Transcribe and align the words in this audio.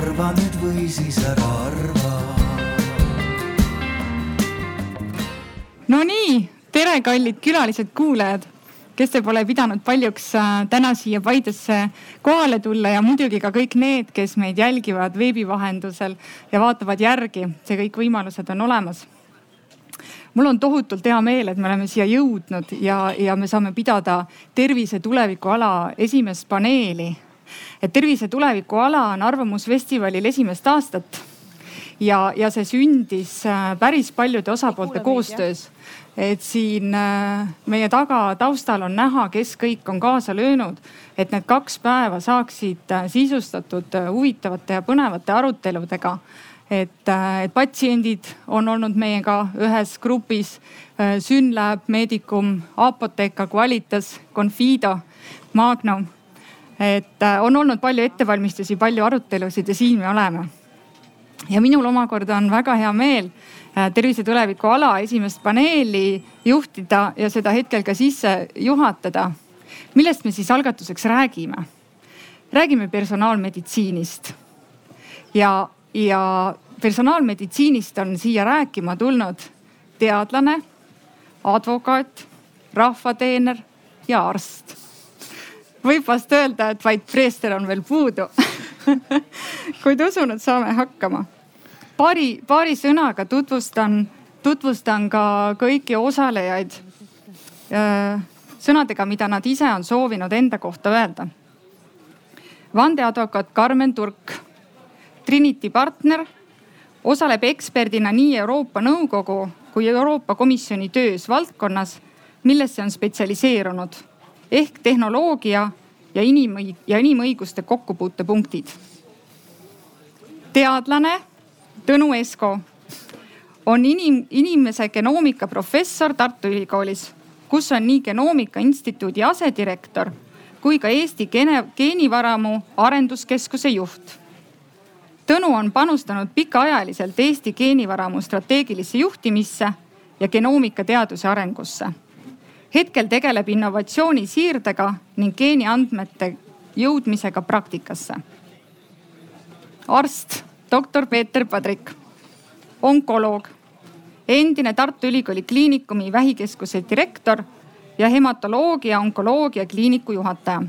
arva 0.00 0.30
nüüd 0.32 0.54
või 0.62 0.86
siis 0.88 1.18
ära 1.28 1.48
arva. 1.66 2.12
Nonii, 5.90 6.38
tere, 6.72 6.94
kallid 7.04 7.40
külalised, 7.44 7.90
kuulajad, 7.96 8.46
kes 8.96 9.12
te 9.12 9.22
pole 9.24 9.42
pidanud 9.44 9.82
paljuks 9.84 10.30
äh, 10.38 10.50
täna 10.72 10.94
siia 10.96 11.20
Paidesse 11.20 11.82
kohale 12.24 12.62
tulla 12.64 12.94
ja 12.94 13.04
muidugi 13.04 13.42
ka 13.42 13.52
kõik 13.52 13.76
need, 13.80 14.12
kes 14.16 14.38
meid 14.40 14.60
jälgivad 14.60 15.18
veebi 15.20 15.44
vahendusel 15.48 16.16
ja 16.52 16.60
vaatavad 16.62 17.00
järgi, 17.00 17.48
see 17.68 17.80
kõik 17.84 18.00
võimalused 18.04 18.54
on 18.54 18.68
olemas 18.68 19.04
mul 20.34 20.46
on 20.46 20.60
tohutult 20.62 21.04
hea 21.04 21.18
meel, 21.20 21.50
et 21.50 21.58
me 21.58 21.66
oleme 21.68 21.88
siia 21.90 22.06
jõudnud 22.08 22.70
ja, 22.80 23.10
ja 23.18 23.34
me 23.36 23.50
saame 23.50 23.74
pidada 23.76 24.22
tervise 24.54 25.00
tuleviku 25.02 25.50
ala 25.58 25.90
esimest 25.98 26.48
paneeli. 26.48 27.10
Et 27.82 27.92
tervise 27.92 28.28
tuleviku 28.28 28.76
ala 28.76 29.06
on 29.14 29.22
Arvamusfestivalil 29.22 30.24
esimest 30.24 30.66
aastat 30.66 31.22
ja, 32.00 32.32
ja 32.36 32.50
see 32.50 32.64
sündis 32.64 33.40
äh, 33.46 33.74
päris 33.78 34.12
paljude 34.12 34.52
osapoolte 34.52 35.00
koostöös. 35.00 35.68
et 36.16 36.42
siin 36.42 36.94
äh, 36.94 37.48
meie 37.66 37.88
taga 37.88 38.34
taustal 38.38 38.82
on 38.82 38.96
näha, 38.96 39.28
kes 39.28 39.56
kõik 39.56 39.88
on 39.88 40.00
kaasa 40.00 40.36
löönud, 40.36 40.76
et 41.18 41.32
need 41.32 41.46
kaks 41.46 41.78
päeva 41.78 42.20
saaksid 42.20 42.92
äh, 42.92 43.08
sisustatud 43.08 43.96
huvitavate 44.10 44.80
ja 44.80 44.82
põnevate 44.82 45.32
aruteludega 45.32 46.18
et, 46.70 47.08
et 47.44 47.54
patsiendid 47.54 48.24
on 48.46 48.68
olnud 48.68 48.96
meiega 48.96 49.46
ühes 49.58 49.98
grupis. 49.98 50.60
Synlab, 51.18 51.86
Medicum, 51.88 52.58
Apotheka, 52.76 53.46
Qualitas, 53.48 54.20
Confido, 54.34 54.98
Magnum. 55.52 56.04
Et 56.80 57.22
äh, 57.22 57.42
on 57.42 57.56
olnud 57.56 57.80
palju 57.80 58.04
ettevalmistusi, 58.04 58.76
palju 58.76 59.04
arutelusid 59.04 59.68
ja 59.68 59.74
siin 59.74 59.98
me 59.98 60.08
oleme. 60.08 60.48
ja 61.50 61.60
minul 61.60 61.84
omakorda 61.84 62.36
on 62.36 62.50
väga 62.50 62.74
hea 62.74 62.92
meel 62.92 63.30
tervise 63.94 64.24
tuleviku 64.24 64.66
ala 64.66 64.98
esimest 64.98 65.42
paneeli 65.42 66.24
juhtida 66.44 67.12
ja 67.16 67.30
seda 67.30 67.50
hetkel 67.50 67.82
ka 67.82 67.94
sisse 67.94 68.48
juhatada. 68.56 69.30
millest 69.94 70.24
me 70.24 70.32
siis 70.32 70.50
algatuseks 70.50 71.04
räägime? 71.04 71.64
räägime 72.52 72.88
personaalmeditsiinist 72.88 74.34
ja 75.34 75.68
ja 75.94 76.54
personaalmeditsiinist 76.80 77.98
on 77.98 78.18
siia 78.18 78.44
rääkima 78.44 78.96
tulnud 78.96 79.36
teadlane, 79.98 80.62
advokaat, 81.44 82.26
rahvateener 82.74 83.56
ja 84.08 84.28
arst. 84.28 84.79
Võib 85.84 86.06
vast 86.06 86.32
öelda, 86.32 86.70
et 86.70 86.84
vaid 86.84 87.04
preester 87.12 87.54
on 87.56 87.66
veel 87.68 87.82
puudu 87.82 88.28
kuid 89.82 90.00
usun, 90.00 90.30
et 90.30 90.42
saame 90.42 90.72
hakkama. 90.76 91.24
paari, 91.96 92.40
paari 92.46 92.76
sõnaga 92.76 93.24
tutvustan, 93.24 94.02
tutvustan 94.42 95.08
ka 95.10 95.54
kõiki 95.60 95.96
osalejaid 95.96 96.80
sõnadega, 98.60 99.06
mida 99.06 99.28
nad 99.28 99.46
ise 99.46 99.68
on 99.70 99.84
soovinud 99.84 100.32
enda 100.32 100.58
kohta 100.58 100.90
öelda. 100.90 101.26
vandeadvokaat 102.74 103.52
Karmen 103.52 103.94
Turk 103.94 104.32
Trinity 105.24 105.70
partner, 105.70 106.24
osaleb 107.04 107.44
eksperdina 107.44 108.12
nii 108.12 108.36
Euroopa 108.36 108.80
Nõukogu 108.80 109.48
kui 109.72 109.88
Euroopa 109.88 110.34
Komisjoni 110.34 110.88
töös 110.88 111.28
valdkonnas, 111.28 112.00
millesse 112.42 112.82
on 112.82 112.90
spetsialiseerunud 112.90 114.09
ehk 114.50 114.78
tehnoloogia 114.82 115.70
ja 116.14 116.22
inimõig- 116.22 116.76
ja 116.86 116.98
inimõiguste 116.98 117.62
kokkupuutepunktid. 117.62 118.66
teadlane 120.52 121.20
Tõnu 121.86 122.12
Esko 122.14 122.58
on 123.66 123.84
inim, 123.84 124.26
inimese 124.30 124.88
genoomika 124.88 125.46
professor 125.48 126.14
Tartu 126.14 126.48
Ülikoolis, 126.48 127.12
kus 127.48 127.72
on 127.72 127.86
nii 127.86 128.00
Genoomika 128.00 128.60
Instituudi 128.60 129.22
asedirektor 129.22 130.10
kui 130.60 130.78
ka 130.78 130.88
Eesti 130.88 131.26
geene, 131.26 131.64
geenivaramu 131.76 132.60
arenduskeskuse 132.76 133.68
juht 133.68 134.20
Tõnu 135.30 135.52
on 135.54 135.68
panustanud 135.70 136.28
pikaajaliselt 136.34 137.18
Eesti 137.20 137.52
geenivaramu 137.52 138.20
strateegilisse 138.20 138.98
juhtimisse 138.98 139.68
ja 140.20 140.28
genoomika 140.28 140.84
teaduse 140.84 141.28
arengusse. 141.28 141.86
Hetkel 142.74 143.08
tegeleb 143.08 143.48
innovatsiooni 143.48 144.26
siirdega 144.26 144.94
ning 145.16 145.34
geeniandmete 145.36 146.36
jõudmisega 146.76 147.42
praktikasse. 147.42 148.14
arst, 149.88 150.44
doktor 150.70 151.06
Peeter 151.06 151.46
Padrik, 151.46 151.90
onkoloog, 152.82 153.48
endine 154.28 154.72
Tartu 154.74 155.06
Ülikooli 155.06 155.42
Kliinikumi 155.42 156.12
vähikeskuse 156.12 156.84
direktor 156.90 157.42
ja 157.98 158.08
hematoloogia 158.08 159.00
onkoloogia 159.00 159.66
kliiniku 159.66 160.12
juhataja. 160.12 160.62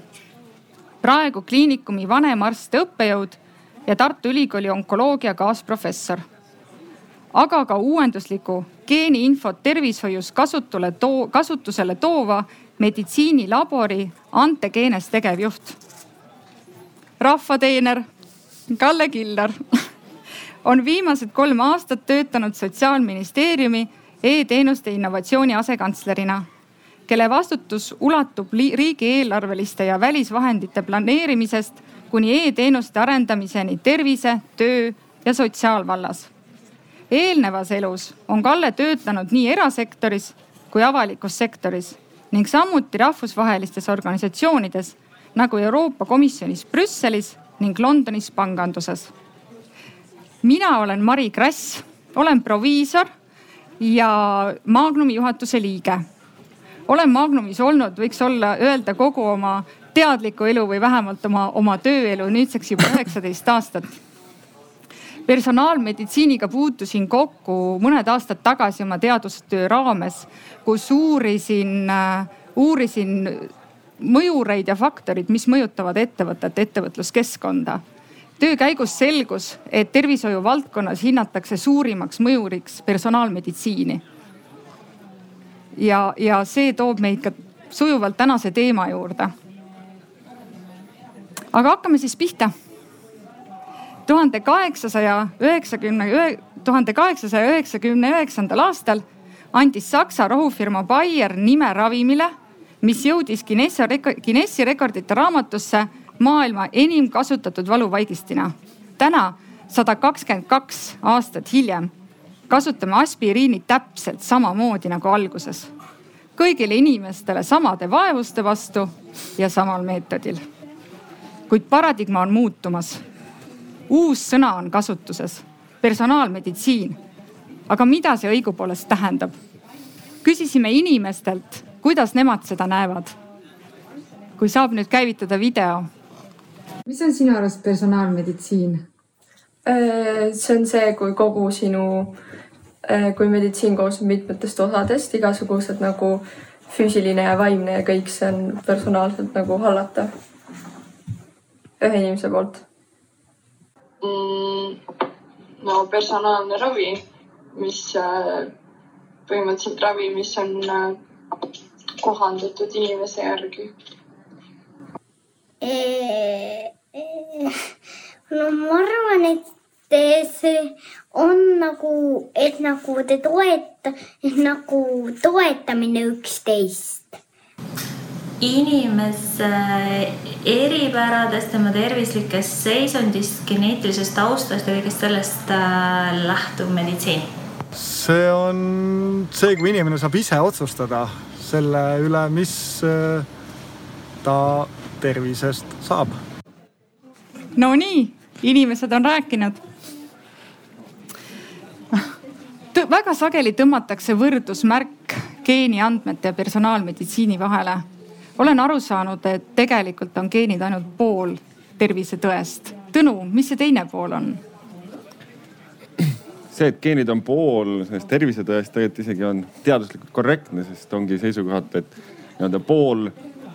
praegu 1.01 1.41
kliinikumi 1.41 2.07
vanemarst 2.07 2.73
ja 2.73 2.81
õppejõud 2.81 3.35
ja 3.87 3.95
Tartu 3.95 4.29
Ülikooli 4.29 4.69
onkoloogia 4.69 5.33
kaasprofessor. 5.33 6.19
aga 7.33 7.65
ka 7.65 7.75
uuendusliku 7.75 8.65
geeniinfot 8.91 9.63
tervishoius 9.63 10.31
kasutule 10.31 10.91
too, 10.91 11.27
kasutusele 11.27 11.95
toova 11.95 12.43
meditsiinilabori 12.79 14.11
Antegeenes 14.31 15.09
tegevjuht. 15.09 15.61
rahvateener 17.19 18.01
Kalle 18.77 19.09
Killar 19.09 19.51
on 20.69 20.85
viimased 20.85 21.29
kolm 21.33 21.59
aastat 21.59 22.05
töötanud 22.05 22.53
Sotsiaalministeeriumi 22.53 23.89
e-teenuste 24.23 24.91
innovatsiooni 24.91 25.55
asekantslerina, 25.55 26.43
kelle 27.07 27.29
vastutus 27.29 27.95
ulatub 27.99 28.53
riigieelarveliste 28.53 29.85
ja 29.85 29.99
välisvahendite 29.99 30.81
planeerimisest 30.81 31.81
kuni 32.09 32.47
e-teenuste 32.47 32.99
arendamiseni 32.99 33.79
tervise, 33.83 34.37
töö 34.57 34.91
ja 35.25 35.33
sotsiaalvallas. 35.33 36.29
Eelnevas 37.11 37.71
elus 37.71 38.13
on 38.27 38.43
Kalle 38.43 38.71
töötanud 38.71 39.31
nii 39.31 39.47
erasektoris 39.51 40.33
kui 40.71 40.83
avalikus 40.83 41.37
sektoris 41.37 41.97
ning 42.31 42.47
samuti 42.47 42.97
rahvusvahelistes 42.97 43.89
organisatsioonides 43.89 44.95
nagu 45.35 45.57
Euroopa 45.57 46.05
Komisjonis 46.05 46.65
Brüsselis 46.65 47.35
ning 47.59 47.79
Londonis 47.79 48.31
panganduses. 48.31 49.09
mina 50.43 50.79
olen 50.79 51.03
Mari 51.03 51.29
Krass, 51.29 51.83
olen 52.15 52.43
proviisor 52.43 53.07
ja 53.79 54.53
Magnumi 54.65 55.13
juhatuse 55.13 55.61
liige. 55.61 55.99
olen 56.87 57.09
Magnumis 57.09 57.59
olnud, 57.59 57.97
võiks 57.97 58.25
olla, 58.25 58.57
öelda 58.57 58.93
kogu 58.93 59.23
oma 59.23 59.63
teadlikku 59.93 60.43
elu 60.43 60.67
või 60.67 60.81
vähemalt 60.81 61.25
oma, 61.25 61.49
oma 61.49 61.77
tööelu 61.77 62.29
nüüdseks 62.29 62.71
juba 62.71 62.83
üheksateist 62.83 63.49
aastat. 63.49 63.83
Personaalmeditsiiniga 65.27 66.47
puutusin 66.47 67.07
kokku 67.09 67.79
mõned 67.81 68.07
aastad 68.07 68.41
tagasi 68.43 68.83
oma 68.83 68.97
teadustöö 68.99 69.67
raames, 69.67 70.27
kus 70.65 70.91
uurisin, 70.91 71.89
äh, 71.89 72.29
uurisin 72.55 73.29
mõjureid 74.01 74.67
ja 74.67 74.75
faktorid, 74.75 75.29
mis 75.29 75.47
mõjutavad 75.47 75.97
ettevõtet, 75.97 76.59
ettevõtluskeskkonda. 76.59 77.79
töö 78.39 78.55
käigus 78.57 78.97
selgus, 78.97 79.59
et 79.71 79.91
tervishoiu 79.91 80.43
valdkonnas 80.43 81.03
hinnatakse 81.03 81.57
suurimaks 81.57 82.19
mõjuriks 82.19 82.81
personaalmeditsiini. 82.85 84.01
ja, 85.77 86.13
ja 86.17 86.45
see 86.45 86.73
toob 86.73 86.99
meid 86.99 87.21
ka 87.21 87.31
sujuvalt 87.69 88.17
tänase 88.17 88.51
teema 88.51 88.89
juurde 88.89 89.29
aga 91.53 91.75
hakkame 91.75 91.97
siis 91.97 92.15
pihta. 92.15 92.49
Tuhande 94.07 94.39
kaheksasaja 94.39 95.27
üheksakümne, 95.39 96.37
tuhande 96.63 96.93
kaheksasaja 96.93 97.51
üheksakümne 97.51 98.09
üheksandal 98.09 98.59
aastal 98.59 99.01
andis 99.53 99.91
Saksa 99.91 100.29
rohufirma 100.29 100.83
Bayer 100.83 101.35
nime 101.35 101.73
ravimile, 101.73 102.29
mis 102.81 103.05
jõudis 103.05 103.43
Guinessi, 103.45 103.83
Guinessi 104.25 104.65
rekordite 104.65 105.15
raamatusse 105.15 105.87
maailma 106.19 106.67
enim 106.73 107.09
kasutatud 107.09 107.67
valuvaigistina. 107.67 108.51
täna, 108.97 109.33
sada 109.67 109.95
kakskümmend 109.95 110.45
kaks 110.47 110.97
aastat 111.01 111.53
hiljem, 111.53 111.89
kasutame 112.47 112.93
aspiriini 112.95 113.63
täpselt 113.67 114.21
samamoodi 114.21 114.89
nagu 114.89 115.07
alguses. 115.07 115.67
kõigile 116.35 116.73
inimestele 116.73 117.43
samade 117.43 117.91
vaevuste 117.91 118.43
vastu 118.43 118.89
ja 119.37 119.49
samal 119.49 119.83
meetodil 119.83 120.37
kuid 121.51 121.61
paradigma 121.69 122.21
on 122.21 122.31
muutumas. 122.33 122.99
Uus 123.91 124.23
sõna 124.31 124.53
on 124.55 124.71
kasutuses, 124.71 125.41
personaalmeditsiin. 125.81 126.97
aga 127.69 127.85
mida 127.85 128.15
see 128.17 128.31
õigupoolest 128.31 128.87
tähendab? 128.87 129.31
küsisime 130.23 130.71
inimestelt, 130.71 131.63
kuidas 131.81 132.13
nemad 132.13 132.45
seda 132.45 132.67
näevad. 132.67 133.07
kui 134.39 134.49
saab 134.49 134.71
nüüd 134.71 134.87
käivitada 134.87 135.39
video. 135.39 135.83
mis 136.85 137.01
on 137.01 137.13
sinu 137.13 137.37
arust 137.37 137.63
personaalmeditsiin? 137.63 138.79
Äh, 139.69 140.31
see 140.33 140.57
on 140.57 140.65
see, 140.65 140.93
kui 140.93 141.13
kogu 141.13 141.51
sinu, 141.51 142.15
äh, 142.91 143.13
kui 143.15 143.27
meditsiin 143.27 143.75
koosneb 143.75 144.07
mitmetest 144.07 144.59
osadest, 144.59 145.13
igasugused 145.15 145.83
nagu 145.83 146.21
füüsiline 146.77 147.21
ja 147.21 147.37
vaimne 147.37 147.71
ja 147.71 147.83
kõik 147.85 148.07
see 148.07 148.31
on 148.31 148.59
personaalselt 148.65 149.35
nagu 149.35 149.57
hallatav 149.57 150.09
ühe 151.81 151.95
inimese 151.97 152.29
poolt? 152.29 152.70
No 155.67 155.85
personaalne 155.91 156.57
ravi, 156.61 156.91
mis 157.61 157.79
äh, 157.99 158.45
põhimõtteliselt 159.29 159.81
ravi, 159.83 160.09
mis 160.15 160.35
on 160.41 160.55
kohandatud 162.01 162.75
inimese 162.75 163.21
järgi 163.21 163.71
no 168.31 168.45
ma 168.51 168.77
arvan, 168.79 169.25
et 169.29 170.29
see 170.31 170.61
on 171.13 171.59
nagu, 171.59 171.93
et 172.35 172.59
nagu 172.63 172.95
te 173.07 173.17
toeta, 173.21 173.93
et 174.23 174.37
nagu 174.37 174.81
toetamine 175.21 176.05
üksteist. 176.13 177.19
Inimese 178.41 179.49
eripäradest, 180.45 181.51
tema 181.53 181.71
tervislikest 181.73 182.63
seisundist, 182.63 183.43
geneetilisest 183.49 184.15
taustast 184.17 184.67
ja 184.67 184.75
kõigest 184.79 185.03
sellest 185.03 185.51
äh, 185.53 186.23
lähtub 186.25 186.71
meditsiin. 186.73 187.21
see 187.71 188.31
on 188.33 189.27
see, 189.31 189.55
kui 189.55 189.69
inimene 189.69 189.97
saab 190.01 190.15
ise 190.19 190.39
otsustada 190.41 191.05
selle 191.39 191.83
üle, 192.03 192.25
mis 192.33 192.53
äh, 192.83 193.23
ta 194.23 194.67
tervisest 195.01 195.77
saab. 195.85 196.09
Nonii, 197.57 198.07
inimesed 198.43 198.91
on 198.91 199.05
rääkinud. 199.05 199.67
väga 202.91 203.13
sageli 203.13 203.53
tõmmatakse 203.53 204.15
võrdusmärk 204.17 205.13
geeniandmete 205.45 206.31
ja 206.31 206.33
personaalmeditsiini 206.33 207.39
vahele. 207.39 207.77
Olen 208.37 208.59
aru 208.59 208.79
saanud, 208.79 209.25
et 209.25 209.55
tegelikult 209.55 210.17
on 210.17 210.29
geenid 210.31 210.61
ainult 210.61 210.93
pool 210.97 211.35
tervisetõest. 211.77 212.75
Tõnu, 212.93 213.21
mis 213.31 213.51
see 213.51 213.59
teine 213.59 213.85
pool 213.91 214.17
on? 214.17 214.31
see, 216.51 216.67
et 216.67 216.81
geenid 216.83 217.09
on 217.09 217.21
pool 217.25 217.81
sellest 217.87 218.09
tervisetõest 218.11 218.73
tegelikult 218.75 218.99
isegi 219.05 219.23
on 219.25 219.43
teaduslikult 219.65 220.11
korrektne, 220.13 220.65
sest 220.67 220.93
ongi 220.93 221.17
seisukohalt, 221.21 221.77
et 221.79 221.95
nii-öelda 222.37 222.59
pool 222.67 223.07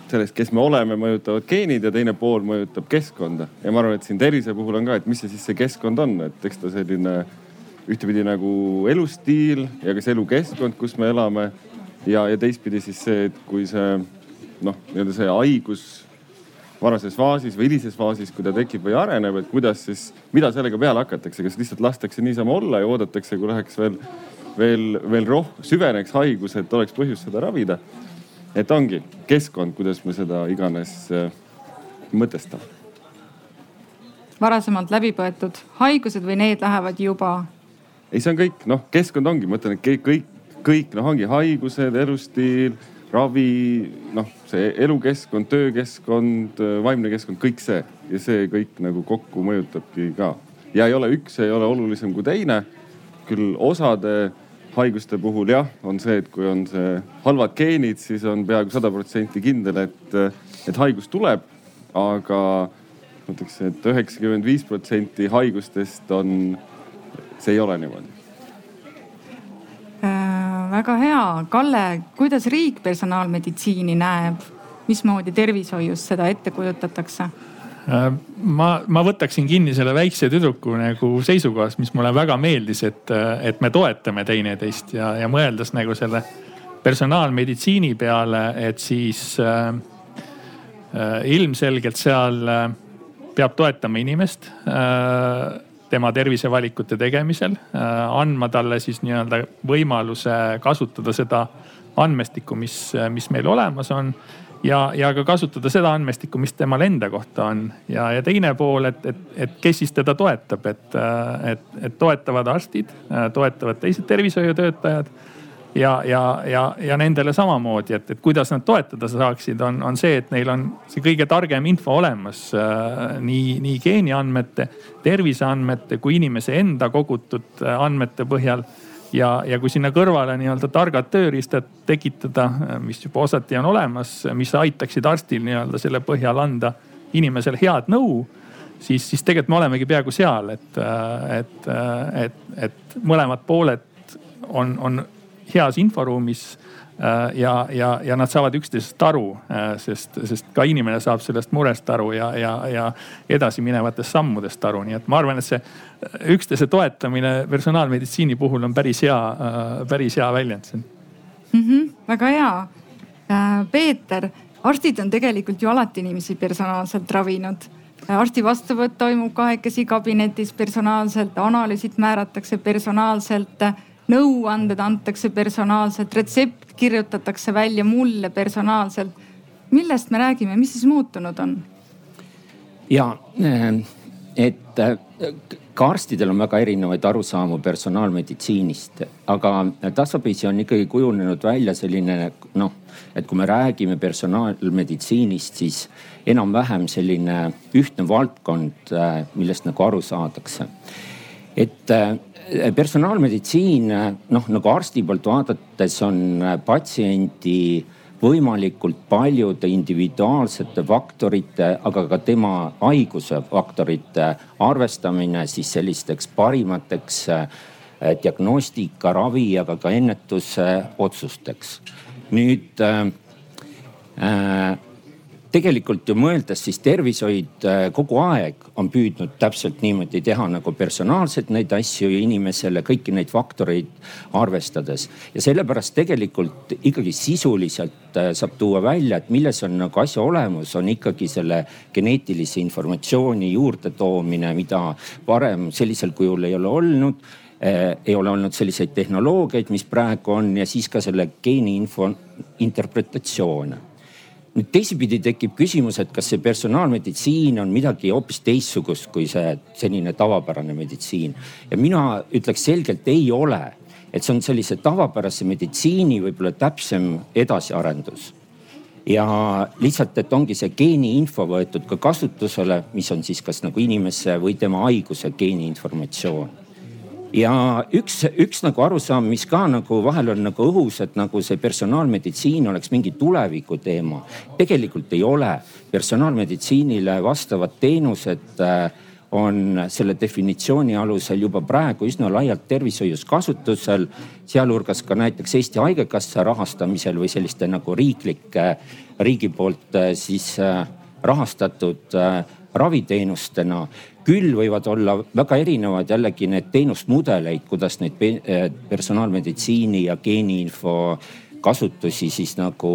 sellest, 0.09 0.33
kes 0.35 0.51
me 0.55 0.63
oleme, 0.63 0.97
mõjutavad 0.99 1.45
geenid 1.47 1.83
ja 1.83 1.91
teine 1.93 2.15
pool 2.17 2.45
mõjutab 2.47 2.87
keskkonda. 2.89 3.47
ja 3.63 3.71
ma 3.71 3.83
arvan, 3.83 3.99
et 3.99 4.07
siin 4.07 4.19
tervise 4.19 4.55
puhul 4.57 4.79
on 4.79 4.89
ka, 4.89 4.97
et 4.97 5.07
mis 5.07 5.19
see 5.21 5.31
siis 5.31 5.45
see 5.45 5.57
keskkond 5.57 5.99
on, 5.99 6.17
et 6.27 6.45
eks 6.49 6.61
ta 6.63 6.71
selline 6.73 7.15
ühtepidi 7.87 8.23
nagu 8.27 8.51
elustiil 8.91 9.67
ja 9.83 9.95
ka 9.95 10.03
see 10.03 10.15
elukeskkond, 10.15 10.77
kus 10.79 10.97
me 10.97 11.11
elame. 11.13 11.51
ja, 12.05 12.27
ja 12.27 12.37
teistpidi 12.37 12.81
siis 12.81 13.03
see, 13.03 13.27
et 13.29 13.41
kui 13.47 13.67
see 13.67 13.99
noh, 14.65 14.77
nii-öelda 14.91 15.15
see 15.15 15.29
haigus 15.31 15.85
varases 16.81 17.15
faasis 17.17 17.57
või 17.57 17.71
hilises 17.71 17.95
faasis, 17.97 18.31
kui 18.33 18.45
ta 18.45 18.53
tekib 18.53 18.83
või 18.85 18.93
areneb, 18.97 19.41
et 19.41 19.47
kuidas 19.49 19.81
siis, 19.87 20.11
mida 20.33 20.51
sellega 20.53 20.77
peale 20.77 21.01
hakatakse, 21.01 21.45
kas 21.45 21.57
lihtsalt 21.57 21.81
lastakse 21.81 22.21
niisama 22.21 22.53
olla 22.53 22.83
ja 22.83 22.89
oodatakse, 22.89 23.37
kui 23.37 23.49
läheks 23.49 23.79
veel, 23.81 23.97
veel, 24.57 24.99
veel 25.01 25.25
rohkem, 25.25 25.65
süveneks 25.65 26.13
haigus, 26.13 26.57
et 26.59 26.73
oleks 26.77 26.93
põhjust 26.97 27.25
seda 27.25 27.41
ravida 27.47 27.79
et 28.57 28.71
ongi 28.71 29.01
keskkond, 29.27 29.75
kuidas 29.77 30.01
me 30.05 30.13
seda 30.15 30.45
iganes 30.51 30.93
äh, 31.13 31.29
mõtestame. 32.13 32.63
varasemalt 34.41 34.91
läbi 34.93 35.11
põetud 35.17 35.57
haigused 35.79 36.25
või 36.25 36.37
need 36.41 36.61
lähevad 36.61 36.99
juba? 37.01 37.45
ei, 38.11 38.21
see 38.21 38.31
on 38.31 38.39
kõik, 38.39 38.65
noh, 38.69 38.85
keskkond 38.91 39.27
ongi, 39.27 39.49
ma 39.49 39.59
ütlen, 39.59 39.77
et 39.77 39.83
kõik, 39.85 40.03
kõik, 40.05 40.25
kõik 40.65 40.97
noh, 40.97 41.11
ongi 41.11 41.29
haigused, 41.29 41.95
elustiil, 41.95 42.77
ravi, 43.11 43.51
noh, 44.15 44.27
see 44.49 44.71
elukeskkond, 44.83 45.47
töökeskkond, 45.51 46.59
vaimne 46.83 47.11
keskkond, 47.13 47.39
kõik 47.41 47.61
see 47.63 47.79
ja 48.11 48.19
see 48.21 48.47
kõik 48.51 48.81
nagu 48.83 49.03
kokku 49.07 49.43
mõjutabki 49.47 50.11
ka. 50.17 50.33
ja 50.73 50.87
ei 50.87 50.93
ole 50.93 51.09
üks 51.15 51.39
ei 51.39 51.51
ole 51.51 51.65
olulisem 51.65 52.13
kui 52.13 52.23
teine. 52.23 52.63
küll 53.27 53.55
osade 53.59 54.31
haiguste 54.77 55.17
puhul 55.17 55.49
jah, 55.49 55.67
on 55.83 55.99
see, 55.99 56.19
et 56.21 56.27
kui 56.31 56.45
on 56.47 56.65
see 56.69 56.99
halvad 57.25 57.55
geenid, 57.57 57.99
siis 57.99 58.23
on 58.23 58.45
peaaegu 58.47 58.71
sada 58.71 58.91
protsenti 58.93 59.41
kindel, 59.43 59.81
et, 59.87 60.15
et 60.67 60.77
haigus 60.77 61.07
tuleb. 61.07 61.41
aga 61.97 62.41
ma 63.27 63.33
ütleks, 63.33 63.57
et 63.65 63.87
üheksakümmend 63.91 64.45
viis 64.45 64.63
protsenti 64.67 65.27
haigustest 65.31 66.11
on, 66.15 66.57
see 67.39 67.55
ei 67.55 67.59
ole 67.59 67.79
niimoodi. 67.81 68.16
Väga 70.71 70.95
hea, 71.01 71.25
Kalle, 71.49 71.83
kuidas 72.17 72.47
riik 72.51 72.81
personaalmeditsiini 72.83 73.95
näeb, 73.97 74.41
mismoodi 74.87 75.31
tervishoius 75.35 76.07
seda 76.11 76.27
ette 76.31 76.51
kujutatakse? 76.55 77.29
Äh, 77.87 78.09
ma, 78.43 78.71
ma 78.87 79.03
võtaksin 79.07 79.47
kinni 79.47 79.75
selle 79.75 79.93
väikse 79.95 80.29
tüdruku 80.31 80.75
nagu 80.79 81.11
seisukohast, 81.23 81.79
mis 81.79 81.93
mulle 81.95 82.13
väga 82.15 82.37
meeldis, 82.41 82.83
et, 82.87 83.13
et 83.41 83.61
me 83.63 83.71
toetame 83.73 84.25
teineteist 84.27 84.93
ja, 84.97 85.13
ja 85.21 85.31
mõeldes 85.31 85.73
nagu 85.75 85.95
selle 85.95 86.23
personaalmeditsiini 86.83 87.95
peale, 87.99 88.41
et 88.69 88.79
siis 88.79 89.37
äh, 89.43 89.69
äh, 90.95 91.21
ilmselgelt 91.35 91.99
seal 91.99 92.43
äh, 92.47 92.67
peab 93.35 93.57
toetama 93.57 94.01
inimest 94.01 94.49
äh, 94.67 95.66
tema 95.89 96.11
tervisevalikute 96.13 96.97
tegemisel 96.97 97.55
äh,, 97.55 98.19
andma 98.21 98.49
talle 98.49 98.79
siis 98.83 99.01
nii-öelda 99.05 99.43
võimaluse 99.67 100.59
kasutada 100.63 101.13
seda 101.15 101.45
andmestikku, 101.97 102.55
mis, 102.55 102.93
mis 103.09 103.29
meil 103.33 103.47
olemas 103.49 103.89
on 103.91 104.13
ja, 104.63 104.91
ja 104.95 105.13
ka 105.13 105.23
kasutada 105.23 105.69
seda 105.69 105.93
andmestikku, 105.97 106.37
mis 106.41 106.53
temal 106.53 106.81
enda 106.85 107.09
kohta 107.09 107.45
on. 107.51 107.71
ja, 107.89 108.11
ja 108.11 108.23
teine 108.23 108.53
pool, 108.55 108.89
et, 108.89 109.05
et, 109.05 109.23
et 109.35 109.57
kes 109.61 109.83
siis 109.83 109.93
teda 109.95 110.15
toetab, 110.15 110.65
et, 110.65 110.99
et, 111.51 111.65
et 111.81 111.97
toetavad 111.99 112.47
arstid, 112.53 112.91
toetavad 113.33 113.81
teised 113.81 114.05
tervishoiutöötajad 114.07 115.09
ja, 115.77 116.01
ja, 116.05 116.21
ja, 116.45 116.63
ja 116.79 116.97
nendele 116.97 117.33
samamoodi, 117.33 117.93
et, 117.97 118.11
et 118.11 118.21
kuidas 118.21 118.51
nad 118.53 118.65
toetada 118.65 119.07
saaksid, 119.11 119.61
on, 119.61 119.81
on 119.83 119.97
see, 119.99 120.17
et 120.21 120.31
neil 120.33 120.49
on 120.49 120.65
see 120.89 121.03
kõige 121.05 121.27
targem 121.29 121.65
info 121.69 121.97
olemas 122.01 122.49
äh, 122.57 123.17
nii, 123.23 123.57
nii 123.63 123.79
geeniandmete, 123.83 124.67
terviseandmete 125.05 126.01
kui 126.03 126.17
inimese 126.17 126.57
enda 126.59 126.89
kogutud 126.93 127.63
andmete 127.77 128.27
põhjal. 128.29 128.65
Ja, 129.15 129.37
ja 129.47 129.55
kui 129.55 129.71
sinna 129.71 129.87
kõrvale 129.95 130.33
nii-öelda 130.35 130.67
targad 130.67 131.05
tööriistad 131.07 131.63
tekitada, 131.87 132.49
mis 132.83 132.99
juba 133.05 133.21
osati 133.23 133.55
on 133.55 133.69
olemas, 133.69 134.25
mis 134.35 134.51
aitaksid 134.51 135.05
arstil 135.07 135.45
nii-öelda 135.47 135.79
selle 135.79 136.01
põhjal 136.03 136.41
anda 136.43 136.73
inimesele 137.15 137.55
head 137.61 137.87
nõu 137.87 138.25
siis, 138.79 139.09
siis 139.09 139.23
tegelikult 139.23 139.53
me 139.53 139.59
olemegi 139.61 139.85
peaaegu 139.87 140.11
seal, 140.11 140.51
et, 140.53 140.79
et, 141.37 141.69
et, 142.23 142.41
et 142.67 142.97
mõlemad 143.03 143.47
pooled 143.47 143.85
on, 144.47 144.75
on 144.79 145.01
heas 145.53 145.77
inforuumis 145.77 146.57
Äh, 146.99 147.39
ja, 147.39 147.67
ja, 147.71 147.99
ja 148.03 148.15
nad 148.17 148.29
saavad 148.29 148.55
üksteisest 148.57 149.03
aru, 149.05 149.35
äh, 149.53 149.75
sest, 149.77 150.15
sest 150.25 150.47
ka 150.55 150.63
inimene 150.65 150.97
saab 150.97 151.21
sellest 151.21 151.51
murest 151.53 151.89
aru 151.93 152.07
ja, 152.15 152.31
ja, 152.33 152.53
ja 152.73 152.85
edasiminevatest 153.29 154.15
sammudest 154.15 154.65
aru, 154.65 154.81
nii 154.87 154.97
et 154.97 155.05
ma 155.05 155.19
arvan, 155.21 155.37
et 155.37 155.45
see 155.45 155.59
äh, 155.59 156.15
üksteise 156.33 156.65
toetamine 156.73 157.43
personaalmeditsiini 157.51 158.33
puhul 158.41 158.65
on 158.65 158.73
päris 158.73 159.03
hea, 159.05 159.17
päris 159.89 160.17
hea 160.17 160.31
väljend 160.33 160.71
siin 160.71 160.81
mm. 161.51 161.61
-hmm, 161.61 161.93
väga 162.07 162.33
hea. 162.33 162.67
Peeter, 163.71 164.29
arstid 164.63 164.99
on 164.99 165.09
tegelikult 165.09 165.61
ju 165.61 165.69
alati 165.69 165.99
inimesi 165.99 166.35
personaalselt 166.35 167.11
ravinud 167.11 167.69
arsti 168.07 168.43
vastuvõtt 168.43 168.97
toimub 168.97 169.33
kahekesi 169.33 169.85
kabinetis 169.85 170.53
personaalselt, 170.53 171.37
analüüsid 171.37 171.93
määratakse 171.97 172.57
personaalselt, 172.57 173.63
nõuanded 174.07 174.79
antakse 174.79 175.29
personaalselt, 175.29 176.13
retsept 176.15 176.73
kirjutatakse 176.77 177.53
välja 177.53 177.83
mulle 177.83 178.29
personaalselt. 178.29 179.11
millest 179.71 180.11
me 180.11 180.17
räägime, 180.17 180.55
mis 180.55 180.73
siis 180.73 180.85
muutunud 180.85 181.39
on? 181.39 181.57
ja 182.89 183.17
äh, 183.43 183.83
et 184.35 184.79
äh, 184.79 184.97
ka 185.73 185.89
arstidel 185.93 186.29
on 186.29 186.39
väga 186.39 186.59
erinevaid 186.59 187.05
arusaamu 187.05 187.59
personaalmeditsiinist, 187.59 189.03
aga 189.27 189.51
tasapisi 189.95 190.47
on 190.47 190.59
ikkagi 190.63 190.85
kujunenud 190.89 191.43
välja 191.43 191.73
selline 191.77 192.31
noh, 192.57 192.71
et 193.15 193.27
kui 193.27 193.37
me 193.37 193.45
räägime 193.45 193.97
personaalmeditsiinist, 194.01 195.55
siis 195.55 195.83
enam-vähem 196.25 196.87
selline 196.87 197.51
ühtne 197.75 198.07
valdkond, 198.07 198.93
äh, 198.93 199.25
millest 199.35 199.67
nagu 199.69 199.83
aru 199.83 200.01
saadakse. 200.01 200.67
et 201.57 201.89
personaalmeditsiin 202.75 203.91
noh, 204.29 204.49
nagu 204.53 204.69
arsti 204.71 205.03
poolt 205.03 205.25
vaadates 205.27 206.01
on 206.05 206.43
patsiendi 206.65 207.85
võimalikult 208.21 209.03
paljude 209.09 209.69
individuaalsete 209.69 210.83
faktorite, 210.87 211.75
aga 211.85 212.05
ka 212.09 212.17
tema 212.25 212.53
haiguse 212.81 213.41
faktorite 213.51 214.31
arvestamine 214.63 215.45
siis 215.47 215.69
sellisteks 215.77 216.29
parimateks 216.35 217.19
diagnostika, 218.23 219.13
ravi, 219.13 219.57
aga 219.57 219.77
ka 219.81 219.89
ennetusotsusteks. 219.93 221.79
nüüd 222.31 222.81
äh, 222.83 223.07
tegelikult 225.51 226.09
ju 226.09 226.15
mõeldes, 226.17 226.59
siis 226.65 226.79
tervishoid 226.83 227.65
äh, 227.67 227.85
kogu 227.95 228.19
aeg 228.19 228.65
on 228.79 228.89
püüdnud 228.91 229.37
täpselt 229.39 229.79
niimoodi 229.83 230.21
teha 230.25 230.47
nagu 230.51 230.73
personaalselt 230.75 231.51
neid 231.55 231.71
asju 231.77 232.09
inimesele, 232.19 232.83
kõiki 232.85 233.13
neid 233.15 233.31
faktoreid 233.31 233.89
arvestades. 234.37 235.07
ja 235.33 235.43
sellepärast 235.43 235.95
tegelikult 235.95 236.75
ikkagi 236.81 237.15
sisuliselt 237.15 238.19
äh, 238.19 238.31
saab 238.37 238.57
tuua 238.59 238.83
välja, 238.83 239.17
et 239.17 239.31
milles 239.33 239.63
on 239.63 239.77
nagu 239.79 240.03
asja 240.03 240.21
olemus, 240.21 240.75
on 240.75 240.89
ikkagi 240.91 241.31
selle 241.31 241.63
geneetilise 241.95 242.59
informatsiooni 242.61 243.51
juurdetoomine, 243.53 244.53
mida 244.57 244.83
varem 245.27 245.71
sellisel 245.71 246.11
kujul 246.17 246.43
ei 246.43 246.55
ole 246.59 246.67
olnud 246.67 247.27
äh, 247.63 247.95
ei 248.05 248.15
ole 248.15 248.35
olnud 248.35 248.53
selliseid 248.53 248.91
tehnoloogiaid, 248.97 249.71
mis 249.71 249.87
praegu 249.87 250.35
on 250.41 250.57
ja 250.57 250.67
siis 250.67 250.89
ka 250.91 251.01
selle 251.01 251.29
geeniinfo 251.43 252.11
interpretatsioon 252.59 253.77
nüüd 254.57 254.71
teisipidi 254.73 255.19
tekib 255.21 255.53
küsimus, 255.57 255.99
et 256.01 256.09
kas 256.13 256.31
see 256.31 256.41
personaalmeditsiin 256.41 257.59
on 257.61 257.69
midagi 257.69 258.09
hoopis 258.09 258.41
teistsugust 258.45 259.11
kui 259.13 259.27
see 259.29 259.53
senine 259.77 260.13
tavapärane 260.17 260.73
meditsiin. 260.73 261.35
ja 261.71 261.77
mina 261.77 262.23
ütleks 262.33 262.65
selgelt 262.65 263.07
ei 263.07 263.31
ole, 263.31 263.61
et 264.11 264.23
see 264.23 264.33
on 264.33 264.41
sellise 264.41 264.79
tavapärase 264.81 265.45
meditsiini 265.45 266.19
võib-olla 266.23 266.51
täpsem 266.57 267.17
edasiarendus. 267.35 268.33
Ja 269.07 269.25
lihtsalt, 269.79 270.17
et 270.17 270.33
ongi 270.33 270.55
see 270.57 270.73
geeniinfo 270.75 271.45
võetud 271.47 271.85
ka 271.87 271.95
kasutusele, 272.09 272.81
mis 272.93 273.11
on 273.11 273.21
siis 273.23 273.39
kas 273.41 273.61
nagu 273.63 273.79
inimese 273.79 274.35
või 274.41 274.57
tema 274.59 274.81
haiguse 274.89 275.31
geeniinformatsioon 275.37 276.66
ja 277.35 277.53
üks, 277.93 278.21
üks 278.39 278.61
nagu 278.65 278.83
arusaam, 278.83 279.27
mis 279.29 279.45
ka 279.49 279.65
nagu 279.71 279.99
vahel 280.05 280.31
on 280.33 280.45
nagu 280.47 280.67
õhus, 280.69 281.01
et 281.03 281.17
nagu 281.19 281.41
see 281.43 281.59
personaalmeditsiin 281.61 282.67
oleks 282.71 282.91
mingi 282.93 283.13
tuleviku 283.19 283.77
teema. 283.77 284.23
tegelikult 284.57 285.13
ei 285.13 285.23
ole. 285.23 285.59
personaalmeditsiinile 285.91 287.23
vastavad 287.23 287.71
teenused 287.79 288.59
äh, 288.59 288.91
on 289.31 289.83
selle 289.87 290.15
definitsiooni 290.19 290.95
alusel 290.95 291.41
juba 291.41 291.61
praegu 291.61 292.05
üsna 292.05 292.31
laialt 292.31 292.67
tervishoius 292.67 293.25
kasutusel, 293.25 294.07
sealhulgas 294.45 295.03
ka 295.03 295.15
näiteks 295.15 295.55
Eesti 295.55 295.79
Haigekassa 295.79 296.43
rahastamisel 296.43 297.17
või 297.19 297.27
selliste 297.27 297.67
nagu 297.67 297.95
riiklike, 297.95 298.77
riigi 299.19 299.49
poolt 299.49 299.95
äh, 299.95 300.13
siis 300.13 300.59
äh, 300.59 300.87
rahastatud 301.23 302.13
raviteenustena 302.77 303.87
küll 304.27 304.51
võivad 304.57 304.87
olla 304.91 305.15
väga 305.35 305.61
erinevad 305.63 306.09
jällegi 306.11 306.49
need 306.51 306.67
teenusmudeleid, 306.73 307.63
kuidas 307.69 308.01
neid 308.01 308.19
eh, 308.27 308.67
personaalmeditsiini 308.89 310.07
ja 310.09 310.17
geeniinfo 310.23 310.93
kasutusi 311.63 312.29
siis 312.29 312.57
nagu 312.59 312.91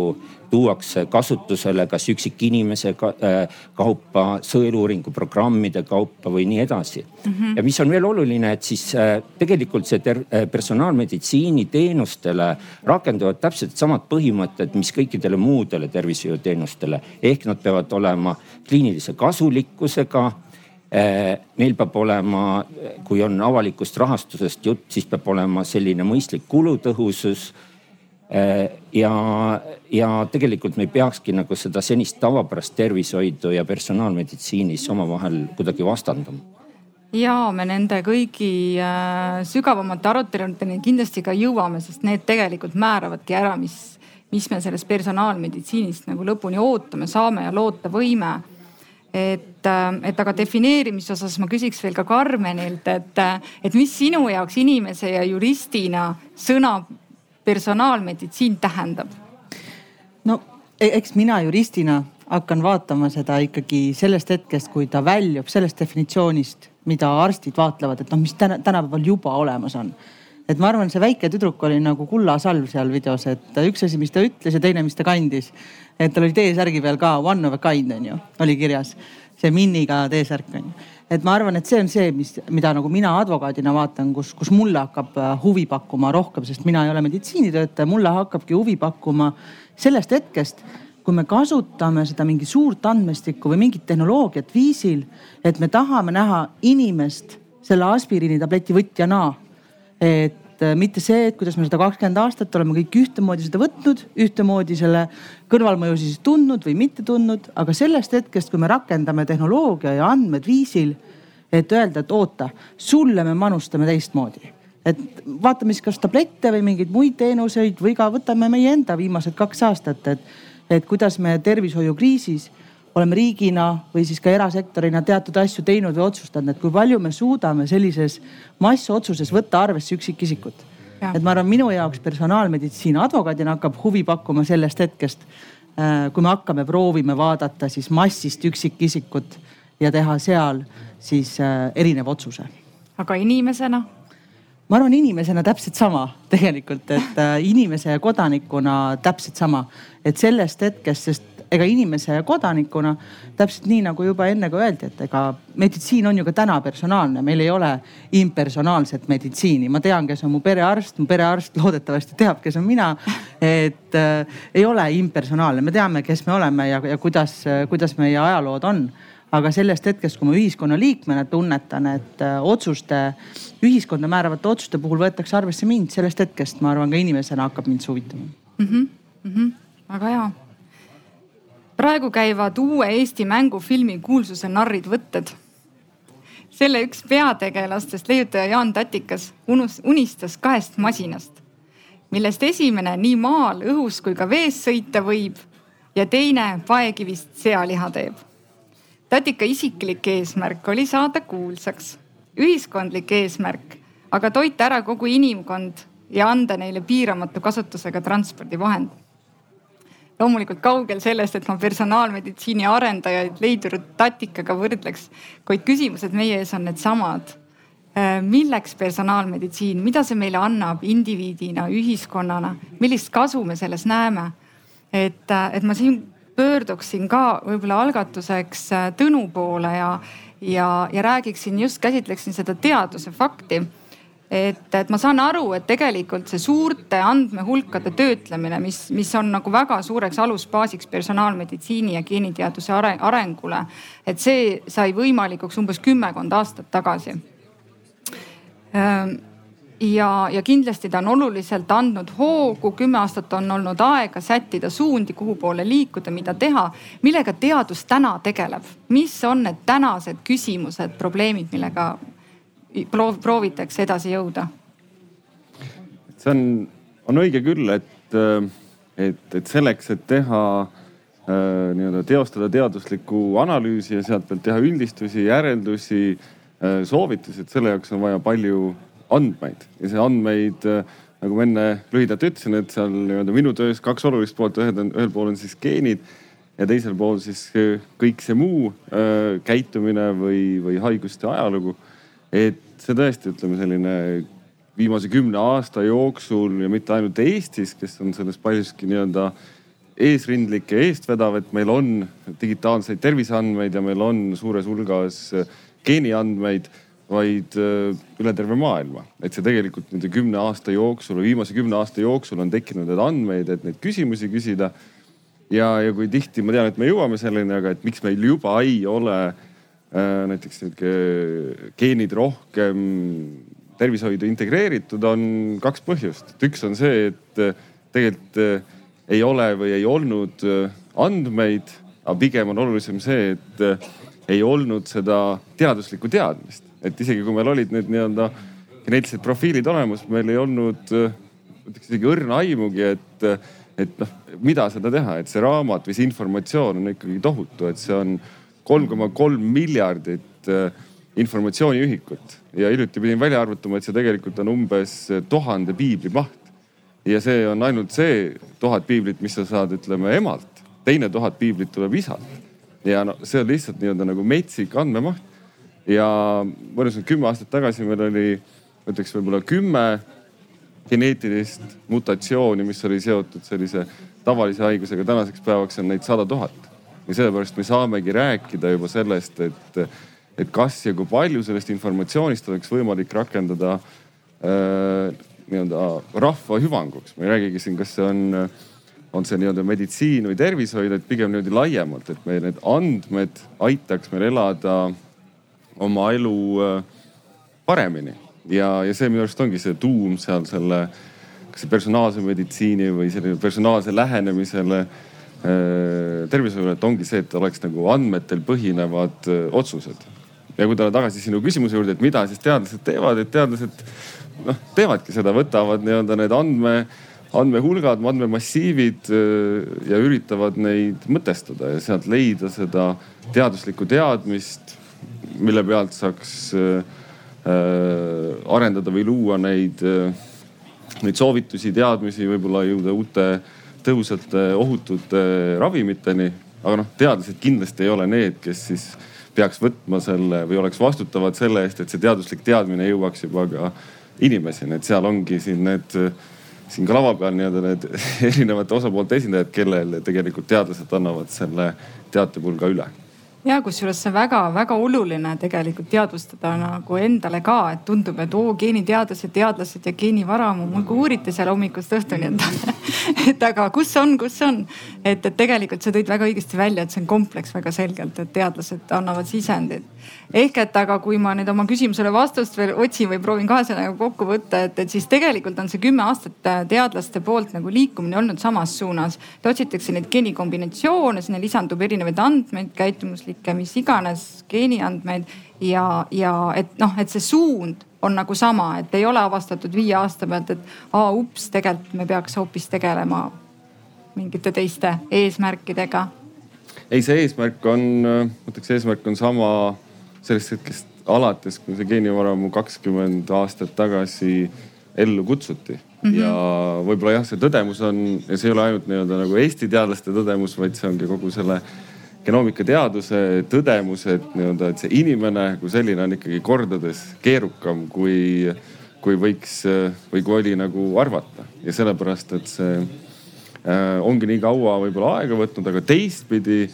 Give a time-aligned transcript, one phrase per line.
[0.52, 7.32] tuuakse kasutusele, kas üksikinimese eh, kaupa, sõeluuringu programmide kaupa või nii edasi mm.
[7.32, 7.56] -hmm.
[7.56, 10.18] ja mis on veel oluline, et siis eh, tegelikult see
[10.52, 12.52] personaalmeditsiini teenustele
[12.84, 17.00] rakenduvad täpselt samad põhimõtted, mis kõikidele muudele tervishoiuteenustele.
[17.22, 18.36] ehk nad peavad olema
[18.68, 20.30] kliinilise kasulikkusega
[20.92, 22.62] Eh, neil peab olema,
[23.04, 27.46] kui on avalikust rahastusest jutt, siis peab olema selline mõistlik kulutõhusus.
[28.28, 29.12] Eh, ja,
[29.92, 36.60] ja tegelikult me ei peakski nagu seda senist tavapärast tervishoidu ja personaalmeditsiinis omavahel kuidagi vastandama
[37.12, 43.52] ja me nende kõigi äh, sügavamate aruteludeni kindlasti ka jõuame, sest need tegelikult määravadki ära,
[43.60, 43.98] mis,
[44.32, 48.38] mis me sellest personaalmeditsiinist nagu lõpuni ootame, saame ja loota võime
[49.12, 53.92] et, äh, et aga defineerimise osas ma küsiks veel ka Karmenilt, et, äh, et mis
[53.92, 56.78] sinu jaoks inimese ja juristina sõna
[57.44, 59.12] personaalmeditsiin tähendab?
[60.24, 60.40] no
[60.80, 62.02] e-, eks mina juristina
[62.32, 68.10] hakkan vaatama seda ikkagi sellest hetkest, kui ta väljub sellest definitsioonist, mida arstid vaatlevad, et
[68.10, 69.92] noh, mis täna, tänapäeval juba olemas on
[70.48, 74.10] et ma arvan, see väike tüdruk oli nagu kullasalv seal videos, et üks asi, mis
[74.12, 75.52] ta ütles ja teine, mis ta kandis
[75.98, 78.96] et tal oli T-särgi peal ka one of a kind on ju, oli kirjas.
[79.36, 80.72] see Minniga T-särk on ju.
[81.10, 84.50] et ma arvan, et see on see, mis, mida nagu mina advokaadina vaatan, kus, kus
[84.50, 89.32] mulle hakkab äh, huvi pakkuma rohkem, sest mina ei ole meditsiinitöötaja, mulle hakkabki huvi pakkuma
[89.76, 90.64] sellest hetkest
[91.02, 95.02] kui me kasutame seda mingi suurt andmestikku või mingit tehnoloogiat viisil,
[95.44, 99.34] et me tahame näha inimest selle aspiriinitableti võtjana.
[100.00, 103.60] et et äh, mitte see, et kuidas me seda kakskümmend aastat oleme kõik ühtemoodi seda
[103.62, 105.06] võtnud, ühtemoodi selle
[105.52, 110.46] kõrvalmõju siis tundnud või mitte tundnud, aga sellest hetkest, kui me rakendame tehnoloogia ja andmed
[110.46, 110.94] viisil,
[111.52, 114.52] et öelda, et oota, sulle me manustame teistmoodi.
[114.86, 114.98] Et
[115.42, 119.62] vaatame siis kas tablette või mingeid muid teenuseid või ka võtame meie enda viimased kaks
[119.68, 120.32] aastat, et,
[120.68, 122.50] et kuidas me tervishoiukriisis
[122.94, 127.12] oleme riigina või siis ka erasektorina teatud asju teinud või otsustanud, et kui palju me
[127.14, 128.18] suudame sellises
[128.62, 130.68] massotsuses võtta arvesse üksikisikut.
[131.14, 135.24] et ma arvan, minu jaoks personaalmeditsiin advokaadina hakkab huvi pakkuma sellest hetkest,
[135.78, 139.38] äh, kui me hakkame, proovime vaadata siis massist üksikisikut
[139.80, 140.62] ja teha seal
[141.00, 142.44] siis äh, erineva otsuse.
[142.98, 143.82] aga inimesena?
[144.68, 149.66] ma arvan, inimesena täpselt sama tegelikult, et äh, inimese ja kodanikuna täpselt sama,
[150.04, 152.94] et sellest hetkest, sest ega inimese ja kodanikuna
[153.36, 155.22] täpselt nii nagu juba enne ka öeldi, et ega
[155.60, 157.70] meditsiin on ju ka täna personaalne, meil ei ole
[158.18, 159.68] impersonaalset meditsiini.
[159.68, 162.96] ma tean, kes on mu perearst, mu perearst loodetavasti teab, kes on mina.
[163.40, 168.18] et äh, ei ole impersonaalne, me teame, kes me oleme ja, ja kuidas, kuidas meie
[168.18, 168.86] ajalood on
[169.32, 173.00] aga sellest hetkest, kui ma ühiskonna liikmena tunnetan, et äh, otsuste,
[173.64, 177.84] ühiskonda määravate otsuste puhul võetakse arvesse mind, sellest hetkest ma arvan ka inimesena hakkab mind
[177.84, 178.66] see huvitama mm.
[178.66, 178.88] -hmm.
[179.24, 179.52] Mm -hmm.
[179.88, 180.30] väga hea
[181.82, 185.32] praegu käivad uue Eesti mängufilmi Kuulsuse narrid võtted.
[186.50, 189.32] selle üks peategelastest, leiutaja Jaan Tatikas
[189.84, 191.42] unistas kahest masinast.
[192.10, 195.36] millest esimene nii maal, õhus kui ka vees sõita võib
[195.96, 198.14] ja teine paekivist sealiha teeb.
[199.08, 201.98] tatika isiklik eesmärk oli saada kuulsaks,
[202.38, 208.90] ühiskondlik eesmärk aga toita ära kogu inimkond ja anda neile piiramatu kasutusega transpordivahend.
[210.20, 215.08] Loomulikult kaugel sellest, et ma personaalmeditsiini arendajaid leidunud tatikaga võrdleks,
[215.48, 217.34] kuid küsimused meie ees on needsamad.
[217.92, 224.30] Äh, milleks personaalmeditsiin, mida see meile annab indiviidina, ühiskonnana, millist kasu me selles näeme?
[224.92, 226.02] et, äh, et ma siin
[226.36, 229.92] pöörduksin ka võib-olla algatuseks äh, Tõnu poole ja,
[230.40, 233.62] ja, ja räägiksin just, käsitleksin seda teaduse fakti
[234.32, 239.52] et, et ma saan aru, et tegelikult see suurte andmehulkade töötlemine, mis, mis on nagu
[239.52, 243.60] väga suureks alusbaasiks personaalmeditsiini ja geeniteaduse arengule,
[244.06, 247.12] et see sai võimalikuks umbes kümmekond aastat tagasi
[248.72, 249.12] ehm,
[249.82, 255.12] ja, ja kindlasti ta on oluliselt andnud hoogu, kümme aastat on olnud aega sättida suundi,
[255.12, 256.70] kuhu poole liikuda, mida teha.
[257.02, 261.98] millega teadus täna tegeleb, mis on need tänased küsimused, probleemid, millega
[262.90, 264.48] proov, proovitakse edasi jõuda?
[266.22, 266.44] see on,
[267.10, 268.14] on õige küll, et,
[269.00, 275.26] et, et selleks, et teha äh, nii-öelda teostada teaduslikku analüüsi ja sealt pealt teha üldistusi,
[275.26, 276.02] järeldusi,
[276.62, 278.72] äh, soovitusi, et selle jaoks on vaja palju
[279.12, 280.84] andmeid ja see andmeid äh,
[281.22, 284.90] nagu ma enne lühidalt ütlesin, et seal nii-öelda minu töös kaks olulist poolt, ühed on,
[284.94, 286.02] ühel pool on siis geenid
[286.58, 287.48] ja teisel pool siis
[288.00, 291.74] kõik see muu äh, käitumine või, või haiguste ajalugu
[292.32, 293.96] et see tõesti, ütleme selline
[294.78, 299.28] viimase kümne aasta jooksul ja mitte ainult Eestis, kes on selles paljuski nii-öelda
[300.02, 301.90] eesrindlik ja eestvedav, et meil on
[302.40, 305.20] digitaalseid terviseandmeid ja meil on suures hulgas
[305.84, 306.70] geeniandmeid,
[307.12, 309.04] vaid äh, üle terve maailma.
[309.20, 313.50] et see tegelikult nende kümne aasta jooksul viimase kümne aasta jooksul on tekkinud need andmeid,
[313.52, 314.70] et neid küsimusi küsida.
[315.52, 318.56] ja, ja kui tihti ma tean, et me jõuame selleni, aga et miks meil juba
[318.64, 319.51] ei ole äh, Äh,
[319.92, 320.78] näiteks need
[321.76, 322.78] geenid rohkem
[323.80, 325.24] tervishoidu integreeritud, on
[325.62, 326.36] kaks põhjust.
[326.44, 327.56] üks on see, et äh,
[327.92, 328.78] tegelikult äh,
[329.12, 330.44] ei ole või ei olnud
[331.02, 331.72] andmeid,
[332.04, 336.64] aga pigem on olulisem see, et ei olnud seda teaduslikku teadmist.
[336.82, 338.30] et isegi kui meil olid need nii-öelda
[338.86, 343.26] geneetilised profiilid olemas, meil ei olnud, ütleks isegi õrna aimugi, et,
[343.78, 347.78] et noh, mida seda teha, et see raamat või see informatsioon on ikkagi tohutu, et
[347.78, 348.16] see on
[348.64, 350.72] kolm koma kolm miljardit äh,
[351.16, 354.94] informatsiooniühikut ja hiljuti pidin välja arvutama, et see tegelikult on umbes
[355.28, 356.38] tuhande piibli maht.
[357.04, 361.72] ja see on ainult see tuhat piiblit, mis sa saad, ütleme emalt, teine tuhat piiblit
[361.72, 362.24] tuleb isalt.
[362.84, 365.20] ja no see on lihtsalt nii-öelda nagu metsik andmemaht.
[365.86, 366.06] ja
[366.44, 368.26] ma arvan, et kümme aastat tagasi meil oli,
[368.88, 369.86] ütleks võib-olla kümme
[370.88, 373.86] geneetilist mutatsiooni, mis oli seotud sellise
[374.24, 375.04] tavalise haigusega.
[375.04, 376.71] tänaseks päevaks on neid sada tuhat
[377.06, 379.78] ja sellepärast me saamegi rääkida juba sellest, et,
[380.38, 385.14] et kas ja kui palju sellest informatsioonist oleks võimalik rakendada äh,
[385.50, 385.82] nii-öelda
[386.22, 387.16] rahva hüvanguks.
[387.16, 388.22] ma ei räägigi siin, kas see on,
[389.12, 394.12] on see nii-öelda meditsiin või tervishoid, et pigem niimoodi laiemalt, et meil need andmed aitaks
[394.14, 394.76] meil elada
[395.82, 396.76] oma elu äh,
[397.66, 398.14] paremini
[398.48, 400.84] ja, ja see minu arust ongi see tuum seal selle,
[401.50, 405.11] kas see personaalse meditsiini või selline personaalse lähenemisele Äh,
[405.42, 410.08] tervishoiule, et ongi see, et oleks nagu andmetel põhinevad äh, otsused.
[410.56, 413.82] ja kui tulla tagasi sinu küsimuse juurde, et mida siis teadlased teevad, et teadlased
[414.46, 416.74] noh, teevadki seda, võtavad nii-öelda need andme,
[417.32, 422.92] andmehulgad, andmemassiivid äh, ja üritavad neid mõtestada ja sealt leida seda
[423.34, 424.76] teaduslikku teadmist,
[425.40, 426.52] mille pealt saaks
[427.42, 429.80] arendada või luua neid,
[431.02, 433.24] neid soovitusi, teadmisi, võib-olla jõuda uute
[433.84, 435.22] tõhusate, ohutute
[435.60, 436.30] ravimiteni.
[436.62, 438.84] aga noh, teadlased kindlasti ei ole need, kes siis
[439.34, 443.72] peaks võtma selle või oleks vastutavad selle eest, et see teaduslik teadmine jõuaks juba ka
[444.22, 445.96] inimeseni, et seal ongi siin need,
[446.70, 447.88] siin ka lava peal nii-öelda need
[448.30, 451.72] erinevate osapoolte esindajad, kellele tegelikult teadlased annavad selle
[452.14, 452.90] teatepulga üle
[453.44, 459.32] ja kusjuures see väga-väga oluline tegelikult teadvustada nagu endale ka, et tundub, et oo geeniteadlased,
[459.34, 462.76] teadlased ja geenivaramu muudkui uurite seal hommikust õhtuni, et
[463.32, 464.60] et aga kus on, kus on.
[465.04, 468.30] et, et tegelikult sa tõid väga õigesti välja, et see on kompleks väga selgelt, et
[468.32, 469.90] teadlased annavad sisendit.
[470.32, 473.88] ehk et aga kui ma nüüd oma küsimusele vastust veel otsin või proovin ka selle
[473.88, 477.74] nagu kokku võtta, et, et siis tegelikult on see kümme aastat äh, teadlaste poolt nagu
[477.74, 479.18] liikumine olnud samas suunas.
[479.44, 485.24] otsitakse neid geenikombinatsioone, sinna lisandub erinevaid andmeid, käitumusliike geneetlikke, mis iganes geeniandmeid
[485.60, 489.94] ja, ja et noh, et see suund on nagu sama, et ei ole avastatud viie
[489.94, 490.58] aasta pealt, et
[490.92, 493.30] aa ups, tegelikult me peaks hoopis tegelema
[494.14, 496.08] mingite teiste eesmärkidega.
[496.90, 499.76] ei, see eesmärk on, ma ütleks, eesmärk on sama
[500.22, 504.50] sellest hetkest alates, kui see geenivaramu kakskümmend aastat tagasi
[504.96, 506.10] ellu kutsuti mm.
[506.10, 506.18] -hmm.
[506.18, 506.34] ja
[506.84, 510.58] võib-olla jah, see tõdemus on ja see ei ole ainult nii-öelda nagu Eesti teadlaste tõdemus,
[510.58, 511.62] vaid see ongi kogu selle
[512.26, 518.52] genoomikateaduse tõdemus, et nii-öelda, et see inimene kui selline on ikkagi kordades keerukam kui,
[519.02, 519.62] kui võiks
[520.12, 521.46] või kui oli nagu arvata.
[521.64, 526.64] Ja sellepärast, et see äh, ongi nii kaua võib-olla aega võtnud, aga teistpidi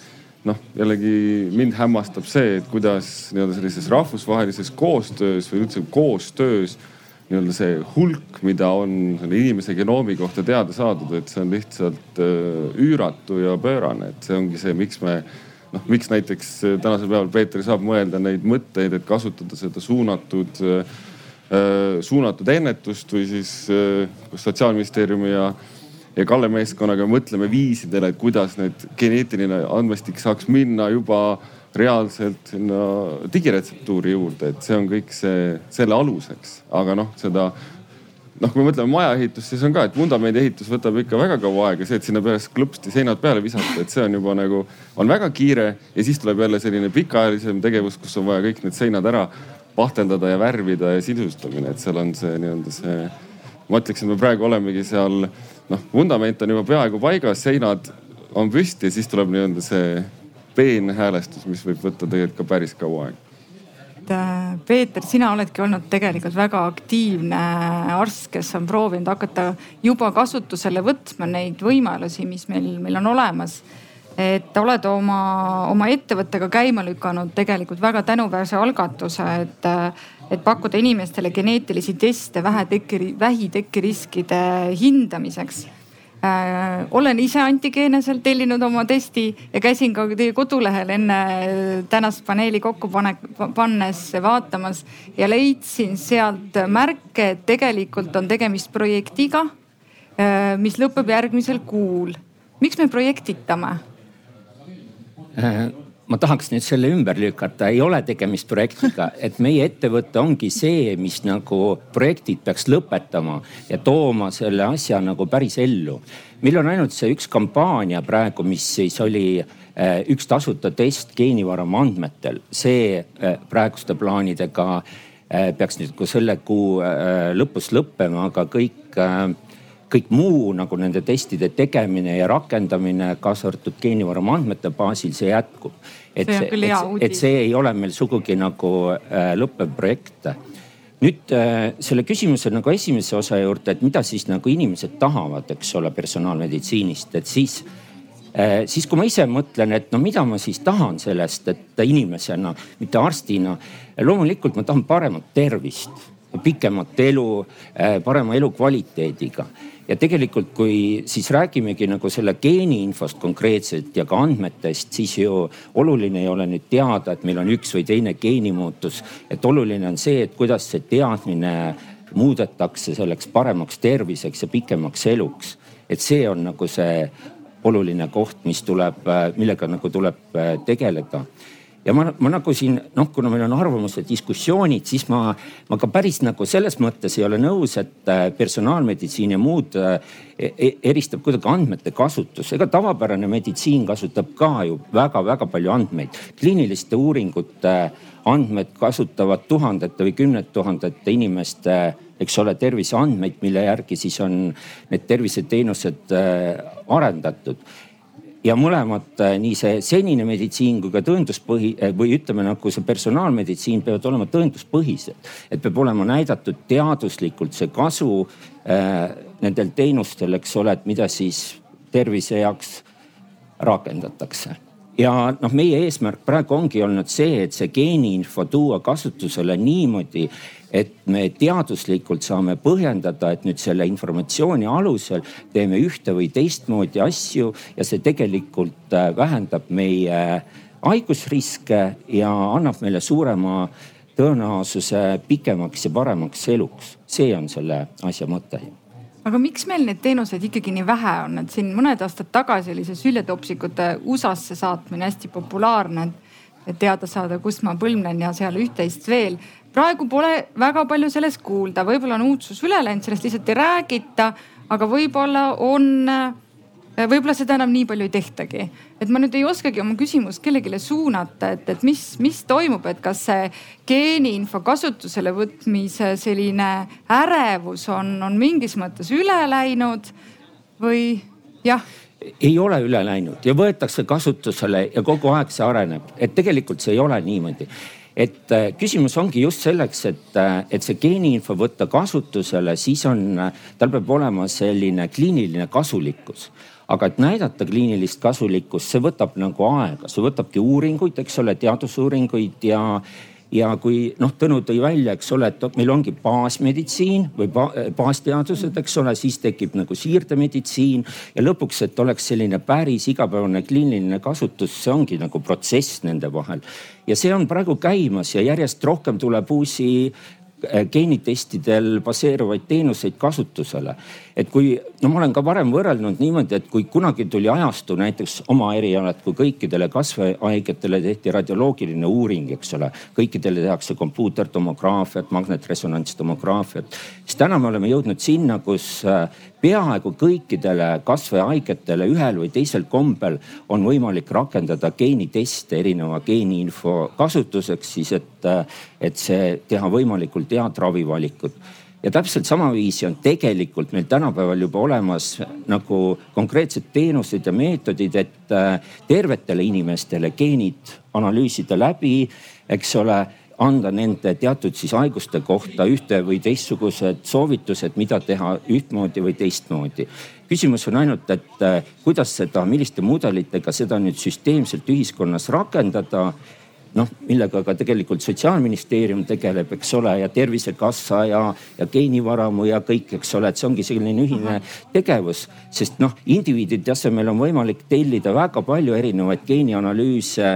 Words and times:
noh, 0.48 0.60
jällegi 0.76 1.48
mind 1.56 1.76
hämmastab 1.78 2.28
see, 2.28 2.58
et 2.60 2.68
kuidas 2.70 3.30
nii-öelda 3.34 3.56
sellises 3.58 3.88
rahvusvahelises 3.92 4.70
koostöös 4.76 5.48
või 5.52 5.64
üldse 5.64 5.82
koostöös 5.92 6.78
nii-öelda 7.28 7.52
see 7.52 7.74
hulk, 7.94 8.40
mida 8.46 8.70
on 8.72 9.18
selle 9.20 9.36
inimese 9.36 9.74
genoomi 9.76 10.16
kohta 10.16 10.42
teada 10.46 10.72
saadud, 10.72 11.12
et 11.18 11.28
see 11.28 11.42
on 11.42 11.52
lihtsalt 11.52 12.20
äh, 12.24 12.78
üüratu 12.80 13.42
ja 13.42 13.58
pöörane, 13.60 14.14
et 14.14 14.28
see 14.28 14.36
ongi 14.38 14.60
see, 14.60 14.72
miks 14.76 15.02
me 15.04 15.18
noh, 15.74 15.84
miks 15.92 16.08
näiteks 16.08 16.52
äh, 16.64 16.78
tänasel 16.80 17.10
päeval 17.10 17.28
Peeter 17.34 17.64
saab 17.66 17.84
mõelda 17.84 18.20
neid 18.22 18.46
mõtteid, 18.48 18.96
et 18.96 19.04
kasutada 19.08 19.58
seda 19.60 19.82
suunatud, 19.84 20.62
äh, 20.64 20.96
suunatud 22.04 22.48
ennetust 22.52 23.12
või 23.12 23.26
siis 23.28 23.52
koos 24.28 24.42
sotsiaalministeeriumi 24.48 25.30
ja, 25.30 25.46
ja 26.16 26.26
Kalle 26.28 26.48
meeskonnaga 26.52 27.04
mõtleme 27.08 27.48
viisidele, 27.52 28.10
et 28.12 28.20
kuidas 28.20 28.56
need 28.60 28.88
geneetiline 29.00 29.62
andmestik 29.68 30.20
saaks 30.20 30.48
minna 30.52 30.88
juba 30.92 31.38
reaalselt 31.76 32.52
sinna 32.52 32.78
digiretseptuuri 33.32 34.14
juurde, 34.14 34.52
et 34.52 34.62
see 34.64 34.76
on 34.76 34.86
kõik 34.90 35.12
see, 35.14 35.58
selle 35.74 35.96
aluseks. 35.96 36.62
aga 36.74 36.96
noh, 36.96 37.10
seda 37.20 37.50
noh, 38.38 38.52
kui 38.52 38.62
me 38.62 38.68
mõtleme 38.70 38.90
majaehitust, 38.92 39.52
siis 39.52 39.62
on 39.66 39.74
ka, 39.74 39.84
et 39.88 39.96
vundamendi 39.98 40.40
ehitus 40.40 40.70
võtab 40.70 40.98
ikka 41.02 41.18
väga 41.20 41.38
kaua 41.42 41.72
aega, 41.72 41.86
see, 41.88 41.98
et 41.98 42.06
sinna 42.06 42.22
pärast 42.24 42.52
klõpsti 42.54 42.92
seinad 42.94 43.20
peale 43.22 43.42
visata, 43.44 43.82
et 43.82 43.92
see 43.92 44.04
on 44.04 44.18
juba 44.18 44.34
nagu, 44.38 44.64
on 44.96 45.10
väga 45.10 45.30
kiire 45.34 45.68
ja 45.94 46.06
siis 46.06 46.20
tuleb 46.22 46.44
jälle 46.44 46.60
selline 46.62 46.90
pikaajalisem 46.94 47.62
tegevus, 47.64 47.98
kus 48.00 48.16
on 48.20 48.28
vaja 48.30 48.44
kõik 48.46 48.62
need 48.64 48.76
seinad 48.78 49.06
ära 49.10 49.26
pahteldada 49.78 50.32
ja 50.32 50.40
värvida 50.40 50.96
ja 50.96 51.04
sisustamine, 51.04 51.72
et 51.72 51.82
seal 51.82 51.98
on 52.00 52.14
see 52.18 52.34
nii-öelda 52.42 52.74
see. 52.74 52.98
ma 53.68 53.82
ütleks, 53.82 54.02
et 54.02 54.08
me 54.08 54.16
praegu 54.16 54.46
olemegi 54.48 54.84
seal, 54.86 55.26
noh, 55.68 55.88
vundament 55.92 56.42
on 56.42 56.54
juba 56.54 56.64
peaaegu 56.66 57.00
paigas, 57.02 57.42
seinad 57.44 57.90
on 58.38 58.50
püsti 58.52 58.90
siis 58.92 59.08
tuleb 59.10 59.30
nii-öelda 59.34 59.64
see 59.64 59.98
peenhäälestus, 60.58 61.46
mis 61.46 61.64
võib 61.66 61.80
võtta 61.84 62.06
tegelikult 62.06 62.42
ka 62.42 62.50
päris 62.54 62.74
kaua 62.78 63.08
aega. 63.08 63.24
Äh, 64.08 64.54
Peeter, 64.66 65.04
sina 65.04 65.32
oledki 65.34 65.62
olnud 65.62 65.90
tegelikult 65.92 66.36
väga 66.36 66.64
aktiivne 66.70 67.40
arst, 67.98 68.30
kes 68.32 68.54
on 68.56 68.66
proovinud 68.66 69.10
hakata 69.10 69.50
juba 69.84 70.08
kasutusele 70.16 70.82
võtma 70.84 71.28
neid 71.28 71.60
võimalusi, 71.62 72.24
mis 72.26 72.48
meil, 72.48 72.72
meil 72.82 72.96
on 73.02 73.12
olemas 73.12 73.60
et 74.18 74.56
oled 74.58 74.86
oma, 74.90 75.18
oma 75.70 75.86
ettevõttega 75.94 76.48
käima 76.50 76.82
lükanud 76.82 77.30
tegelikult 77.36 77.78
väga 77.82 78.02
tänuväärse 78.02 78.56
algatuse, 78.58 79.26
et, 79.44 79.68
et 80.30 80.42
pakkuda 80.44 80.80
inimestele 80.80 81.30
geneetilisi 81.30 81.94
teste 81.94 82.42
vähetekke, 82.42 82.98
vähitekkeriskide 83.20 84.40
hindamiseks 84.80 85.66
äh,. 86.24 86.86
olen 86.90 87.18
ise 87.20 87.40
antigeeneselt 87.40 88.22
tellinud 88.22 88.62
oma 88.62 88.84
testi 88.84 89.30
ja 89.52 89.60
käisin 89.60 89.94
ka 89.94 90.06
teie 90.16 90.32
kodulehel 90.32 90.90
enne 90.90 91.18
tänast 91.90 92.24
paneeli 92.26 92.60
kokku 92.60 92.88
pane, 92.88 93.16
pannes 93.54 94.12
vaatamas 94.22 94.84
ja 95.16 95.28
leidsin 95.30 95.96
sealt 95.96 96.58
märke, 96.66 97.30
et 97.30 97.46
tegelikult 97.46 98.16
on 98.16 98.28
tegemist 98.28 98.72
projektiga, 98.72 99.46
äh, 100.18 100.54
mis 100.58 100.78
lõpeb 100.78 101.10
järgmisel 101.14 101.60
kuul. 101.66 102.14
miks 102.60 102.78
me 102.78 102.88
projektitame 102.88 103.76
äh,? 105.38 105.87
Ma 106.08 106.16
tahaks 106.20 106.48
nüüd 106.52 106.64
selle 106.64 106.88
ümber 106.92 107.18
lükata, 107.20 107.68
ei 107.68 107.80
ole 107.84 108.00
tegemist 108.06 108.48
projektiga, 108.48 109.10
et 109.26 109.38
meie 109.44 109.66
ettevõte 109.68 110.20
ongi 110.20 110.50
see, 110.52 110.94
mis 111.00 111.20
nagu 111.26 111.76
projektid 111.94 112.40
peaks 112.46 112.68
lõpetama 112.70 113.40
ja 113.68 113.80
tooma 113.84 114.30
selle 114.34 114.64
asja 114.70 115.02
nagu 115.04 115.28
päris 115.28 115.58
ellu. 115.60 115.98
meil 116.42 116.60
on 116.60 116.70
ainult 116.70 116.94
see 116.94 117.10
üks 117.12 117.28
kampaania 117.28 118.00
praegu, 118.06 118.44
mis 118.46 118.64
siis 118.78 118.96
oli 119.04 119.40
äh, 119.42 120.00
üks 120.08 120.26
tasuta 120.30 120.70
test 120.70 121.12
geenivaramu 121.18 121.82
andmetel, 121.82 122.40
see 122.50 123.02
äh, 123.02 123.36
praeguste 123.50 123.98
plaanidega 123.98 124.68
äh, 124.78 125.52
peaks 125.58 125.80
nüüd 125.82 125.92
ka 125.98 126.08
selle 126.08 126.38
kuu 126.40 126.80
lõpus 127.36 127.72
lõppema, 127.74 128.30
aga 128.30 128.46
kõik 128.48 128.96
kõik 129.92 130.10
muu 130.12 130.52
nagu 130.56 130.76
nende 130.80 131.02
testide 131.06 131.50
tegemine 131.56 132.18
ja 132.18 132.28
rakendamine, 132.30 133.14
kaasa 133.22 133.48
arvatud 133.50 133.78
geenivaramu 133.80 134.34
andmete 134.36 134.70
baasil, 134.76 135.14
see 135.16 135.30
jätkub. 135.30 135.72
et 136.14 136.28
see, 136.28 136.48
et, 136.52 137.02
et 137.08 137.16
see 137.16 137.42
ei 137.46 137.54
ole 137.54 137.72
meil 137.72 137.92
sugugi 137.94 138.36
nagu 138.36 138.72
äh, 138.92 139.32
lõppev 139.38 139.74
projekt. 139.76 140.28
nüüd 141.00 141.32
äh, 141.32 141.74
selle 141.80 142.02
küsimuse 142.02 142.50
nagu 142.50 142.70
esimese 142.70 143.16
osa 143.16 143.38
juurde, 143.38 143.72
et 143.72 143.82
mida 143.82 144.02
siis 144.02 144.26
nagu 144.28 144.50
inimesed 144.50 144.98
tahavad, 144.98 145.50
eks 145.54 145.74
ole, 145.78 145.92
personaalmeditsiinist, 145.94 147.14
et 147.14 147.26
siis 147.26 147.62
äh, 148.34 148.66
siis 148.66 148.86
kui 148.86 148.98
ma 148.98 149.06
ise 149.08 149.24
mõtlen, 149.30 149.72
et 149.72 149.92
no 149.92 150.02
mida 150.02 150.24
ma 150.26 150.38
siis 150.42 150.60
tahan 150.66 150.98
sellest, 151.00 151.48
et 151.48 151.84
inimesena, 151.84 152.54
mitte 152.80 152.98
arstina. 152.98 153.56
loomulikult 154.02 154.56
ma 154.56 154.62
tahan 154.62 154.84
paremat 154.84 155.32
tervist, 155.34 156.12
pikemat 156.42 157.00
elu, 157.00 157.46
äh, 157.72 158.02
parema 158.04 158.34
elukvaliteediga 158.36 159.46
ja 159.88 159.96
tegelikult, 159.96 160.52
kui 160.54 161.02
siis 161.08 161.30
räägimegi 161.32 161.88
nagu 161.88 162.10
selle 162.12 162.34
geeniinfost 162.42 163.18
konkreetselt 163.22 163.96
ja 163.96 164.04
ka 164.08 164.20
andmetest, 164.26 164.92
siis 164.92 165.16
ju 165.18 165.46
oluline 165.80 166.22
ei 166.22 166.28
ole 166.28 166.46
nüüd 166.50 166.68
teada, 166.70 167.14
et 167.14 167.24
meil 167.24 167.40
on 167.40 167.52
üks 167.56 167.72
või 167.76 167.86
teine 167.88 168.14
geenimuutus. 168.14 169.02
et 169.30 169.44
oluline 169.44 169.88
on 169.88 169.96
see, 169.96 170.22
et 170.22 170.36
kuidas 170.36 170.70
see 170.70 170.80
teadmine 170.80 171.74
muudetakse 172.14 172.94
selleks 172.94 173.28
paremaks 173.32 173.78
terviseks 173.78 174.42
ja 174.42 174.48
pikemaks 174.48 175.06
eluks. 175.06 175.58
et 175.88 176.00
see 176.00 176.28
on 176.28 176.44
nagu 176.44 176.66
see 176.68 177.10
oluline 177.64 178.08
koht, 178.08 178.44
mis 178.44 178.62
tuleb, 178.62 179.08
millega 179.36 179.66
nagu 179.66 179.90
tuleb 179.90 180.36
tegeleda 180.66 181.24
ja 181.88 181.94
ma, 181.96 182.04
ma 182.20 182.30
nagu 182.32 182.52
siin 182.52 182.76
noh, 182.96 183.08
kuna 183.14 183.30
meil 183.32 183.46
on 183.46 183.54
arvamuste 183.56 184.02
diskussioonid, 184.06 184.84
siis 184.88 185.06
ma, 185.08 185.32
ma 185.70 185.78
ka 185.80 185.88
päris 185.92 186.20
nagu 186.26 186.46
selles 186.48 186.76
mõttes 186.84 187.16
ei 187.16 187.24
ole 187.24 187.38
nõus, 187.40 187.78
et 187.80 188.10
äh, 188.12 188.26
personaalmeditsiin 188.36 189.32
ja 189.32 189.40
muud 189.40 189.78
äh, 189.80 189.96
e, 190.36 190.74
eristab 190.92 191.24
kuidagi 191.24 191.48
andmete 191.48 191.94
kasutus. 191.96 192.52
ega 192.52 192.68
tavapärane 192.68 193.30
meditsiin 193.30 193.86
kasutab 193.88 194.34
ka 194.36 194.52
ju 194.68 194.76
väga-väga 194.92 195.48
palju 195.48 195.72
andmeid. 195.72 196.20
kliiniliste 196.40 196.96
uuringute 196.96 197.76
andmed 198.28 198.76
kasutavad 198.78 199.48
tuhandete 199.48 200.04
või 200.04 200.12
kümnete 200.12 200.52
tuhandete 200.52 201.10
inimeste 201.10 201.78
eks 202.20 202.38
ole, 202.42 202.54
terviseandmeid, 202.58 203.38
mille 203.42 203.62
järgi 203.64 203.96
siis 203.96 204.16
on 204.20 204.40
need 204.90 205.04
terviseteenused 205.08 206.12
äh, 206.12 206.58
arendatud 206.88 207.62
ja 208.44 208.56
mõlemad, 208.58 209.08
äh, 209.20 209.36
nii 209.40 209.54
see 209.58 209.80
senine 209.84 210.26
meditsiin 210.28 210.80
kui 210.82 210.92
ka 210.94 211.02
tõenduspõhi 211.06 211.72
äh, 211.76 211.94
või 211.96 212.14
ütleme 212.18 212.44
nagu 212.46 212.72
see 212.74 212.86
personaalmeditsiin 212.86 213.82
peavad 213.86 214.06
olema 214.10 214.28
tõenduspõhised. 214.30 215.16
et 215.50 215.62
peab 215.62 215.78
olema 215.78 216.04
näidatud 216.04 216.64
teaduslikult 216.68 217.52
see 217.52 217.72
kasu 217.74 218.28
äh, 218.68 219.10
nendel 219.40 219.74
teenustel, 219.74 220.34
eks 220.34 220.56
ole, 220.56 220.72
et 220.72 220.86
mida 220.86 221.08
siis 221.08 221.58
tervise 221.92 222.38
heaks 222.38 222.82
rakendatakse 223.58 224.67
ja 224.98 225.12
noh, 225.40 225.54
meie 225.54 225.82
eesmärk 225.86 226.24
praegu 226.26 226.56
ongi 226.56 226.82
olnud 226.84 227.10
see, 227.10 227.42
et 227.44 227.56
see 227.56 227.70
geeniinfo 227.74 228.46
tuua 228.50 228.80
kasutusele 228.84 229.56
niimoodi, 229.60 230.26
et 230.74 230.94
me 231.08 231.28
teaduslikult 231.32 232.26
saame 232.26 232.58
põhjendada, 232.60 233.32
et 233.32 233.46
nüüd 233.48 233.60
selle 233.62 233.86
informatsiooni 233.88 234.68
alusel 234.68 235.22
teeme 235.54 235.80
ühte 235.80 236.12
või 236.16 236.28
teistmoodi 236.34 237.02
asju 237.04 237.52
ja 237.76 237.86
see 237.86 238.02
tegelikult 238.04 238.96
äh, 238.96 239.12
vähendab 239.16 239.70
meie 239.70 240.42
haigusriske 240.82 241.80
ja 242.14 242.32
annab 242.54 242.82
meile 242.84 243.00
suurema 243.02 243.64
tõenäosuse 244.18 245.22
pikemaks 245.28 245.86
ja 245.86 245.94
paremaks 245.94 246.48
eluks. 246.50 246.96
see 247.06 247.32
on 247.36 247.48
selle 247.48 247.86
asja 248.02 248.26
mõte 248.26 248.60
aga 249.28 249.40
miks 249.40 249.66
meil 249.68 249.84
neid 249.86 250.00
teenuseid 250.04 250.44
ikkagi 250.48 250.72
nii 250.74 250.86
vähe 250.88 251.14
on, 251.26 251.42
et 251.42 251.52
siin 251.52 251.70
mõned 251.76 252.00
aastad 252.04 252.30
tagasi 252.32 252.72
oli 252.72 252.86
see 252.86 252.96
süljetopsikute 252.98 253.90
USA-sse 254.08 254.56
saatmine 254.58 255.08
hästi 255.08 255.30
populaarne. 255.34 256.08
et 256.68 256.76
teada 256.78 257.06
saada, 257.08 257.38
kust 257.40 257.62
ma 257.64 257.72
põlvnen 257.80 258.18
ja 258.20 258.32
seal 258.36 258.56
üht-teist 258.60 259.08
veel. 259.08 259.38
praegu 259.72 260.08
pole 260.08 260.48
väga 260.58 260.84
palju 260.84 261.10
sellest 261.10 261.42
kuulda, 261.42 261.84
võib-olla 261.84 262.18
on 262.18 262.26
uudsus 262.32 262.62
üle 262.64 262.82
läinud, 262.84 263.04
sellest 263.04 263.24
lihtsalt 263.24 263.48
ei 263.48 263.54
räägita, 263.54 264.32
aga 264.68 264.86
võib-olla 264.86 265.44
on 265.64 266.08
võib-olla 267.06 267.34
seda 267.36 267.54
enam 267.54 267.70
nii 267.70 267.86
palju 267.86 268.06
ei 268.08 268.12
tehtagi. 268.12 268.64
et 269.00 269.08
ma 269.08 269.20
nüüd 269.22 269.34
ei 269.38 269.44
oskagi 269.46 269.80
oma 269.80 269.94
küsimust 269.98 270.42
kellelegi 270.42 270.80
suunata, 270.82 271.52
et, 271.54 271.68
et 271.68 271.84
mis, 271.86 272.02
mis 272.18 272.42
toimub, 272.48 272.86
et 272.86 273.00
kas 273.04 273.22
see 273.28 273.50
geeniinfo 273.86 274.60
kasutusele 274.66 275.32
võtmise 275.36 276.16
selline 276.18 276.88
ärevus 277.20 277.88
on, 277.94 278.16
on 278.22 278.38
mingis 278.38 278.76
mõttes 278.80 279.12
üle 279.14 279.38
läinud 279.46 280.10
või 280.82 281.20
jah? 281.66 281.84
ei 282.18 282.56
ole 282.58 282.80
üle 282.82 283.04
läinud 283.06 283.46
ja 283.46 283.54
võetakse 283.54 284.02
kasutusele 284.04 284.88
ja 284.94 285.04
kogu 285.06 285.30
aeg 285.30 285.54
see 285.54 285.62
areneb, 285.66 286.10
et 286.18 286.34
tegelikult 286.34 286.82
see 286.82 286.96
ei 286.96 287.04
ole 287.04 287.20
niimoodi 287.22 287.68
et 288.18 288.50
äh, 288.50 288.72
küsimus 288.74 289.14
ongi 289.20 289.44
just 289.44 289.62
selleks, 289.62 290.00
et, 290.10 290.32
äh, 290.34 290.64
et 290.74 290.82
see 290.82 290.98
geeniinfo 290.98 291.54
võtta 291.54 291.86
kasutusele, 291.86 292.74
siis 292.74 293.04
on, 293.06 293.38
tal 293.78 293.92
peab 293.92 294.10
olema 294.10 294.48
selline 294.50 295.06
kliiniline 295.14 295.68
kasulikkus 295.70 296.48
aga 296.88 297.08
et 297.10 297.18
näidata 297.20 297.66
kliinilist 297.68 298.20
kasulikkust, 298.22 298.88
see 298.88 299.02
võtab 299.04 299.36
nagu 299.40 299.66
aega, 299.68 300.08
see 300.08 300.24
võtabki 300.24 300.62
uuringuid, 300.62 301.18
eks 301.20 301.42
ole, 301.42 301.58
teadusuuringuid 301.60 302.70
ja 302.70 302.82
ja 303.52 303.70
kui 303.80 304.10
noh, 304.20 304.32
Tõnu 304.36 304.58
tõi 304.66 304.76
välja, 304.82 305.14
eks 305.16 305.30
ole, 305.32 305.48
et 305.48 305.76
meil 305.78 305.88
ongi 305.88 306.12
baasmeditsiin 306.12 307.30
või 307.38 307.48
baasteadused, 307.96 308.76
eks 308.76 308.96
ole, 309.00 309.14
siis 309.16 309.38
tekib 309.40 309.72
nagu 309.78 309.96
siirdemeditsiin 309.96 311.04
ja 311.34 311.44
lõpuks, 311.44 311.80
et 311.86 312.00
oleks 312.04 312.28
selline 312.28 312.60
päris 312.60 313.08
igapäevane 313.08 313.62
kliiniline 313.64 314.20
kasutus, 314.20 314.74
see 314.82 314.92
ongi 314.92 315.16
nagu 315.20 315.40
protsess 315.40 316.02
nende 316.04 316.28
vahel. 316.32 316.60
ja 317.06 317.16
see 317.16 317.32
on 317.34 317.46
praegu 317.48 317.76
käimas 317.80 318.34
ja 318.34 318.44
järjest 318.44 318.84
rohkem 318.84 319.18
tuleb 319.18 319.50
uusi 319.50 320.12
Äh, 320.58 320.88
geenitestidel 320.90 322.00
baseeruvaid 322.02 322.64
teenuseid 322.66 323.14
kasutusele. 323.18 323.94
Et 324.38 324.50
kui, 324.52 324.76
no 325.02 325.10
ma 325.10 325.18
olen 325.18 325.32
ka 325.34 325.42
varem 325.42 325.72
võrrelnud 325.74 326.20
niimoodi, 326.22 326.60
et 326.60 326.68
kui 326.70 326.84
kunagi 326.90 327.26
tuli 327.30 327.48
ajastu 327.50 327.96
näiteks 327.98 328.44
oma 328.52 328.70
erialad, 328.78 329.18
kui 329.24 329.34
kõikidele 329.38 329.88
kasvahaigetele 329.90 331.00
tehti 331.02 331.34
radioloogiline 331.34 332.06
uuring, 332.06 332.52
eks 332.54 332.76
ole. 332.78 332.92
kõikidele 333.16 333.64
tehakse 333.66 333.96
kompuutertomograafiat, 333.98 335.32
magnetresonantstomograafiat. 335.34 336.98
siis 337.24 337.36
täna 337.40 337.58
me 337.58 337.68
oleme 337.72 337.90
jõudnud 337.90 338.22
sinna, 338.22 338.60
kus 338.62 339.02
äh, 339.04 339.26
peaaegu 339.60 340.12
kõikidele 340.18 341.00
kasvahaigetele 341.04 342.06
ühel 342.12 342.38
või 342.44 342.52
teisel 342.54 342.86
kombel 342.90 343.40
on 343.68 343.82
võimalik 343.86 344.30
rakendada 344.30 344.92
geeniteste 344.94 345.80
erineva 345.80 346.20
geeniinfo 346.22 347.10
kasutuseks 347.18 347.92
siis, 347.98 348.12
et, 348.12 348.48
et 349.00 349.18
see 349.18 349.56
teha 349.68 349.90
võimalikult 349.90 350.54
head 350.54 350.78
ravivalikud 350.78 351.58
ja 352.02 352.10
täpselt 352.10 352.46
samaviisi 352.46 353.06
on 353.06 353.16
tegelikult 353.22 353.92
meil 353.92 354.06
tänapäeval 354.08 354.60
juba 354.60 354.78
olemas 354.78 355.38
nagu 355.66 356.18
konkreetsed 356.34 356.92
teenused 356.92 357.46
ja 357.46 357.52
meetodid, 357.52 358.14
et 358.14 358.52
äh, 358.52 358.80
tervetele 359.08 359.62
inimestele 359.62 360.30
geenid 360.30 360.94
analüüsida 361.14 361.78
läbi, 361.78 362.28
eks 362.68 362.96
ole 362.96 363.18
anda 363.58 363.90
nende 363.90 364.34
teatud 364.38 364.76
siis 364.78 364.92
haiguste 364.94 365.40
kohta 365.42 365.86
ühte 365.90 366.20
või 366.26 366.38
teistsugused 366.42 367.24
soovitused, 367.26 367.96
mida 367.98 368.20
teha 368.22 368.54
ühtmoodi 368.70 369.22
või 369.24 369.34
teistmoodi. 369.34 370.06
küsimus 370.48 370.86
on 370.88 370.96
ainult, 370.96 371.30
et 371.30 371.62
äh, 371.62 371.82
kuidas 372.04 372.36
seda, 372.36 372.64
milliste 372.64 373.02
mudelitega 373.02 373.72
seda 373.72 373.98
nüüd 373.98 374.16
süsteemselt 374.16 374.88
ühiskonnas 374.88 375.48
rakendada 375.48 376.32
noh, 376.98 377.10
millega 377.28 377.62
ka 377.64 377.74
tegelikult 377.78 378.24
sotsiaalministeerium 378.24 379.22
tegeleb, 379.28 379.70
eks 379.78 379.94
ole, 379.98 380.16
ja 380.22 380.28
Tervisekassa 380.32 381.22
ja, 381.30 381.42
ja 381.78 381.86
geenivaramu 381.92 382.66
ja 382.68 382.82
kõik, 382.84 383.14
eks 383.20 383.34
ole, 383.38 383.52
et 383.52 383.60
see 383.60 383.68
ongi 383.70 383.86
selline 383.86 384.26
ühine 384.26 384.58
tegevus. 384.92 385.46
sest 385.70 386.02
noh, 386.02 386.16
indiviidi 386.26 386.80
tasemel 386.82 387.30
on 387.30 387.40
võimalik 387.46 387.86
tellida 387.88 388.34
väga 388.34 388.62
palju 388.66 388.98
erinevaid 388.98 389.46
geenianalüüse 389.46 390.52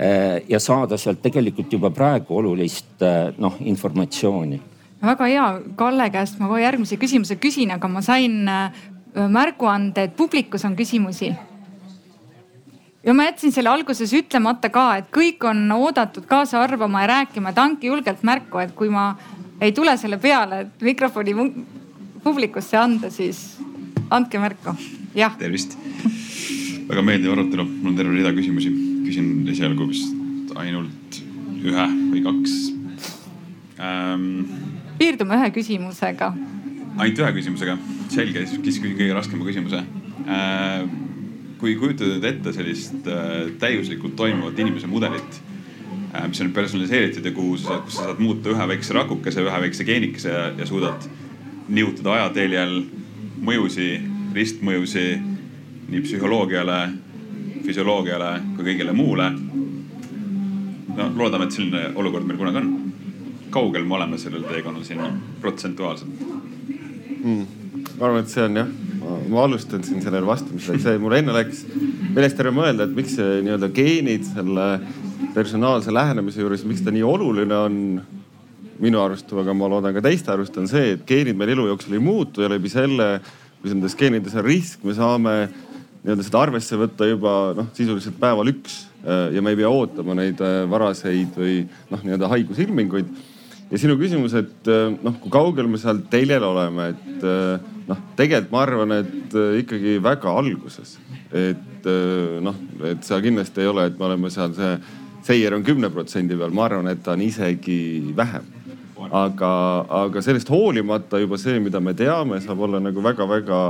Äh, 0.00 0.42
ja 0.48 0.58
saada 0.60 0.98
sealt 1.00 1.22
tegelikult 1.24 1.72
juba 1.72 1.88
praegu 1.90 2.36
olulist 2.36 3.00
äh, 3.00 3.30
noh 3.40 3.54
informatsiooni. 3.64 4.58
väga 5.00 5.28
hea, 5.30 5.46
Kalle 5.76 6.10
käest 6.12 6.36
ma 6.36 6.50
kohe 6.50 6.60
järgmise 6.60 6.98
küsimuse 7.00 7.38
küsin, 7.40 7.72
aga 7.72 7.88
ma 7.88 8.02
sain 8.04 8.44
äh, 8.44 8.76
märguande, 9.16 10.04
et 10.04 10.16
publikus 10.16 10.64
on 10.68 10.76
küsimusi. 10.76 11.30
Ja 13.06 13.14
ma 13.14 13.28
jätsin 13.28 13.54
selle 13.54 13.70
alguses 13.70 14.12
ütlemata 14.16 14.70
ka, 14.74 14.86
et 15.00 15.10
kõik 15.14 15.44
on 15.46 15.62
oodatud 15.76 16.26
kaasa 16.28 16.60
arvama 16.64 17.04
ja 17.04 17.12
rääkima, 17.14 17.52
et 17.52 17.62
andke 17.62 17.90
julgelt 17.90 18.24
märku, 18.26 18.60
et 18.62 18.74
kui 18.74 18.90
ma 18.92 19.12
ei 19.62 19.72
tule 19.72 19.94
selle 19.96 20.18
peale, 20.22 20.64
et 20.66 20.84
mikrofoni 20.84 21.34
publikusse 22.24 22.78
anda, 22.80 23.10
siis 23.14 23.60
andke 24.10 24.40
märku, 24.42 24.74
jah. 25.14 25.38
tervist, 25.38 25.78
väga 26.90 27.06
meeldiv 27.06 27.36
arutelu, 27.36 27.64
mul 27.66 27.94
on 27.94 27.98
terve 27.98 28.18
rida 28.18 28.34
küsimusi 28.34 28.74
küsin 29.06 29.46
esialgu 29.50 29.86
vist 29.88 30.54
ainult 30.58 31.20
ühe 31.66 31.86
või 32.10 32.22
kaks 32.24 32.54
ähm,. 33.78 34.26
piirdume 34.98 35.38
ühe 35.38 35.50
küsimusega. 35.54 36.32
ainult 36.98 37.22
ühe 37.22 37.32
küsimusega, 37.38 37.78
selge, 38.10 38.46
siis 38.50 38.62
küsin 38.64 38.96
kõige 38.98 39.14
raskema 39.14 39.46
küsimuse 39.46 39.84
äh,. 40.26 40.86
Kui 41.60 41.76
kujutada 41.80 42.28
ette 42.28 42.52
sellist 42.52 43.06
äh, 43.08 43.52
täiuslikult 43.60 44.16
toimuvat 44.16 44.58
inimese 44.58 44.90
mudelit 44.90 45.40
äh,, 46.14 46.26
mis 46.28 46.40
on 46.44 46.52
personaliseeritud 46.56 47.24
ja 47.24 47.32
kuhu 47.32 47.56
sa 47.56 47.68
saad, 47.68 47.86
kus 47.86 47.96
sa 48.00 48.10
saad 48.10 48.20
muuta 48.20 48.52
ühe 48.52 48.68
väikse 48.72 48.96
rakukese, 48.96 49.44
ühe 49.46 49.62
väikse 49.66 49.86
geenikese 49.88 50.34
ja, 50.34 50.50
ja 50.58 50.68
suudad 50.68 51.08
nihutada 51.68 52.12
ajateljel 52.18 52.78
mõjusi, 53.46 53.88
ristmõjusi 54.36 55.08
nii 55.86 56.02
psühholoogiale 56.04 56.80
füsioloogiale 57.66 58.30
kui 58.56 58.68
kõigele 58.68 58.94
muule. 58.94 59.30
no 60.96 61.08
loodame, 61.16 61.44
et 61.44 61.52
selline 61.52 61.90
olukord 61.94 62.26
meil 62.26 62.38
kunagi 62.38 62.62
on. 62.62 62.72
kaugel 63.50 63.84
me 63.84 63.94
oleme 63.94 64.18
sellel 64.18 64.44
teekonnal 64.44 64.84
sinna 64.84 65.10
protsentuaalselt 65.40 66.20
mm.? 67.24 67.46
ma 67.98 68.06
arvan, 68.06 68.22
et 68.22 68.28
see 68.28 68.44
on 68.44 68.56
jah, 68.60 68.70
ma 69.30 69.44
alustan 69.44 69.84
siin 69.86 70.02
sellele 70.04 70.26
vastamisele, 70.26 70.80
see 70.82 70.98
mul 71.02 71.16
enne 71.18 71.34
läks 71.36 71.64
meelest 72.14 72.40
ära 72.42 72.52
mõelda, 72.54 72.86
et 72.86 72.96
miks 72.96 73.16
see 73.18 73.40
nii-öelda 73.46 73.70
geenid 73.74 74.26
selle 74.28 74.68
personaalse 75.34 75.94
lähenemise 75.94 76.42
juures, 76.42 76.64
miks 76.68 76.84
ta 76.84 76.94
nii 76.94 77.04
oluline 77.06 77.58
on 77.58 77.80
minu 78.82 79.00
arust, 79.00 79.30
aga 79.32 79.54
ma 79.56 79.68
loodan 79.72 79.94
ka 79.96 80.02
teiste 80.04 80.32
arust 80.32 80.56
on 80.60 80.68
see, 80.70 80.96
et 80.96 81.06
geenid 81.08 81.38
meil 81.38 81.54
elu 81.54 81.70
jooksul 81.70 81.96
ei 81.96 82.02
muutu 82.02 82.44
ja 82.44 82.50
läbi 82.52 82.72
selle, 82.72 83.16
kui 83.60 83.72
nendes 83.72 83.96
geenides 83.98 84.36
on 84.36 84.44
risk, 84.46 84.82
me 84.84 84.96
saame 84.96 85.36
nii-öelda 86.06 86.26
seda 86.26 86.42
arvesse 86.44 86.76
võtta 86.78 87.08
juba 87.08 87.32
noh, 87.56 87.70
sisuliselt 87.74 88.18
päeval 88.20 88.52
üks 88.52 88.84
ja 89.06 89.42
me 89.42 89.52
ei 89.52 89.58
pea 89.60 89.70
ootama 89.70 90.16
neid 90.18 90.40
äh, 90.42 90.64
varaseid 90.70 91.34
või 91.38 91.60
noh, 91.90 92.02
nii-öelda 92.02 92.30
haigusilminguid. 92.30 93.10
Ja 93.70 93.80
sinu 93.80 93.96
küsimus, 94.00 94.36
et 94.38 94.70
äh, 94.70 94.90
noh, 94.94 95.16
kui 95.22 95.32
kaugel 95.34 95.70
me 95.70 95.80
seal 95.82 96.04
teljel 96.12 96.44
oleme, 96.46 96.92
et 96.94 97.26
noh, 97.86 98.04
tegelikult 98.18 98.52
ma 98.52 98.62
arvan, 98.66 98.98
et 99.00 99.40
ikkagi 99.62 99.96
väga 100.02 100.36
alguses, 100.42 100.96
et 101.34 101.90
noh, 102.42 102.56
et 102.86 103.02
seal 103.06 103.22
kindlasti 103.22 103.62
ei 103.62 103.70
ole, 103.70 103.88
et 103.88 103.98
me 103.98 104.08
oleme 104.08 104.30
seal 104.34 104.54
see 104.56 104.76
seier 105.26 105.54
on 105.56 105.64
kümne 105.66 105.90
protsendi 105.90 106.36
peal, 106.38 106.54
ma 106.54 106.68
arvan, 106.68 106.90
et 106.92 107.02
ta 107.04 107.16
on 107.16 107.24
isegi 107.24 108.14
vähem. 108.16 108.52
Aga, 109.06 109.50
aga 109.92 110.22
sellest 110.24 110.48
hoolimata 110.50 111.20
juba 111.22 111.38
see, 111.38 111.60
mida 111.62 111.80
me 111.82 111.92
teame, 111.94 112.40
saab 112.42 112.62
olla 112.66 112.80
nagu 112.82 113.02
väga-väga 113.04 113.60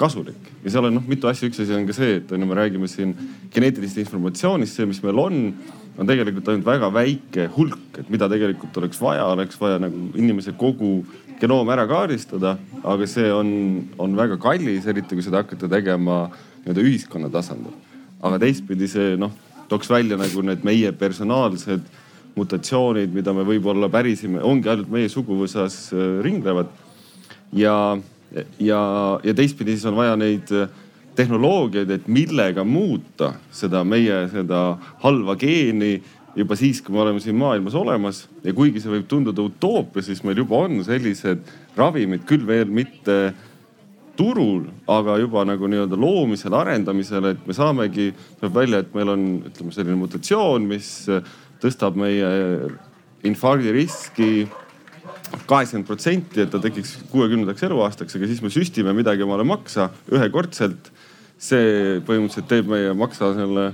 kasulik. 0.00 0.52
Ja 0.64 0.72
seal 0.72 0.88
on 0.88 0.96
noh, 0.96 1.06
mitu 1.08 1.28
asja, 1.28 1.48
üks 1.50 1.60
asi 1.64 1.74
on 1.76 1.88
ka 1.88 1.96
see, 1.96 2.20
et 2.20 2.32
on 2.32 2.44
ju, 2.44 2.48
me 2.48 2.56
räägime 2.56 2.88
siin 2.90 3.12
geneetilisest 3.52 4.04
informatsioonist, 4.04 4.78
see, 4.78 4.88
mis 4.88 5.02
meil 5.04 5.20
on, 5.20 5.42
on 5.98 6.06
tegelikult 6.06 6.48
ainult 6.48 6.66
väga 6.66 6.90
väike 6.94 7.48
hulk, 7.56 7.98
et 7.98 8.10
mida 8.12 8.28
tegelikult 8.30 8.76
oleks 8.78 9.00
vaja, 9.02 9.26
oleks 9.34 9.58
vaja 9.60 9.80
nagu 9.82 10.10
inimese 10.18 10.54
kogu 10.58 11.02
genoom 11.40 11.70
ära 11.74 11.86
kaardistada, 11.90 12.56
aga 12.86 13.06
see 13.10 13.28
on, 13.34 13.50
on 13.98 14.14
väga 14.18 14.38
kallis, 14.42 14.86
eriti 14.90 15.18
kui 15.18 15.26
seda 15.26 15.42
hakata 15.42 15.70
tegema 15.70 16.26
nii-öelda 16.62 16.84
ühiskonna 16.84 17.30
tasandil. 17.32 17.74
aga 18.22 18.38
teistpidi 18.42 18.88
see 18.90 19.16
noh, 19.18 19.34
tooks 19.70 19.90
välja 19.90 20.18
nagu 20.18 20.42
need 20.42 20.64
meie 20.66 20.92
personaalsed 20.92 21.84
mutatsioonid, 22.38 23.12
mida 23.14 23.34
me 23.34 23.44
võib-olla 23.46 23.88
pärisime, 23.90 24.40
ongi 24.42 24.70
ainult 24.70 24.90
meie 24.90 25.10
suguvõsas 25.10 25.88
äh, 25.92 26.18
ringlevad. 26.22 26.70
ja, 27.52 27.98
ja, 28.60 28.82
ja 29.24 29.34
teistpidi 29.34 29.74
siis 29.74 29.86
on 29.90 29.98
vaja 29.98 30.14
neid 30.18 30.50
äh, 30.54 30.68
tehnoloogiaid, 31.18 31.90
et 31.90 32.06
millega 32.10 32.64
muuta 32.64 33.32
seda 33.54 33.82
meie 33.86 34.22
seda 34.32 34.62
halva 35.02 35.34
geeni 35.38 35.96
juba 36.38 36.56
siis, 36.58 36.80
kui 36.84 36.94
me 36.94 37.02
oleme 37.02 37.22
siin 37.22 37.36
maailmas 37.38 37.74
olemas 37.78 38.22
ja 38.44 38.54
kuigi 38.54 38.82
see 38.82 38.92
võib 38.92 39.08
tunduda 39.10 39.42
utoopia, 39.42 40.04
siis 40.06 40.22
meil 40.26 40.38
juba 40.38 40.62
on 40.68 40.82
sellised 40.86 41.42
ravimid, 41.78 42.22
küll 42.28 42.46
veel 42.46 42.70
mitte 42.70 43.18
turul, 44.18 44.64
aga 44.90 45.16
juba 45.22 45.44
nagu 45.46 45.68
nii-öelda 45.70 45.98
loomisel, 45.98 46.54
arendamisel, 46.58 47.32
et 47.32 47.42
me 47.46 47.54
saamegi, 47.54 48.10
tuleb 48.40 48.54
välja, 48.54 48.82
et 48.82 48.94
meil 48.94 49.12
on, 49.14 49.26
ütleme 49.50 49.74
selline 49.74 49.98
mutatsioon, 49.98 50.66
mis 50.70 50.88
tõstab 51.62 51.98
meie 51.98 52.30
infarkti 53.26 53.74
riski 53.74 54.32
kaheksakümmend 55.48 55.86
protsenti, 55.86 56.42
et 56.42 56.50
ta 56.50 56.60
tekiks 56.62 56.96
kuuekümnendaks 57.12 57.66
eluaastaks, 57.68 58.16
aga 58.16 58.30
siis 58.30 58.42
me 58.42 58.50
süstime 58.52 58.94
midagi 58.96 59.26
omale 59.26 59.44
maksa 59.46 59.90
ühekordselt. 60.14 60.90
See 61.38 61.98
põhimõtteliselt 62.06 62.48
teeb 62.50 62.70
meie 62.70 62.94
maksa 62.98 63.32
selle 63.36 63.70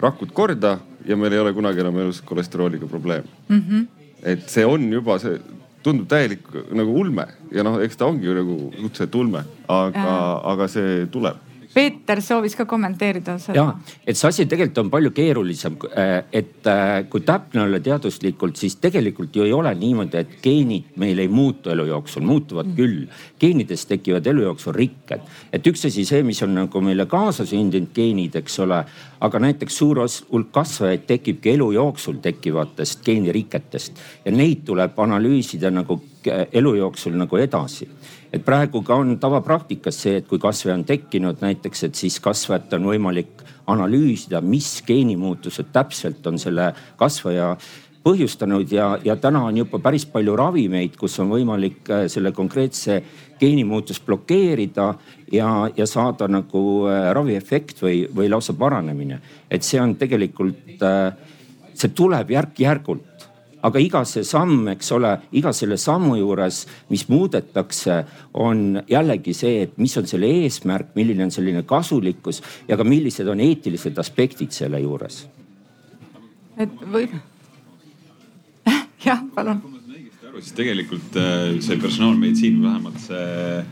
rakud 0.00 0.32
korda 0.36 0.76
ja 1.06 1.16
meil 1.16 1.32
ei 1.32 1.40
ole 1.40 1.54
kunagi 1.56 1.80
enam 1.80 1.98
elus 2.02 2.20
kolesterooliga 2.26 2.88
probleeme 2.90 3.28
mm. 3.48 3.62
-hmm. 3.62 3.86
et 4.22 4.48
see 4.50 4.66
on 4.66 4.92
juba 4.92 5.18
see 5.22 5.38
tundub 5.82 6.08
täielik 6.10 6.42
nagu 6.74 6.94
ulme 7.00 7.26
ja 7.54 7.62
noh, 7.62 7.78
eks 7.80 7.96
ta 7.96 8.06
ongi 8.10 8.26
ju 8.26 8.34
nagu 8.34 8.56
suhteliselt 8.74 9.14
ulme, 9.14 9.44
aga 9.68 10.14
aga 10.52 10.68
see 10.68 11.06
tuleb 11.12 11.45
Peeter 11.76 12.22
soovis 12.24 12.54
ka 12.56 12.64
kommenteerida 12.64 13.34
seda. 13.36 13.54
ja, 13.58 13.96
et 14.08 14.16
see 14.16 14.30
asi 14.30 14.46
tegelikult 14.48 14.78
on 14.80 14.90
palju 14.94 15.10
keerulisem. 15.16 15.74
Äh, 15.92 16.14
et 16.40 16.68
äh, 16.72 17.02
kui 17.12 17.20
täpne 17.26 17.66
olla 17.66 17.80
teaduslikult, 17.84 18.56
siis 18.56 18.78
tegelikult 18.80 19.36
ju 19.36 19.44
ei 19.44 19.52
ole 19.52 19.74
niimoodi, 19.76 20.22
et 20.22 20.38
geenid 20.40 20.96
meil 21.02 21.20
ei 21.20 21.28
muutu 21.28 21.74
elu 21.74 21.84
jooksul, 21.90 22.24
muutuvad 22.24 22.70
mm. 22.72 22.78
küll. 22.78 23.04
geenides 23.40 23.84
tekivad 23.90 24.26
elu 24.26 24.46
jooksul 24.46 24.72
rikked, 24.72 25.28
et 25.52 25.68
üks 25.68 25.84
asi, 25.90 26.06
see, 26.08 26.22
mis 26.24 26.40
on 26.46 26.54
nagu 26.56 26.80
meile 26.80 27.04
kaasa 27.10 27.44
sündinud 27.44 27.92
geenid, 27.94 28.40
eks 28.40 28.58
ole. 28.64 28.80
aga 29.20 29.38
näiteks 29.40 29.76
suur 29.76 30.00
hulk 30.32 30.50
kasvajaid 30.52 31.06
tekibki 31.08 31.54
elu 31.54 31.70
jooksul 31.72 32.18
tekkivatest 32.24 33.04
geeniriketest 33.04 34.00
ja 34.24 34.32
neid 34.32 34.64
tuleb 34.64 34.98
analüüsida 35.00 35.70
nagu 35.72 36.00
elu 36.52 36.74
jooksul 36.80 37.16
nagu 37.16 37.36
edasi 37.40 37.88
et 38.36 38.44
praegu 38.44 38.82
ka 38.84 38.98
on 39.00 39.16
tavapraktikas 39.20 40.02
see, 40.04 40.20
et 40.20 40.28
kui 40.28 40.40
kasvaja 40.42 40.76
on 40.76 40.84
tekkinud 40.86 41.42
näiteks, 41.44 41.86
et 41.88 41.98
siis 41.98 42.20
kasvajat 42.20 42.76
on 42.78 42.90
võimalik 42.90 43.42
analüüsida, 43.66 44.40
mis 44.44 44.68
geenimuutused 44.86 45.72
täpselt 45.74 46.26
on 46.28 46.38
selle 46.38 46.70
kasvaja 47.00 47.54
põhjustanud 48.06 48.70
ja, 48.70 48.92
ja 49.04 49.16
täna 49.18 49.42
on 49.48 49.56
juba 49.58 49.80
päris 49.82 50.04
palju 50.06 50.36
ravimeid, 50.38 50.94
kus 50.98 51.18
on 51.22 51.32
võimalik 51.32 51.90
äh, 51.90 52.04
selle 52.12 52.30
konkreetse 52.36 53.00
geenimuutust 53.40 54.04
blokeerida 54.06 54.92
ja, 55.32 55.48
ja 55.76 55.86
saada 55.90 56.28
nagu 56.30 56.62
äh, 56.86 57.10
raviefekt 57.16 57.82
või, 57.82 58.04
või 58.14 58.30
lausa 58.30 58.54
paranemine. 58.54 59.20
et 59.50 59.66
see 59.66 59.80
on 59.82 59.96
tegelikult, 59.98 60.76
äh, 60.86 61.16
see 61.74 61.90
tuleb 61.96 62.30
järk-järgult 62.30 63.15
aga 63.66 63.82
iga 63.82 64.02
see 64.08 64.24
samm, 64.26 64.66
eks 64.74 64.92
ole, 64.96 65.12
iga 65.38 65.52
selle 65.56 65.78
sammu 65.80 66.16
juures, 66.20 66.62
mis 66.92 67.06
muudetakse, 67.10 67.98
on 68.42 68.82
jällegi 68.90 69.34
see, 69.36 69.62
et 69.66 69.78
mis 69.82 69.96
on 69.98 70.08
selle 70.08 70.30
eesmärk, 70.42 70.92
milline 70.98 71.26
on 71.26 71.34
selline 71.34 71.64
kasulikkus 71.68 72.42
ja 72.68 72.78
ka 72.78 72.86
millised 72.86 73.28
on 73.32 73.42
eetilised 73.42 73.98
aspektid 74.02 74.54
selle 74.56 74.80
juures. 74.84 75.24
et 76.56 76.78
võib 76.92 77.16
jah, 79.08 79.24
palun. 79.34 79.60
siis 80.38 80.54
tegelikult 80.56 81.18
äh, 81.20 81.58
see 81.64 81.80
personaalmeditsiin, 81.80 82.62
vähemalt 82.62 83.02
see 83.08 83.64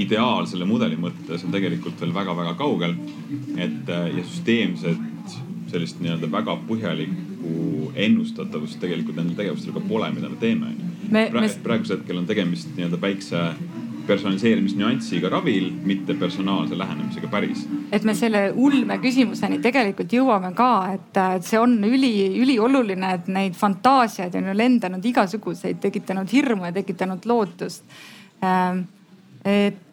ideaal 0.00 0.46
selle 0.48 0.64
mudeli 0.68 0.96
mõttes 0.96 1.44
on 1.44 1.52
tegelikult 1.52 2.00
veel 2.00 2.12
väga-väga 2.14 2.54
kaugel. 2.58 2.96
et 3.56 3.88
äh, 3.90 4.10
ja 4.16 4.24
süsteemset 4.24 5.09
sellist 5.70 6.00
nii-öelda 6.02 6.30
väga 6.32 6.56
põhjalikku 6.68 7.92
ennustatavust 7.94 8.80
tegelikult 8.82 9.18
nendel 9.18 9.38
tegevustel 9.38 9.74
ka 9.76 9.82
pole, 9.88 10.10
mida 10.14 10.30
me 10.30 10.40
teeme. 10.40 10.74
praegu, 11.10 11.40
me... 11.40 11.52
praegusel 11.62 12.00
hetkel 12.00 12.20
on 12.20 12.26
tegemist 12.28 12.74
nii-öelda 12.76 13.00
väikse 13.00 13.44
personaliseerimisnüanssiga 14.10 15.28
ravil, 15.30 15.68
mitte 15.84 16.14
personaalse 16.18 16.78
lähenemisega 16.78 17.28
päris. 17.30 17.66
et 17.92 18.04
me 18.04 18.14
selle 18.14 18.50
ulme 18.54 18.98
küsimuseni 19.02 19.60
tegelikult 19.62 20.12
jõuame 20.12 20.52
ka, 20.56 20.70
et 20.96 21.20
see 21.46 21.60
on 21.60 21.76
üli, 21.86 22.14
ülioluline, 22.42 23.12
et 23.18 23.28
neid 23.30 23.58
fantaasiaid 23.58 24.34
on 24.40 24.50
ju 24.50 24.56
lendanud 24.56 25.04
igasuguseid, 25.12 25.78
tekitanud 25.82 26.32
hirmu 26.32 26.70
ja 26.70 26.72
tekitanud 26.80 27.28
lootust. 27.30 27.84
Ähm, 28.44 28.86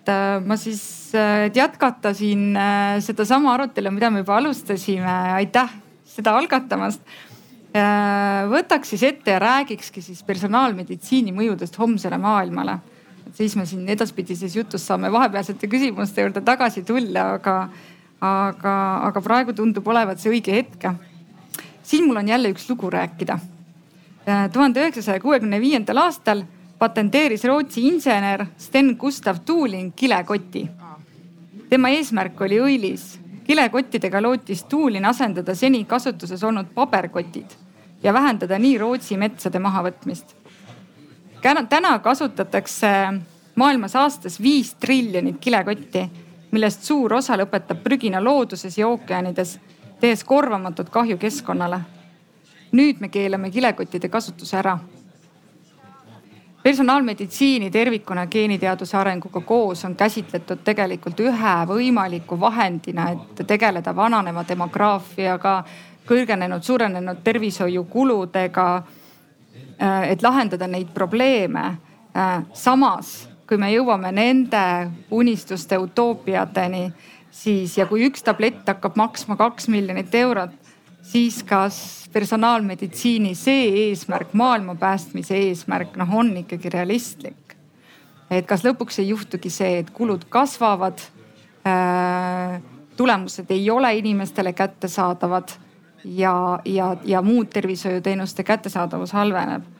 et 0.07 0.13
äh, 0.13 0.39
ma 0.45 0.55
siis, 0.55 1.13
äh, 1.15 1.47
et 1.47 1.55
jätkata 1.55 2.13
siin 2.15 2.55
äh, 2.55 2.99
sedasama 3.03 3.53
arutelu, 3.53 3.91
mida 3.91 4.09
me 4.09 4.23
juba 4.23 4.37
alustasime, 4.39 5.15
aitäh 5.37 5.71
seda 6.07 6.37
algatamast. 6.37 7.01
võtaks 8.49 8.89
siis 8.89 9.03
ette 9.05 9.35
ja 9.35 9.39
räägikski 9.43 10.01
siis 10.01 10.23
personaalmeditsiini 10.25 11.33
mõjudest 11.35 11.75
homsele 11.77 12.17
maailmale. 12.17 12.79
siis 13.35 13.55
me 13.55 13.65
siin 13.65 13.83
edaspidises 13.89 14.55
jutus 14.55 14.87
saame 14.87 15.11
vahepealsete 15.11 15.67
küsimuste 15.67 16.23
juurde 16.23 16.41
tagasi 16.41 16.81
tulla, 16.83 17.33
aga, 17.35 17.69
aga, 18.21 18.73
aga 19.11 19.21
praegu 19.21 19.53
tundub 19.53 19.87
olevat 19.87 20.17
see 20.19 20.31
õige 20.31 20.55
hetk. 20.55 20.87
siin 21.83 22.07
mul 22.07 22.17
on 22.17 22.27
jälle 22.27 22.49
üks 22.49 22.69
lugu 22.69 22.89
rääkida. 22.89 23.37
tuhande 24.53 24.81
üheksasaja 24.81 25.19
kuuekümne 25.19 25.61
viiendal 25.61 25.97
aastal 26.07 26.47
patenteeris 26.79 27.43
Rootsi 27.43 27.87
insener 27.87 28.45
Sten 28.57 28.95
Gustav 28.99 29.37
Tuuling 29.45 29.93
kilekoti. 29.95 30.67
tema 31.69 31.89
eesmärk 31.89 32.41
oli 32.41 32.59
õilis. 32.59 33.19
kilekottidega 33.43 34.21
lootis 34.21 34.63
Tuulin 34.63 35.05
asendada 35.05 35.55
seni 35.55 35.85
kasutuses 35.85 36.43
olnud 36.43 36.65
paberkotid 36.73 37.45
ja 38.03 38.13
vähendada 38.13 38.59
nii 38.59 38.77
Rootsi 38.77 39.17
metsade 39.17 39.59
mahavõtmist. 39.59 40.35
täna 41.69 41.99
kasutatakse 41.99 42.87
maailmas 43.55 43.95
aastas 43.95 44.41
viis 44.41 44.73
triljonit 44.73 45.37
kilekotti, 45.39 46.09
millest 46.51 46.83
suur 46.83 47.13
osa 47.13 47.37
lõpetab 47.37 47.81
prügina 47.83 48.23
looduses 48.23 48.77
ja 48.77 48.87
ookeanides, 48.87 49.59
tehes 49.99 50.23
korvamatut 50.23 50.89
kahju 50.89 51.17
keskkonnale. 51.17 51.79
nüüd 52.71 52.99
me 52.99 53.09
keelame 53.09 53.51
kilekottide 53.51 54.09
kasutuse 54.09 54.57
ära 54.57 54.79
personaalmeditsiini 56.67 57.71
tervikuna 57.71 58.25
geeniteaduse 58.27 58.97
arenguga 58.97 59.41
koos 59.41 59.85
on 59.85 59.93
käsitletud 59.95 60.65
tegelikult 60.67 61.19
ühe 61.23 61.53
võimaliku 61.69 62.35
vahendina, 62.39 63.05
et 63.13 63.39
tegeleda 63.47 63.93
vananeva 63.95 64.43
demograafiaga, 64.49 65.53
kõrgenenud, 66.09 66.65
suurenenud 66.67 67.23
tervishoiukuludega. 67.23 68.67
Äh, 69.79 70.11
et 70.11 70.23
lahendada 70.23 70.67
neid 70.67 70.91
probleeme. 70.93 71.63
Äh, 72.17 72.43
samas, 72.53 73.29
kui 73.47 73.57
me 73.57 73.71
jõuame 73.71 74.11
nende 74.11 74.91
unistuste 75.11 75.79
utoopiateni, 75.79 76.89
siis 77.31 77.77
ja 77.77 77.87
kui 77.87 78.03
üks 78.09 78.27
tablett 78.27 78.67
hakkab 78.67 78.99
maksma 78.99 79.39
kaks 79.39 79.71
miljonit 79.71 80.15
eurot, 80.15 80.66
siis 81.07 81.43
kas 81.43 81.77
personaalmeditsiini 82.13 83.35
see 83.35 83.67
eesmärk, 83.87 84.33
maailma 84.33 84.75
päästmise 84.75 85.37
eesmärk, 85.37 85.95
noh, 85.99 86.15
on 86.15 86.33
ikkagi 86.43 86.69
realistlik. 86.73 87.55
et 88.31 88.45
kas 88.45 88.65
lõpuks 88.65 88.99
ei 88.99 89.09
juhtugi 89.09 89.49
see, 89.49 89.77
et 89.79 89.89
kulud 89.95 90.25
kasvavad 90.29 90.99
äh,, 91.67 92.59
tulemused 92.97 93.51
ei 93.51 93.69
ole 93.69 93.93
inimestele 93.95 94.53
kättesaadavad 94.53 95.55
ja, 96.03 96.59
ja, 96.65 96.95
ja 97.05 97.21
muud 97.21 97.47
tervishoiuteenuste 97.53 98.43
kättesaadavus 98.43 99.13
halveneb 99.13 99.76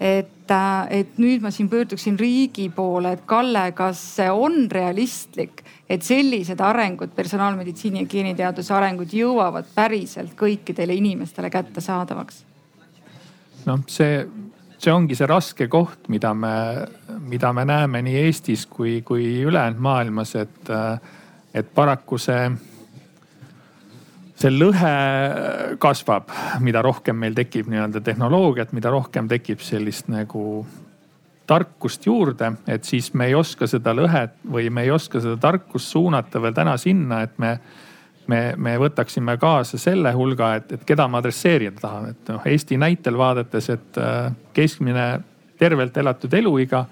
et, 0.00 0.50
äh, 0.50 0.86
et 0.90 1.18
nüüd 1.18 1.42
ma 1.42 1.50
siin 1.54 1.68
pöörduksin 1.70 2.18
riigi 2.18 2.68
poole, 2.74 3.14
et 3.14 3.26
Kalle, 3.26 3.70
kas 3.76 4.00
see 4.16 4.30
on 4.30 4.66
realistlik, 4.70 5.62
et 5.88 6.02
sellised 6.02 6.60
arengud, 6.60 7.14
personaalmeditsiini 7.16 8.02
ja 8.02 8.10
geeniteaduse 8.10 8.74
arengud 8.74 9.12
jõuavad 9.14 9.68
päriselt 9.74 10.34
kõikidele 10.38 10.96
inimestele 10.98 11.50
kättesaadavaks? 11.50 12.44
noh, 13.64 13.80
see, 13.88 14.20
see 14.76 14.92
ongi 14.92 15.16
see 15.16 15.28
raske 15.30 15.68
koht, 15.72 16.10
mida 16.12 16.34
me, 16.36 16.54
mida 17.30 17.52
me 17.56 17.64
näeme 17.64 18.02
nii 18.04 18.18
Eestis 18.26 18.66
kui, 18.66 18.98
kui 19.06 19.24
ülejäänud 19.46 19.80
maailmas, 19.80 20.34
et, 20.36 20.72
et 21.54 21.70
paraku 21.74 22.18
see 22.20 22.50
see 24.44 24.52
lõhe 24.52 25.76
kasvab, 25.80 26.28
mida 26.60 26.82
rohkem 26.84 27.16
meil 27.16 27.36
tekib 27.36 27.70
nii-öelda 27.72 28.02
tehnoloogiat, 28.04 28.74
mida 28.76 28.92
rohkem 28.92 29.28
tekib 29.30 29.62
sellist 29.64 30.10
nagu 30.12 30.64
tarkust 31.48 32.06
juurde, 32.06 32.50
et 32.68 32.84
siis 32.84 33.10
me 33.14 33.28
ei 33.30 33.34
oska 33.36 33.68
seda 33.68 33.94
lõhet 33.96 34.36
või 34.48 34.70
me 34.72 34.84
ei 34.84 34.92
oska 34.92 35.20
seda 35.20 35.36
tarkust 35.40 35.92
suunata 35.92 36.40
veel 36.42 36.56
täna 36.56 36.76
sinna, 36.80 37.22
et 37.24 37.38
me, 37.40 37.54
me, 38.28 38.40
me 38.56 38.76
võtaksime 38.80 39.36
kaasa 39.40 39.80
selle 39.80 40.12
hulga, 40.16 40.54
et, 40.60 40.76
et 40.76 40.84
keda 40.88 41.08
ma 41.08 41.20
adresseerida 41.20 41.80
tahan, 41.80 42.12
et 42.12 42.32
noh, 42.32 42.44
Eesti 42.48 42.80
näitel 42.80 43.18
vaadates, 43.20 43.70
et 43.76 44.00
äh, 44.00 44.30
keskmine 44.56 45.08
tervelt 45.60 45.96
elatud 46.00 46.32
eluiga 46.36 46.84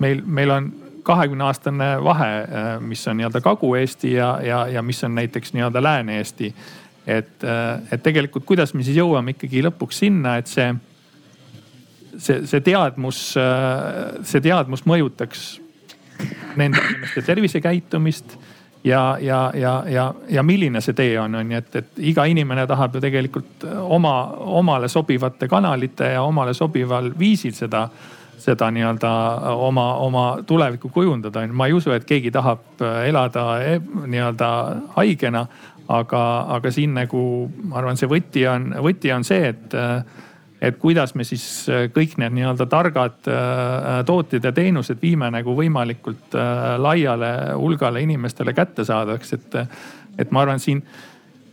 meil, 0.00 0.20
meil 0.24 0.52
on 0.52 0.72
kahekümne 1.06 1.44
aastane 1.46 1.92
vahe, 2.04 2.32
äh, 2.42 2.72
mis 2.80 3.04
on 3.08 3.16
nii-öelda 3.20 3.40
Kagu-Eesti 3.40 4.12
ja, 4.16 4.32
ja, 4.42 4.66
ja 4.68 4.82
mis 4.82 5.04
on 5.04 5.14
näiteks 5.14 5.54
nii-öelda 5.56 5.82
Lääne-Eesti. 5.82 6.52
Et, 7.06 7.44
äh, 7.44 7.80
et 7.92 8.02
tegelikult, 8.02 8.44
kuidas 8.44 8.74
me 8.74 8.84
siis 8.84 8.98
jõuame 8.98 9.36
ikkagi 9.36 9.62
lõpuks 9.68 10.02
sinna, 10.02 10.36
et 10.40 10.50
see, 10.50 10.72
see, 12.18 12.42
see 12.46 12.64
teadmus, 12.66 13.20
äh, 13.40 14.18
see 14.26 14.42
teadmus 14.44 14.84
mõjutaks 14.88 15.46
nende 16.56 16.80
inimeste 16.80 17.22
tervisekäitumist 17.22 18.36
ja, 18.84 19.18
ja, 19.20 19.52
ja, 19.54 19.84
ja, 19.88 20.14
ja 20.28 20.42
milline 20.42 20.80
see 20.80 20.96
tee 20.96 21.14
on, 21.20 21.34
on 21.34 21.52
ju, 21.52 21.60
et, 21.60 21.78
et 21.82 22.04
iga 22.10 22.24
inimene 22.26 22.66
tahab 22.66 22.96
ju 22.96 23.02
tegelikult 23.04 23.66
oma, 23.82 24.16
omale 24.58 24.88
sobivate 24.88 25.48
kanalite 25.48 26.14
ja 26.16 26.22
omale 26.26 26.54
sobival 26.54 27.12
viisil 27.18 27.54
seda, 27.54 27.86
seda 28.40 28.70
nii-öelda 28.72 29.12
oma, 29.54 29.86
oma 30.02 30.26
tulevikku 30.46 30.88
kujundada. 30.94 31.46
ma 31.46 31.66
ei 31.66 31.76
usu, 31.76 31.92
et 31.92 32.04
keegi 32.08 32.30
tahab 32.30 32.82
elada 33.04 33.46
e, 33.62 33.78
nii-öelda 34.06 34.50
haigena, 34.96 35.46
aga, 35.88 36.22
aga 36.56 36.70
siin 36.74 36.94
nagu 36.96 37.20
ma 37.64 37.80
arvan, 37.80 37.98
see 37.98 38.10
võti 38.10 38.46
on, 38.50 38.72
võti 38.84 39.12
on 39.14 39.26
see, 39.26 39.52
et 39.54 39.76
et 40.60 40.78
kuidas 40.80 41.12
me 41.14 41.24
siis 41.26 41.44
äh, 41.68 41.86
kõik 41.92 42.16
need 42.20 42.32
nii-öelda 42.38 42.66
targad 42.70 43.28
äh, 43.28 43.90
tooted 44.08 44.44
ja 44.44 44.52
teenused 44.56 45.00
viime 45.02 45.28
nagu 45.32 45.52
võimalikult 45.56 46.36
äh, 46.36 46.64
laiale 46.80 47.32
hulgale 47.58 48.00
inimestele 48.06 48.54
kättesaadavaks, 48.56 49.36
et, 49.36 49.58
et 50.18 50.32
ma 50.32 50.46
arvan, 50.46 50.62
siin, 50.62 50.80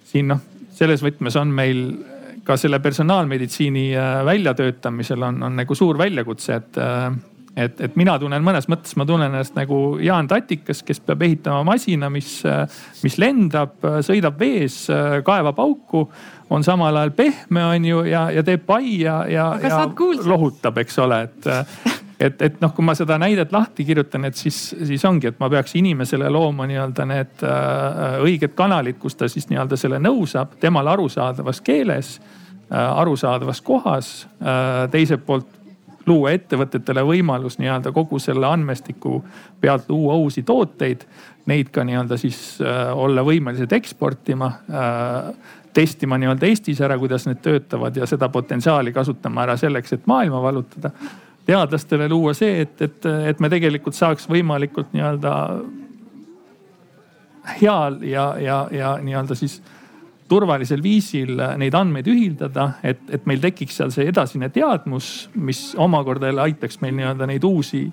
siin 0.08 0.32
noh, 0.32 0.42
selles 0.74 1.04
võtmes 1.04 1.36
on 1.40 1.52
meil 1.54 1.84
ka 2.44 2.58
selle 2.60 2.80
personaalmeditsiini 2.84 3.86
väljatöötamisel 4.28 5.22
on, 5.24 5.38
on 5.48 5.62
nagu 5.62 5.76
suur 5.80 6.00
väljakutse, 6.00 6.58
et 6.60 6.80
et, 7.56 7.82
et 7.82 7.96
mina 8.00 8.16
tunnen 8.20 8.44
mõnes 8.46 8.68
mõttes, 8.72 8.96
ma 8.98 9.06
tunnen 9.06 9.30
ennast 9.30 9.58
nagu 9.58 10.00
Jaan 10.02 10.28
Tatikas, 10.28 10.84
kes 10.86 11.02
peab 11.06 11.22
ehitama 11.26 11.64
masina, 11.68 12.10
mis, 12.14 12.40
mis 13.04 13.18
lendab, 13.22 13.76
sõidab 14.06 14.40
vees, 14.40 14.86
kaevab 15.26 15.60
auku, 15.62 16.08
on 16.54 16.66
samal 16.66 16.98
ajal 17.02 17.14
pehme, 17.18 17.66
on 17.66 17.86
ju, 17.86 18.06
ja, 18.10 18.28
ja 18.34 18.44
teeb 18.46 18.66
pai 18.68 19.00
ja, 19.02 19.24
ja, 19.30 19.52
ja 19.62 19.84
lohutab, 20.26 20.82
eks 20.84 21.00
ole, 21.06 21.24
et 21.30 21.52
et, 22.24 22.42
et 22.42 22.62
noh, 22.62 22.72
kui 22.76 22.86
ma 22.86 22.96
seda 22.98 23.18
näidet 23.22 23.52
lahti 23.54 23.86
kirjutan, 23.88 24.28
et 24.30 24.38
siis, 24.40 24.58
siis 24.88 25.04
ongi, 25.08 25.30
et 25.32 25.40
ma 25.42 25.50
peaks 25.52 25.76
inimesele 25.80 26.30
looma 26.32 26.68
nii-öelda 26.70 27.08
need 27.10 27.44
äh, 27.48 28.20
õiged 28.24 28.54
kanalid, 28.58 29.00
kus 29.02 29.18
ta 29.20 29.30
siis 29.32 29.50
nii-öelda 29.52 29.80
selle 29.80 30.00
nõu 30.04 30.28
saab 30.30 30.56
temale 30.62 30.94
arusaadavas 30.94 31.62
keeles 31.66 32.16
äh,, 32.20 32.78
arusaadavas 32.80 33.62
kohas 33.66 34.14
äh,. 34.40 34.86
teiselt 34.94 35.26
poolt 35.26 35.63
luua 36.08 36.34
ettevõtetele 36.36 37.04
võimalus 37.08 37.60
nii-öelda 37.60 37.92
kogu 37.96 38.20
selle 38.20 38.48
andmestiku 38.48 39.22
pealt 39.62 39.90
luua 39.90 40.16
uusi 40.20 40.44
tooteid. 40.44 41.06
Neid 41.46 41.70
ka 41.76 41.84
nii-öelda 41.84 42.18
siis 42.20 42.40
äh, 42.62 42.92
olla 42.98 43.24
võimelised 43.26 43.72
eksportima 43.76 44.52
äh,, 44.70 45.34
testima 45.74 46.18
nii-öelda 46.22 46.48
Eestis 46.48 46.82
ära, 46.82 46.98
kuidas 47.02 47.28
need 47.28 47.42
töötavad 47.44 47.96
ja 47.98 48.08
seda 48.10 48.30
potentsiaali 48.30 48.94
kasutama 48.94 49.44
ära 49.48 49.58
selleks, 49.58 49.94
et 49.94 50.08
maailma 50.08 50.42
vallutada. 50.42 50.92
teadlastele 51.46 52.08
luua 52.10 52.34
see, 52.34 52.62
et, 52.62 52.82
et, 52.82 53.06
et 53.30 53.40
me 53.40 53.50
tegelikult 53.52 53.96
saaks 53.96 54.30
võimalikult 54.32 54.94
nii-öelda 54.94 55.34
heal 57.62 57.98
ja, 58.08 58.36
ja, 58.40 58.68
ja 58.72 58.98
nii-öelda 59.02 59.36
siis 59.36 59.62
turvalisel 60.30 60.84
viisil 60.84 61.40
neid 61.60 61.76
andmeid 61.78 62.08
ühildada, 62.10 62.74
et, 62.84 63.02
et 63.14 63.26
meil 63.30 63.42
tekiks 63.44 63.80
seal 63.80 63.92
see 63.94 64.08
edasine 64.10 64.50
teadmus, 64.54 65.30
mis 65.36 65.74
omakorda 65.80 66.32
jälle 66.32 66.46
aitaks 66.48 66.80
meil 66.82 66.96
nii-öelda 66.98 67.28
neid 67.30 67.44
uusi 67.48 67.86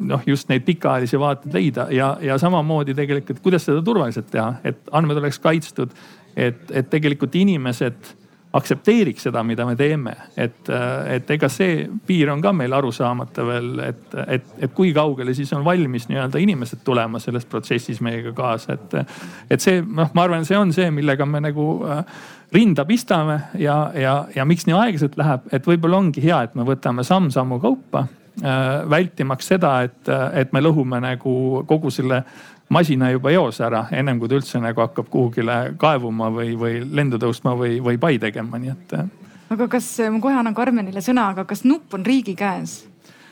noh, 0.00 0.22
just 0.26 0.48
neid 0.50 0.64
pikaajalisi 0.66 1.20
vaateid 1.20 1.54
leida 1.54 1.86
ja, 1.94 2.16
ja 2.20 2.38
samamoodi 2.40 2.94
tegelikult, 2.96 3.42
kuidas 3.44 3.66
seda 3.68 3.82
turvaliselt 3.84 4.30
teha, 4.32 4.54
et 4.64 4.80
andmed 4.92 5.20
oleks 5.20 5.38
kaitstud. 5.42 5.94
et, 6.36 6.70
et 6.72 6.88
tegelikult 6.90 7.34
inimesed 7.36 8.14
aktsepteeriks 8.52 9.24
seda, 9.28 9.42
mida 9.46 9.64
me 9.64 9.74
teeme, 9.76 10.12
et, 10.36 10.68
et 11.14 11.30
ega 11.32 11.48
see 11.52 11.86
piir 12.06 12.28
on 12.32 12.42
ka 12.44 12.52
meil 12.56 12.74
arusaamata 12.76 13.46
veel, 13.48 13.70
et, 13.86 14.04
et, 14.26 14.52
et 14.66 14.74
kui 14.76 14.92
kaugele 14.96 15.32
siis 15.36 15.52
on 15.56 15.64
valmis 15.64 16.08
nii-öelda 16.10 16.42
inimesed 16.42 16.82
tulema 16.84 17.20
selles 17.22 17.48
protsessis 17.48 18.02
meiega 18.04 18.34
kaasa, 18.36 18.76
et. 18.76 18.96
et 19.56 19.64
see 19.64 19.80
noh, 19.80 20.10
ma 20.12 20.26
arvan, 20.26 20.44
see 20.48 20.58
on 20.58 20.72
see, 20.74 20.90
millega 20.92 21.26
me 21.28 21.40
nagu 21.40 21.66
äh, 21.88 22.02
rinda 22.52 22.84
pistame 22.88 23.38
ja, 23.58 23.76
ja, 23.96 24.16
ja 24.36 24.44
miks 24.48 24.66
nii 24.68 24.76
aeglaselt 24.76 25.16
läheb, 25.20 25.46
et 25.52 25.68
võib-olla 25.68 26.02
ongi 26.02 26.24
hea, 26.24 26.42
et 26.44 26.58
me 26.58 26.66
võtame 26.68 27.04
samm-sammu 27.08 27.60
kaupa 27.62 28.04
äh,. 28.42 28.82
vältimaks 28.90 29.48
seda, 29.54 29.78
et, 29.88 30.12
et 30.36 30.52
me 30.52 30.60
lõhume 30.60 31.00
nagu 31.00 31.34
kogu 31.68 31.92
selle 31.94 32.22
masina 32.72 33.10
juba 33.12 33.32
eos 33.34 33.60
ära, 33.64 33.86
ennem 33.92 34.20
kui 34.20 34.30
ta 34.30 34.38
üldse 34.38 34.60
nagu 34.62 34.84
hakkab 34.84 35.10
kuhugile 35.12 35.58
kaevuma 35.80 36.30
või, 36.32 36.54
või 36.58 36.80
lendu 36.84 37.20
tõustma 37.22 37.56
või, 37.58 37.76
või 37.84 38.00
pai 38.00 38.16
tegema, 38.22 38.60
nii 38.62 38.72
et. 38.72 38.96
aga 39.52 39.68
kas, 39.68 39.94
ma 40.10 40.22
kohe 40.22 40.38
annan 40.40 40.56
Karmenile 40.56 41.04
sõna, 41.04 41.30
aga 41.34 41.44
kas 41.48 41.66
nupp 41.68 41.94
on 41.98 42.06
riigi 42.06 42.36
käes? 42.38 42.82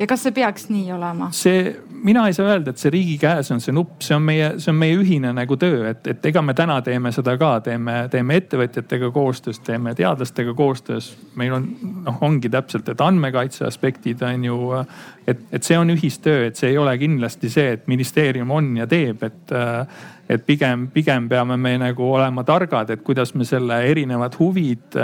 ja 0.01 0.07
kas 0.09 0.23
see 0.25 0.33
peaks 0.37 0.69
nii 0.73 0.93
olema? 0.95 1.29
see, 1.37 1.75
mina 2.05 2.25
ei 2.29 2.35
saa 2.37 2.49
öelda, 2.55 2.73
et 2.73 2.81
see 2.81 2.93
riigi 2.93 3.17
käes 3.21 3.51
on 3.53 3.61
see 3.61 3.75
nupp, 3.77 4.01
see 4.05 4.17
on 4.17 4.25
meie, 4.25 4.49
see 4.63 4.73
on 4.73 4.79
meie 4.81 4.97
ühine 4.97 5.33
nagu 5.37 5.57
töö, 5.61 5.83
et, 5.91 6.07
et 6.09 6.29
ega 6.31 6.43
me 6.45 6.55
täna 6.57 6.79
teeme 6.85 7.13
seda 7.13 7.37
ka, 7.41 7.53
teeme, 7.67 7.97
teeme 8.13 8.39
ettevõtjatega 8.41 9.11
koostöös, 9.15 9.61
teeme 9.67 9.95
teadlastega 9.99 10.55
koostöös. 10.57 11.13
meil 11.37 11.57
on, 11.57 11.69
noh, 12.07 12.21
ongi 12.25 12.49
täpselt, 12.53 12.89
et 12.89 13.05
andmekaitse 13.05 13.67
aspektid 13.69 14.23
on 14.27 14.45
ju, 14.45 14.61
et, 15.27 15.43
et 15.53 15.67
see 15.67 15.79
on 15.79 15.91
ühistöö, 15.91 16.47
et 16.49 16.57
see 16.57 16.73
ei 16.73 16.79
ole 16.79 16.97
kindlasti 16.99 17.51
see, 17.53 17.77
et 17.77 17.87
ministeerium 17.91 18.51
on 18.51 18.73
ja 18.81 18.89
teeb, 18.91 19.23
et 19.27 19.55
et 20.31 20.45
pigem, 20.47 20.87
pigem 20.95 21.27
peame 21.29 21.57
me 21.59 21.73
nagu 21.83 22.07
olema 22.07 22.45
targad, 22.47 22.93
et 22.95 23.03
kuidas 23.03 23.33
me 23.35 23.45
selle 23.45 23.81
erinevad 23.91 24.37
huvid, 24.39 24.95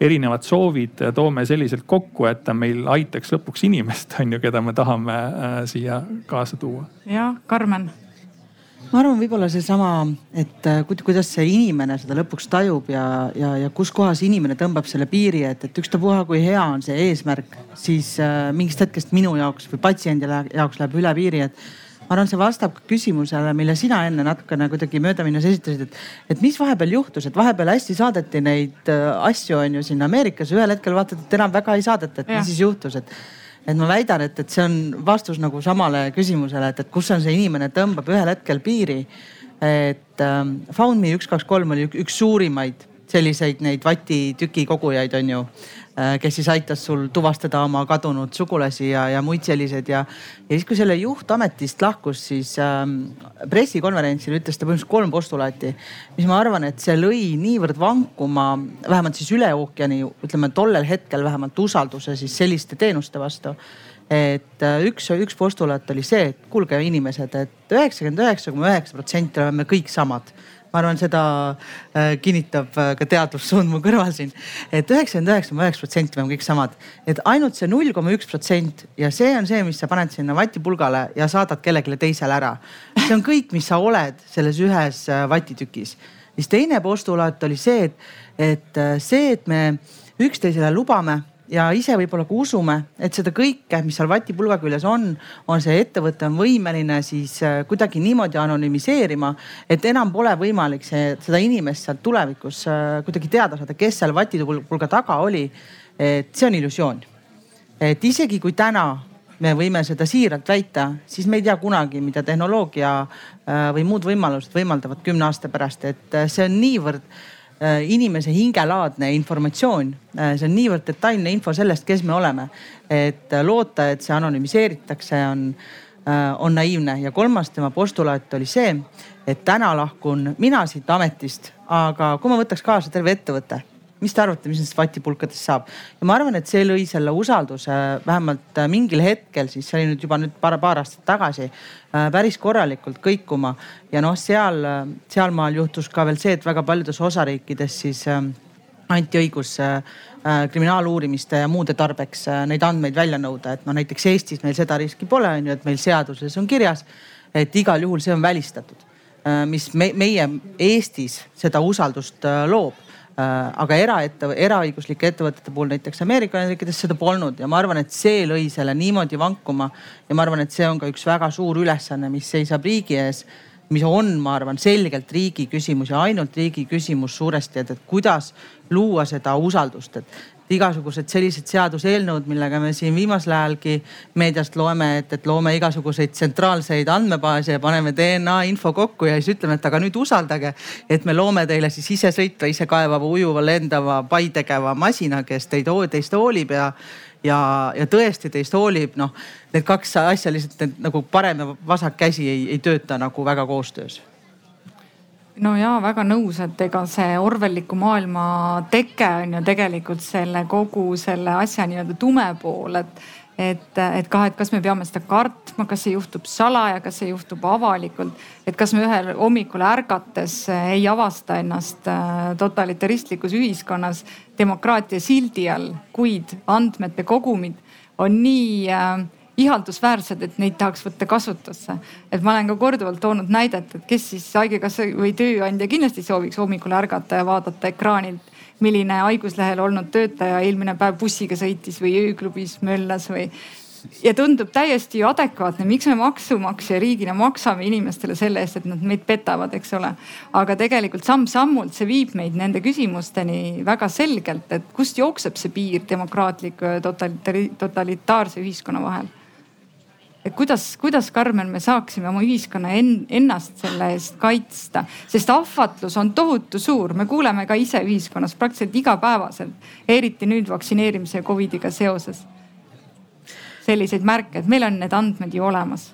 erinevad 0.00 0.46
soovid 0.46 1.02
toome 1.14 1.42
selliselt 1.46 1.82
kokku, 1.90 2.28
et 2.30 2.44
ta 2.46 2.54
meil 2.54 2.86
aitaks 2.94 3.34
lõpuks 3.34 3.66
inimest, 3.66 4.14
on 4.22 4.36
ju, 4.36 4.42
keda 4.46 4.62
me 4.62 4.76
tahame 4.76 5.18
äh, 5.18 5.60
siia 5.66 6.02
kaasa 6.30 6.58
tuua. 6.60 6.86
jah, 7.10 7.34
Karmen 7.50 7.90
ma 8.92 9.00
arvan, 9.00 9.16
võib-olla 9.20 9.48
seesama, 9.50 9.90
et 10.36 10.66
äh, 10.68 10.82
kuidas 10.86 11.30
see 11.34 11.46
inimene 11.52 11.96
seda 12.00 12.16
lõpuks 12.18 12.48
tajub 12.52 12.90
ja, 12.92 13.04
ja, 13.38 13.54
ja 13.64 13.70
kus 13.74 13.90
kohas 13.94 14.22
inimene 14.26 14.56
tõmbab 14.58 14.88
selle 14.90 15.08
piiri, 15.10 15.42
et, 15.48 15.66
et 15.68 15.80
ükstapuha, 15.82 16.22
kui 16.28 16.42
hea 16.44 16.62
on 16.62 16.84
see 16.84 16.96
eesmärk, 17.08 17.56
siis 17.78 18.14
äh, 18.22 18.52
mingist 18.56 18.84
hetkest 18.84 19.14
minu 19.16 19.34
jaoks 19.38 19.70
või 19.72 19.82
patsiendi 19.88 20.28
jaoks 20.28 20.80
läheb 20.80 20.96
üle 21.00 21.14
piiri, 21.18 21.46
et 21.48 21.66
ma 22.06 22.14
arvan, 22.14 22.28
see 22.30 22.38
vastab 22.38 22.76
küsimusele, 22.86 23.54
mille 23.58 23.74
sina 23.78 24.04
enne 24.06 24.26
natukene 24.26 24.68
kuidagi 24.70 25.00
möödaminnes 25.02 25.48
esitasid, 25.50 25.88
et, 25.88 26.04
et 26.34 26.44
mis 26.44 26.58
vahepeal 26.60 26.94
juhtus, 26.98 27.26
et 27.26 27.36
vahepeal 27.36 27.72
hästi 27.74 27.96
saadeti 27.98 28.44
neid 28.44 28.92
äh, 28.92 29.08
asju, 29.30 29.58
on 29.62 29.80
ju 29.80 29.88
siin 29.88 30.06
Ameerikas, 30.06 30.54
ühel 30.54 30.76
hetkel 30.76 30.94
vaatad, 30.96 31.26
et 31.26 31.36
enam 31.40 31.54
väga 31.54 31.74
ei 31.74 31.84
saadeta, 31.86 32.22
et 32.22 32.30
ja. 32.30 32.38
mis 32.38 32.52
siis 32.52 32.62
juhtus, 32.62 33.00
et 33.02 33.18
et 33.66 33.76
ma 33.76 33.88
väidan, 33.90 34.22
et, 34.26 34.38
et 34.38 34.52
see 34.52 34.62
on 34.62 34.76
vastus 35.06 35.40
nagu 35.42 35.60
samale 35.64 36.06
küsimusele, 36.14 36.70
et, 36.70 36.84
et 36.84 36.92
kus 36.92 37.10
on 37.14 37.22
see 37.22 37.34
inimene 37.34 37.68
tõmbab 37.74 38.08
ühel 38.12 38.30
hetkel 38.30 38.62
piiri. 38.64 39.00
et 39.60 40.20
ähm, 40.20 40.60
Found.me 40.76 41.14
üks, 41.16 41.26
kaks, 41.26 41.44
kolm 41.48 41.72
oli 41.72 41.88
üks 41.88 42.18
suurimaid 42.20 42.86
selliseid 43.10 43.62
neid 43.64 43.84
vatitüki 43.86 44.66
kogujaid, 44.66 45.14
on 45.14 45.30
ju. 45.30 45.42
Äh, 45.96 46.18
kes 46.20 46.34
siis 46.36 46.48
aitas 46.52 46.82
sul 46.84 47.06
tuvastada 47.08 47.62
oma 47.64 47.80
kadunud 47.88 48.34
sugulasi 48.36 48.90
ja, 48.90 49.06
ja 49.08 49.22
muid 49.24 49.46
selliseid 49.48 49.88
ja, 49.88 50.02
ja 50.44 50.50
siis, 50.50 50.66
kui 50.68 50.76
selle 50.76 50.92
juht 51.00 51.30
ametist 51.32 51.80
lahkus, 51.80 52.20
siis 52.28 52.50
ähm, 52.60 53.14
pressikonverentsil 53.48 54.36
ütles 54.36 54.60
ta 54.60 54.66
põhimõtteliselt 54.66 54.90
kolm 54.92 55.14
postulaati, 55.14 55.70
mis 56.18 56.28
ma 56.28 56.36
arvan, 56.36 56.66
et 56.68 56.84
see 56.84 56.98
lõi 57.00 57.22
niivõrd 57.40 57.80
vankuma, 57.80 58.44
vähemalt 58.84 59.16
siis 59.16 59.32
üle 59.38 59.48
ookeani, 59.56 60.02
ütleme 60.28 60.52
tollel 60.52 60.84
hetkel 60.84 61.24
vähemalt 61.24 61.64
usalduse 61.64 62.12
siis 62.20 62.36
selliste 62.44 62.76
teenuste 62.76 63.22
vastu. 63.22 63.54
Et 64.12 64.68
äh, 64.68 64.84
üks, 64.90 65.08
üks 65.16 65.40
postulaat 65.40 65.88
oli 65.96 66.04
see, 66.04 66.34
et 66.34 66.44
kuulge 66.52 66.76
inimesed 66.76 67.40
et, 67.40 67.48
et 67.48 67.72
üheksakümmend 67.80 68.20
üheksa 68.26 68.52
koma 68.52 68.68
üheksa 68.68 69.00
protsenti 69.00 69.40
oleme 69.40 69.64
me 69.64 69.70
kõik 69.72 69.88
samad 69.88 70.28
ma 70.72 70.80
arvan, 70.80 70.98
seda 71.00 71.22
äh, 71.94 72.16
kinnitab 72.22 72.76
äh, 72.80 72.92
ka 72.98 73.08
teadussuund 73.08 73.70
mu 73.70 73.80
kõrval 73.84 74.12
siin 74.14 74.32
et. 74.32 74.82
et 74.82 74.92
üheksakümmend 74.94 75.32
üheksa 75.34 75.52
koma 75.52 75.66
üheksa 75.66 75.84
protsenti 75.84 76.16
me 76.16 76.22
oleme 76.22 76.36
kõik 76.36 76.46
samad, 76.46 76.74
et 77.06 77.20
ainult 77.28 77.58
see 77.58 77.68
null 77.70 77.92
koma 77.96 78.14
üks 78.16 78.28
protsent 78.30 78.86
ja 79.00 79.10
see 79.14 79.32
on 79.38 79.48
see, 79.48 79.62
mis 79.66 79.80
sa 79.82 79.90
paned 79.90 80.14
sinna 80.14 80.36
vatipulgale 80.36 81.06
ja 81.18 81.28
saadad 81.30 81.62
kellelegi 81.64 82.00
teisele 82.06 82.36
ära. 82.36 82.56
see 82.98 83.14
on 83.16 83.24
kõik, 83.26 83.54
mis 83.56 83.68
sa 83.70 83.80
oled 83.82 84.20
selles 84.32 84.60
ühes 84.62 85.06
äh, 85.12 85.24
vatitükis. 85.30 85.96
siis 86.34 86.50
teine 86.52 86.80
postulaat 86.84 87.42
oli 87.48 87.56
see, 87.60 87.90
et, 87.90 88.10
et 88.38 88.84
see, 89.02 89.32
et 89.36 89.46
me 89.46 89.78
üksteisele 90.20 90.70
lubame 90.74 91.20
ja 91.52 91.66
ise 91.76 91.94
võib-olla 91.98 92.26
ka 92.26 92.34
usume, 92.34 92.76
et 92.98 93.14
seda 93.14 93.32
kõike, 93.34 93.78
mis 93.86 93.96
seal 93.98 94.08
vatipulga 94.10 94.58
küljes 94.62 94.84
on, 94.88 95.08
on 95.50 95.62
see 95.62 95.78
ettevõte 95.82 96.26
on 96.28 96.38
võimeline 96.40 96.98
siis 97.06 97.36
äh, 97.46 97.58
kuidagi 97.68 98.02
niimoodi 98.02 98.40
anonüümiseerima, 98.40 99.32
et 99.70 99.84
enam 99.90 100.12
pole 100.14 100.34
võimalik 100.40 100.86
see, 100.86 101.14
seda 101.22 101.40
inimest 101.42 101.86
sealt 101.86 102.02
tulevikus 102.04 102.64
äh, 102.70 102.86
kuidagi 103.06 103.30
teada 103.32 103.58
saada, 103.58 103.76
kes 103.78 104.00
seal 104.02 104.14
vatipulga 104.16 104.88
taga 104.90 105.20
oli. 105.24 105.46
et 105.98 106.34
see 106.36 106.46
on 106.46 106.54
illusioon. 106.54 106.98
et 107.80 108.04
isegi 108.04 108.40
kui 108.40 108.52
täna 108.52 108.98
me 109.40 109.52
võime 109.54 109.82
seda 109.84 110.06
siiralt 110.08 110.48
väita, 110.48 110.90
siis 111.06 111.26
me 111.26 111.36
ei 111.36 111.42
tea 111.42 111.56
kunagi, 111.56 112.00
mida 112.00 112.22
tehnoloogia 112.22 112.90
äh, 113.00 113.70
või 113.76 113.84
muud 113.84 114.04
võimalused 114.04 114.52
võimaldavad 114.54 115.02
kümne 115.04 115.24
aasta 115.28 115.48
pärast, 115.48 115.84
et 115.84 116.20
see 116.26 116.44
on 116.44 116.60
niivõrd 116.60 117.02
inimese 117.88 118.32
hingelaadne 118.34 119.12
informatsioon. 119.14 119.94
Äh, 120.18 120.34
see 120.36 120.48
on 120.48 120.56
niivõrd 120.56 120.86
detailne 120.86 121.32
info 121.32 121.54
sellest, 121.56 121.86
kes 121.88 122.02
me 122.04 122.12
oleme. 122.14 122.48
et 122.90 123.32
äh, 123.32 123.44
loota, 123.44 123.90
et 123.90 124.02
see 124.02 124.14
anonüümiseeritakse, 124.14 125.22
on, 125.26 125.54
on 126.38 126.54
naiivne 126.54 127.00
ja 127.00 127.10
kolmas 127.10 127.50
tema 127.50 127.70
postulaat 127.70 128.34
oli 128.34 128.46
see, 128.46 128.76
et 129.26 129.44
täna 129.44 129.72
lahkun 129.76 130.36
mina 130.38 130.60
siit 130.66 130.90
ametist, 130.90 131.50
aga 131.66 132.18
kui 132.22 132.30
ma 132.30 132.38
võtaks 132.38 132.62
kaasa 132.62 132.92
terve 132.94 133.16
ettevõtte 133.16 133.62
mis 134.00 134.12
te 134.12 134.20
arvate, 134.20 134.50
mis 134.50 134.60
nendest 134.60 134.76
vatipulkadest 134.76 135.48
saab? 135.48 135.68
ja 136.00 136.08
ma 136.08 136.16
arvan, 136.18 136.36
et 136.36 136.48
see 136.50 136.64
lõi 136.66 136.84
selle 136.88 137.12
usalduse 137.16 137.76
vähemalt 138.04 138.60
äh, 138.60 138.68
mingil 138.68 139.00
hetkel, 139.04 139.48
siis 139.52 139.68
see 139.68 139.78
oli 139.80 139.92
nüüd 139.92 140.04
juba 140.04 140.18
nüüd 140.20 140.34
paar, 140.40 140.58
paar 140.60 140.82
aastat 140.82 141.04
tagasi 141.08 141.46
äh, 141.46 142.08
päris 142.12 142.36
korralikult 142.40 143.00
kõikuma. 143.04 143.54
ja 143.92 144.02
noh, 144.04 144.16
seal, 144.20 144.60
äh, 144.68 144.82
sealmaal 145.12 145.56
juhtus 145.62 145.88
ka 145.92 146.04
veel 146.08 146.20
see, 146.20 146.36
et 146.36 146.44
väga 146.44 146.64
paljudes 146.66 147.00
osariikides 147.00 147.80
siis 147.86 148.04
anti 148.86 149.18
õigus 149.18 149.56
kriminaaluurimiste 150.26 151.40
ja 151.40 151.48
muude 151.50 151.74
tarbeks 151.74 152.24
neid 152.50 152.62
andmeid 152.62 152.94
välja 152.94 153.18
nõuda, 153.18 153.56
et 153.56 153.64
noh, 153.66 153.74
näiteks 153.74 154.06
Eestis 154.10 154.42
meil 154.42 154.54
seda 154.58 154.78
riski 154.78 155.06
pole, 155.10 155.30
on 155.40 155.48
ju, 155.48 155.56
et 155.56 155.66
meil 155.66 155.78
seaduses 155.78 156.34
on 156.38 156.46
kirjas, 156.50 156.84
et 157.34 157.54
igal 157.58 157.82
juhul 157.82 158.02
see 158.02 158.14
on 158.14 158.22
välistatud. 158.22 158.84
mis 159.50 159.72
me, 159.74 159.90
meie 159.94 160.28
Eestis 160.58 161.18
seda 161.34 161.58
usaldust 161.62 162.26
loob 162.46 162.85
Äh, 162.85 162.85
aga 163.16 163.76
eraettevõ-, 163.80 164.36
eraõiguslike 164.36 165.08
ettevõtete 165.08 165.52
puhul 165.54 165.70
näiteks 165.72 166.02
Ameerika 166.04 166.36
Ühendriikides 166.36 166.82
seda 166.84 166.94
polnud 167.00 167.38
ja 167.40 167.48
ma 167.48 167.56
arvan, 167.62 167.80
et 167.80 167.94
see 167.94 168.26
lõi 168.28 168.50
selle 168.52 168.74
niimoodi 168.76 169.18
vankuma. 169.18 169.70
ja 170.08 170.14
ma 170.14 170.26
arvan, 170.26 170.44
et 170.44 170.52
see 170.52 170.68
on 170.68 170.78
ka 170.78 170.90
üks 170.90 171.06
väga 171.08 171.30
suur 171.32 171.56
ülesanne, 171.62 172.10
mis 172.12 172.28
seisab 172.28 172.64
riigi 172.64 172.98
ees 173.00 173.24
mis 173.70 173.82
on, 173.82 174.12
ma 174.22 174.36
arvan, 174.38 174.58
selgelt 174.62 175.10
riigi 175.12 175.48
küsimus 175.50 175.90
ja 175.90 176.04
ainult 176.06 176.36
riigi 176.36 176.66
küsimus 176.70 177.16
suuresti, 177.18 177.64
et, 177.64 177.70
et 177.74 177.86
kuidas 177.86 178.32
luua 178.70 179.04
seda 179.08 179.34
usaldust, 179.36 179.96
et, 179.96 180.20
igasugused 180.52 181.08
sellised 181.10 181.48
seaduseelnõud, 181.50 182.26
millega 182.30 182.60
me 182.62 182.72
siin 182.76 182.94
viimasel 182.94 183.34
ajalgi 183.34 183.80
meediast 184.14 184.56
loeme, 184.56 184.90
et, 185.00 185.12
et 185.16 185.26
loome 185.26 185.54
igasuguseid 185.56 186.14
tsentraalseid 186.14 186.88
andmebaase 186.92 187.56
ja 187.56 187.62
paneme 187.62 187.92
DNA 187.96 188.36
info 188.50 188.72
kokku 188.76 189.10
ja 189.10 189.16
siis 189.18 189.34
ütleme, 189.34 189.58
et 189.58 189.66
aga 189.66 189.80
nüüd 189.82 189.96
usaldage. 189.98 190.54
et 190.90 191.04
me 191.04 191.14
loome 191.14 191.46
teile 191.46 191.70
siis 191.70 191.90
isesõitva, 191.98 192.46
ise 192.46 192.66
kaevava, 192.66 193.04
ujuva, 193.06 193.44
lendava, 193.44 194.02
pai 194.08 194.28
tegeva 194.30 194.74
masina, 194.74 195.22
kes 195.22 195.46
teid, 195.46 195.70
teist 195.90 196.14
hoolib 196.14 196.50
ja 196.50 196.72
ja, 197.24 197.72
ja 197.74 197.86
tõesti 197.90 198.30
teist 198.30 198.54
hoolib, 198.54 198.94
noh, 198.96 199.14
need 199.54 199.64
kaks 199.66 199.96
asja 200.04 200.32
lihtsalt 200.32 200.78
nagu 200.78 201.02
parem 201.10 201.42
ja 201.42 201.54
vasak 201.66 201.96
käsi 201.98 202.28
ei, 202.28 202.44
ei 202.54 202.58
tööta 202.62 202.98
nagu 202.98 203.24
väga 203.24 203.46
koostöös 203.46 204.00
no 205.42 205.52
jaa, 205.58 205.76
väga 205.84 206.04
nõus, 206.06 206.40
et 206.44 206.60
ega 206.66 206.82
see 206.90 207.18
orwelliku 207.20 207.76
maailma 207.78 208.24
teke 208.72 209.08
on 209.22 209.38
ju 209.38 209.44
tegelikult 209.46 210.04
selle 210.04 210.46
kogu 210.48 210.88
selle 211.00 211.36
asja 211.42 211.66
nii-öelda 211.68 211.96
tume 212.00 212.26
pool, 212.40 212.82
et 212.82 213.06
et, 213.36 213.78
et 213.78 214.06
kah, 214.08 214.26
et 214.30 214.36
kas 214.36 214.48
me 214.52 214.62
peame 214.64 214.84
seda 214.88 215.02
kartma, 215.04 215.66
kas 215.68 215.82
see 215.84 215.92
juhtub 215.92 216.24
salaja, 216.30 216.80
kas 216.80 217.02
see 217.02 217.10
juhtub 217.10 217.44
avalikult. 217.44 218.14
et 218.46 218.56
kas 218.56 218.72
me 218.72 218.84
ühel 218.86 219.12
hommikul 219.18 219.60
ärgates 219.60 220.38
ei 220.54 220.86
avasta 220.88 221.40
ennast 221.42 221.88
äh, 221.88 222.32
totalitaristlikus 222.38 223.36
ühiskonnas 223.36 224.04
demokraatia 224.38 225.00
sildi 225.00 225.50
all, 225.52 225.74
kuid 225.92 226.32
andmete 226.46 227.04
kogumid 227.04 227.60
on 227.98 228.22
nii 228.22 228.70
äh, 228.72 229.04
ihaldusväärsed, 229.36 230.22
et 230.22 230.38
neid 230.40 230.56
tahaks 230.58 230.84
võtta 230.86 231.06
kasutusse. 231.06 231.76
et 232.12 232.22
ma 232.22 232.32
olen 232.32 232.46
ka 232.46 232.56
korduvalt 232.56 233.00
toonud 233.00 233.28
näidet, 233.28 233.74
et 233.74 233.84
kes 233.86 234.10
siis 234.10 234.30
haigekassa 234.34 234.88
või 234.96 235.12
tööandja 235.16 235.68
kindlasti 235.68 236.02
sooviks 236.02 236.38
hommikul 236.38 236.72
ärgata 236.72 237.20
ja 237.20 237.26
vaadata 237.26 237.68
ekraanilt, 237.68 238.32
milline 238.60 239.02
haiguslehel 239.04 239.60
olnud 239.60 239.92
töötaja 239.92 240.40
eelmine 240.40 240.74
päev 240.74 240.96
bussiga 241.00 241.36
sõitis 241.36 241.80
või 241.82 241.92
ööklubis 242.06 242.58
möllas 242.64 243.10
või 243.12 243.28
ja 244.02 244.14
tundub 244.16 244.48
täiesti 244.52 245.02
ju 245.02 245.06
adekvaatne, 245.08 245.66
miks 245.68 245.86
me 245.86 245.94
maksumaksja 246.00 246.78
riigina 246.80 247.14
maksame 247.14 247.66
inimestele 247.66 248.16
selle 248.16 248.40
eest, 248.40 248.56
et 248.56 248.64
nad 248.64 248.80
meid 248.82 249.04
petavad, 249.06 249.52
eks 249.54 249.74
ole. 249.76 249.92
aga 250.32 250.56
tegelikult 250.56 251.04
samm-sammult 251.04 251.76
see 251.76 251.86
viib 251.86 252.16
meid 252.16 252.34
nende 252.34 252.64
küsimusteni 252.64 253.60
väga 253.68 253.88
selgelt, 253.92 254.48
et 254.50 254.72
kust 254.72 254.98
jookseb 254.98 255.36
see 255.36 255.52
piir 255.52 255.84
demokraatliku 255.88 256.64
ja 256.64 256.80
totalitaarse 256.80 258.40
ühiskonna 258.40 258.82
vahel 258.82 259.12
et 260.26 260.34
kuidas, 260.34 260.76
kuidas, 260.80 261.10
Karmen, 261.14 261.48
me 261.48 261.60
saaksime 261.62 262.08
oma 262.10 262.22
ühiskonna 262.24 262.74
en, 262.74 262.92
ennast 263.08 263.60
selle 263.62 263.92
eest 263.94 264.16
kaitsta, 264.20 264.84
sest 265.08 265.30
ahvatlus 265.30 265.96
on 266.00 266.10
tohutu 266.16 266.58
suur, 266.58 266.96
me 266.98 267.06
kuuleme 267.06 267.46
ka 267.46 267.54
ise 267.54 267.80
ühiskonnas 267.86 268.34
praktiliselt 268.34 268.74
igapäevaselt, 268.82 269.68
eriti 269.88 270.26
nüüd 270.26 270.50
vaktsineerimise 270.50 271.20
ja 271.20 271.26
Covidiga 271.26 271.70
seoses. 271.70 272.24
selliseid 273.66 274.04
märke, 274.06 274.38
et 274.38 274.46
meil 274.46 274.62
on 274.62 274.76
need 274.78 274.92
andmed 274.94 275.32
ju 275.34 275.42
olemas 275.42 275.88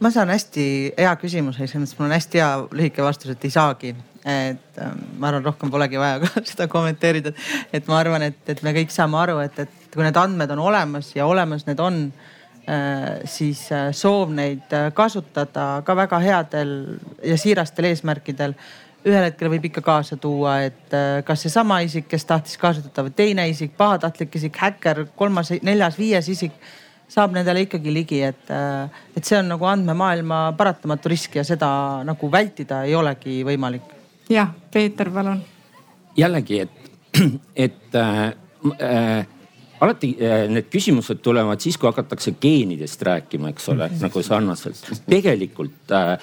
ma 0.00 0.10
saan 0.10 0.30
hästi 0.30 0.66
hea 0.98 1.12
küsimuse, 1.18 1.66
selles 1.66 1.80
mõttes 1.82 1.98
mul 1.98 2.06
on 2.10 2.14
hästi 2.14 2.38
hea 2.38 2.50
lühike 2.76 3.02
vastus, 3.02 3.32
et 3.32 3.44
ei 3.46 3.50
saagi. 3.50 3.94
Et 4.24 4.78
ähm, 4.80 5.00
ma 5.20 5.28
arvan, 5.28 5.44
rohkem 5.44 5.70
polegi 5.70 6.00
vaja 6.00 6.20
ka 6.24 6.42
seda 6.48 6.66
kommenteerida. 6.72 7.34
et 7.72 7.88
ma 7.90 7.98
arvan, 8.00 8.22
et, 8.24 8.38
et 8.48 8.62
me 8.64 8.72
kõik 8.72 8.92
saame 8.94 9.18
aru, 9.20 9.36
et, 9.44 9.58
et 9.66 9.90
kui 9.92 10.04
need 10.04 10.16
andmed 10.16 10.54
on 10.54 10.62
olemas 10.64 11.10
ja 11.14 11.26
olemas 11.28 11.66
need 11.68 11.80
on, 11.84 12.06
äh, 12.64 13.20
siis 13.28 13.66
äh, 13.72 13.90
soov 13.92 14.32
neid 14.32 14.72
äh, 14.72 14.88
kasutada 14.96 15.82
ka 15.84 15.96
väga 15.98 16.22
headel 16.24 16.72
ja 17.22 17.36
siirastel 17.40 17.90
eesmärkidel 17.90 18.56
ühel 19.04 19.26
hetkel 19.26 19.50
võib 19.52 19.66
ikka 19.68 19.82
kaasa 19.84 20.16
tuua, 20.16 20.62
et 20.64 20.94
kas 21.28 21.42
seesama 21.44 21.82
isik, 21.84 22.06
kes 22.08 22.24
tahtis 22.24 22.56
kasutada 22.56 23.02
või 23.04 23.12
teine 23.12 23.44
isik, 23.50 23.74
pahatahtlik 23.76 24.38
isik, 24.40 24.56
häkker, 24.56 25.02
kolmas, 25.18 25.50
neljas, 25.60 25.98
viies 26.00 26.30
isik 26.32 26.56
saab 27.12 27.34
nendele 27.36 27.66
ikkagi 27.66 27.92
ligi, 27.92 28.22
et, 28.24 28.48
et 28.48 29.28
see 29.28 29.36
on 29.36 29.52
nagu 29.52 29.68
andmemaailma 29.68 30.38
paratamatu 30.56 31.12
risk 31.12 31.36
ja 31.36 31.44
seda 31.44 31.68
nagu 32.08 32.32
vältida 32.32 32.80
ei 32.88 32.96
olegi 32.96 33.42
võimalik. 33.44 33.93
Jah, 34.30 34.54
Peeter, 34.72 35.10
palun. 35.10 35.42
jällegi, 36.16 36.60
et, 36.60 36.90
et 37.66 37.94
äh, 37.94 38.26
äh, 38.80 39.26
alati 39.80 40.14
äh, 40.20 40.46
need 40.50 40.70
küsimused 40.72 41.20
tulevad 41.24 41.60
siis, 41.60 41.78
kui 41.78 41.90
hakatakse 41.90 42.34
geenidest 42.40 43.02
rääkima, 43.02 43.52
eks 43.54 43.68
ole, 43.74 43.90
nagu 44.00 44.22
sarnaselt. 44.22 44.80
tegelikult 45.10 45.92
äh, 45.92 46.16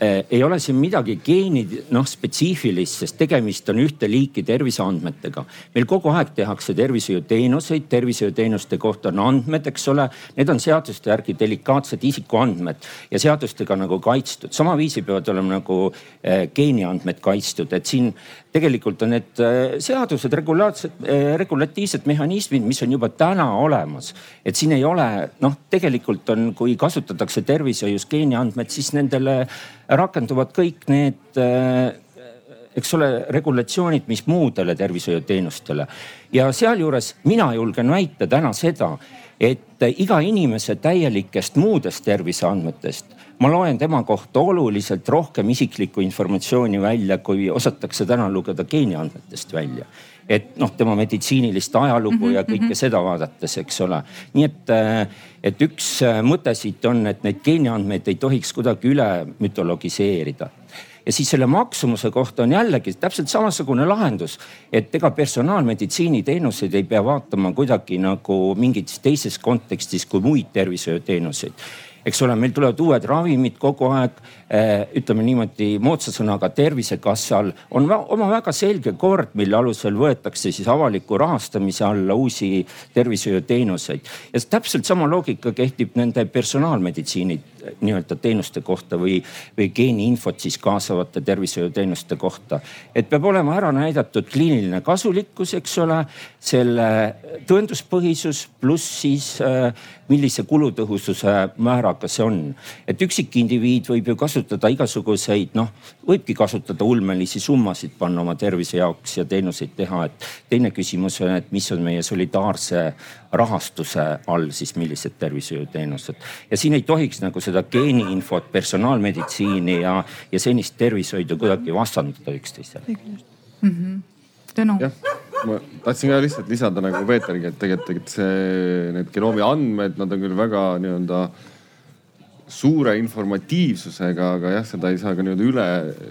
ei 0.00 0.42
ole 0.44 0.58
siin 0.62 0.76
midagi 0.78 1.16
geenid 1.24 1.72
noh 1.94 2.06
spetsiifilist, 2.06 3.00
sest 3.02 3.16
tegemist 3.18 3.68
on 3.72 3.80
ühte 3.82 4.06
liiki 4.10 4.44
terviseandmetega. 4.46 5.44
meil 5.74 5.86
kogu 5.90 6.12
aeg 6.14 6.30
tehakse 6.36 6.74
tervishoiuteenuseid, 6.78 7.88
tervishoiuteenuste 7.90 8.78
kohta 8.78 9.08
on 9.08 9.18
andmed, 9.18 9.66
eks 9.66 9.88
ole. 9.88 10.08
Need 10.36 10.48
on 10.48 10.60
seaduste 10.60 11.10
järgi 11.10 11.34
delikaatsed 11.38 12.04
isikuandmed 12.04 12.86
ja 13.10 13.18
seadustega 13.18 13.76
nagu 13.76 13.98
kaitstud. 14.00 14.52
sama 14.52 14.76
viisi 14.76 15.02
peavad 15.02 15.28
olema 15.28 15.58
nagu 15.58 15.78
äh, 15.90 16.46
geeniandmed 16.54 17.20
kaitstud, 17.20 17.72
et 17.72 17.86
siin 17.86 18.12
tegelikult 18.52 19.02
on 19.04 19.12
need 19.16 19.42
äh, 19.42 19.76
seadused, 19.82 20.32
regulaarsed, 20.40 21.02
äh, 21.04 21.34
regulatiivsed 21.40 22.06
mehhanismid, 22.08 22.64
mis 22.64 22.82
on 22.82 22.92
juba 22.92 23.08
täna 23.08 23.50
olemas. 23.58 24.14
et 24.44 24.56
siin 24.56 24.72
ei 24.72 24.84
ole 24.84 25.28
noh, 25.40 25.56
tegelikult 25.70 26.30
on, 26.34 26.52
kui 26.54 26.76
kasutatakse 26.76 27.42
tervishoius 27.42 28.06
geeniandmed, 28.06 28.70
siis 28.70 28.92
nendele 28.96 29.40
rakenduvad 29.88 30.52
kõik 30.56 30.88
need 30.92 31.40
äh, 31.40 31.94
eks 32.76 32.94
ole, 32.94 33.08
regulatsioonid, 33.34 34.06
mis 34.06 34.26
muudele 34.26 34.74
tervishoiuteenustele. 34.76 35.86
ja 36.32 36.52
sealjuures 36.52 37.14
mina 37.24 37.52
julgen 37.54 37.90
väita 37.90 38.26
täna 38.26 38.52
seda, 38.52 38.96
et 39.40 39.82
iga 39.96 40.20
inimese 40.20 40.76
täielikest 40.76 41.56
muudest 41.56 42.04
terviseandmetest 42.04 43.18
ma 43.38 43.50
loen 43.50 43.78
tema 43.78 44.02
kohta 44.02 44.40
oluliselt 44.40 45.08
rohkem 45.08 45.50
isiklikku 45.50 46.02
informatsiooni 46.02 46.80
välja, 46.82 47.18
kui 47.18 47.50
osatakse 47.50 48.06
täna 48.06 48.28
lugeda 48.30 48.64
geeniandmetest 48.64 49.52
välja. 49.54 49.86
Et 50.28 50.56
noh, 50.60 50.70
tema 50.76 50.94
meditsiinilist 50.98 51.76
ajalugu 51.76 52.16
mm 52.16 52.24
-hmm, 52.24 52.34
ja 52.34 52.42
kõike 52.42 52.60
mm 52.62 52.70
-hmm. 52.70 52.82
seda 52.82 53.02
vaadates, 53.04 53.58
eks 53.58 53.80
ole. 53.80 54.02
nii 54.34 54.44
et, 54.44 54.70
äh, 54.70 55.08
et 55.42 55.62
üks 55.62 56.02
äh, 56.02 56.22
mõte 56.22 56.54
siit 56.54 56.84
on, 56.84 57.06
et 57.06 57.22
neid 57.24 57.40
geeniandmeid 57.44 58.08
ei 58.08 58.14
tohiks 58.14 58.52
kuidagi 58.52 58.88
üle 58.88 59.26
mütologiseerida 59.38 60.50
ja 61.06 61.12
siis 61.12 61.30
selle 61.30 61.46
maksumuse 61.46 62.10
kohta 62.10 62.42
on 62.42 62.52
jällegi 62.52 62.92
täpselt 63.00 63.28
samasugune 63.28 63.86
lahendus, 63.86 64.38
et 64.72 64.94
ega 64.94 65.10
personaalmeditsiiniteenuseid 65.10 66.74
ei 66.74 66.84
pea 66.84 67.04
vaatama 67.04 67.52
kuidagi 67.52 67.98
nagu 67.98 68.54
mingis 68.54 68.98
teises 68.98 69.38
kontekstis 69.38 70.06
kui 70.06 70.20
muid 70.20 70.52
tervishoiuteenuseid 70.52 71.52
eks 72.08 72.22
ole, 72.24 72.36
meil 72.38 72.54
tulevad 72.56 72.80
uued 72.80 73.06
ravimid 73.08 73.58
kogu 73.60 73.90
aeg. 73.92 74.20
Eh, 74.48 74.86
ütleme 74.96 75.24
niimoodi 75.26 75.74
moodsa 75.84 76.12
sõnaga 76.14 76.48
tervisekassal 76.56 77.50
on 77.76 77.88
oma 77.92 78.30
väga 78.30 78.52
selge 78.56 78.94
kord, 78.96 79.34
mille 79.36 79.58
alusel 79.58 79.98
võetakse 79.98 80.48
siis 80.48 80.68
avaliku 80.72 81.18
rahastamise 81.20 81.84
alla 81.84 82.16
uusi 82.16 82.64
tervishoiuteenuseid. 82.94 84.00
ja 84.32 84.40
täpselt 84.40 84.88
sama 84.88 85.06
loogika 85.06 85.52
kehtib 85.52 85.96
nende 86.00 86.24
personaalmeditsiini 86.24 87.40
nii-öelda 87.80 88.16
teenuste 88.16 88.60
kohta 88.60 88.98
või, 89.00 89.18
või 89.58 89.70
geeniinfot 89.74 90.40
siis 90.40 90.58
kaasavate 90.58 91.20
tervishoiuteenuste 91.20 92.16
kohta. 92.16 92.60
et 92.94 93.08
peab 93.08 93.24
olema 93.24 93.56
ära 93.56 93.72
näidatud 93.72 94.28
kliiniline 94.32 94.80
kasulikkus, 94.80 95.54
eks 95.54 95.78
ole, 95.84 96.02
selle 96.40 96.88
tõenduspõhisus 97.48 98.46
pluss 98.60 99.00
siis 99.02 99.38
äh, 99.42 99.72
millise 100.08 100.42
kulutõhususe 100.48 101.34
määraga 101.56 102.08
see 102.08 102.24
on. 102.24 102.38
et 102.88 103.02
üksikindiviid 103.02 103.88
võib 103.92 104.08
ju 104.12 104.16
kasutada 104.16 104.70
igasuguseid 104.72 105.56
noh, 105.58 105.70
võibki 106.08 106.34
kasutada 106.34 106.84
ulmelisi 106.84 107.40
summasid 107.40 107.96
panna 107.98 108.22
oma 108.24 108.34
tervise 108.34 108.78
jaoks 108.78 109.18
ja 109.18 109.24
teenuseid 109.28 109.74
teha, 109.76 110.04
et 110.08 110.28
teine 110.48 110.70
küsimus 110.70 111.20
on, 111.24 111.34
et 111.36 111.52
mis 111.52 111.72
on 111.72 111.82
meie 111.84 112.02
solidaarse 112.02 112.84
rahastuse 113.32 114.04
all 114.26 114.50
siis 114.56 114.74
millised 114.76 115.18
tervishoiuteenused. 115.18 116.14
ja 116.50 116.56
siin 116.56 116.74
ei 116.78 116.82
tohiks 116.82 117.20
nagu 117.20 117.40
seda 117.40 117.62
geeniinfot, 117.62 118.52
personaalmeditsiini 118.52 119.80
ja, 119.82 120.04
ja 120.32 120.40
senist 120.40 120.76
tervishoidu 120.78 121.36
kuidagi 121.36 121.74
vastandada 121.74 122.34
üksteisele 122.34 122.84
mm. 122.88 123.70
-hmm. 123.70 124.00
Tõnu 124.54 124.78
ma 125.46 125.58
tahtsin 125.84 126.10
ka 126.10 126.22
lihtsalt 126.22 126.48
lisada 126.50 126.82
nagu 126.82 127.04
Peetergi, 127.06 127.52
et 127.52 127.60
tegelikult 127.60 128.10
see, 128.10 128.90
need 128.96 129.12
genoomi 129.14 129.44
andmed, 129.44 129.98
nad 130.00 130.12
on 130.14 130.24
küll 130.24 130.36
väga 130.38 130.64
nii-öelda 130.82 131.22
suure 132.48 132.94
informatiivsusega, 132.98 134.32
aga 134.38 134.54
jah, 134.56 134.66
seda 134.66 134.92
ei 134.92 135.00
saa 135.00 135.14
ka 135.16 135.24
nii-öelda 135.24 135.48
üle 135.50 135.68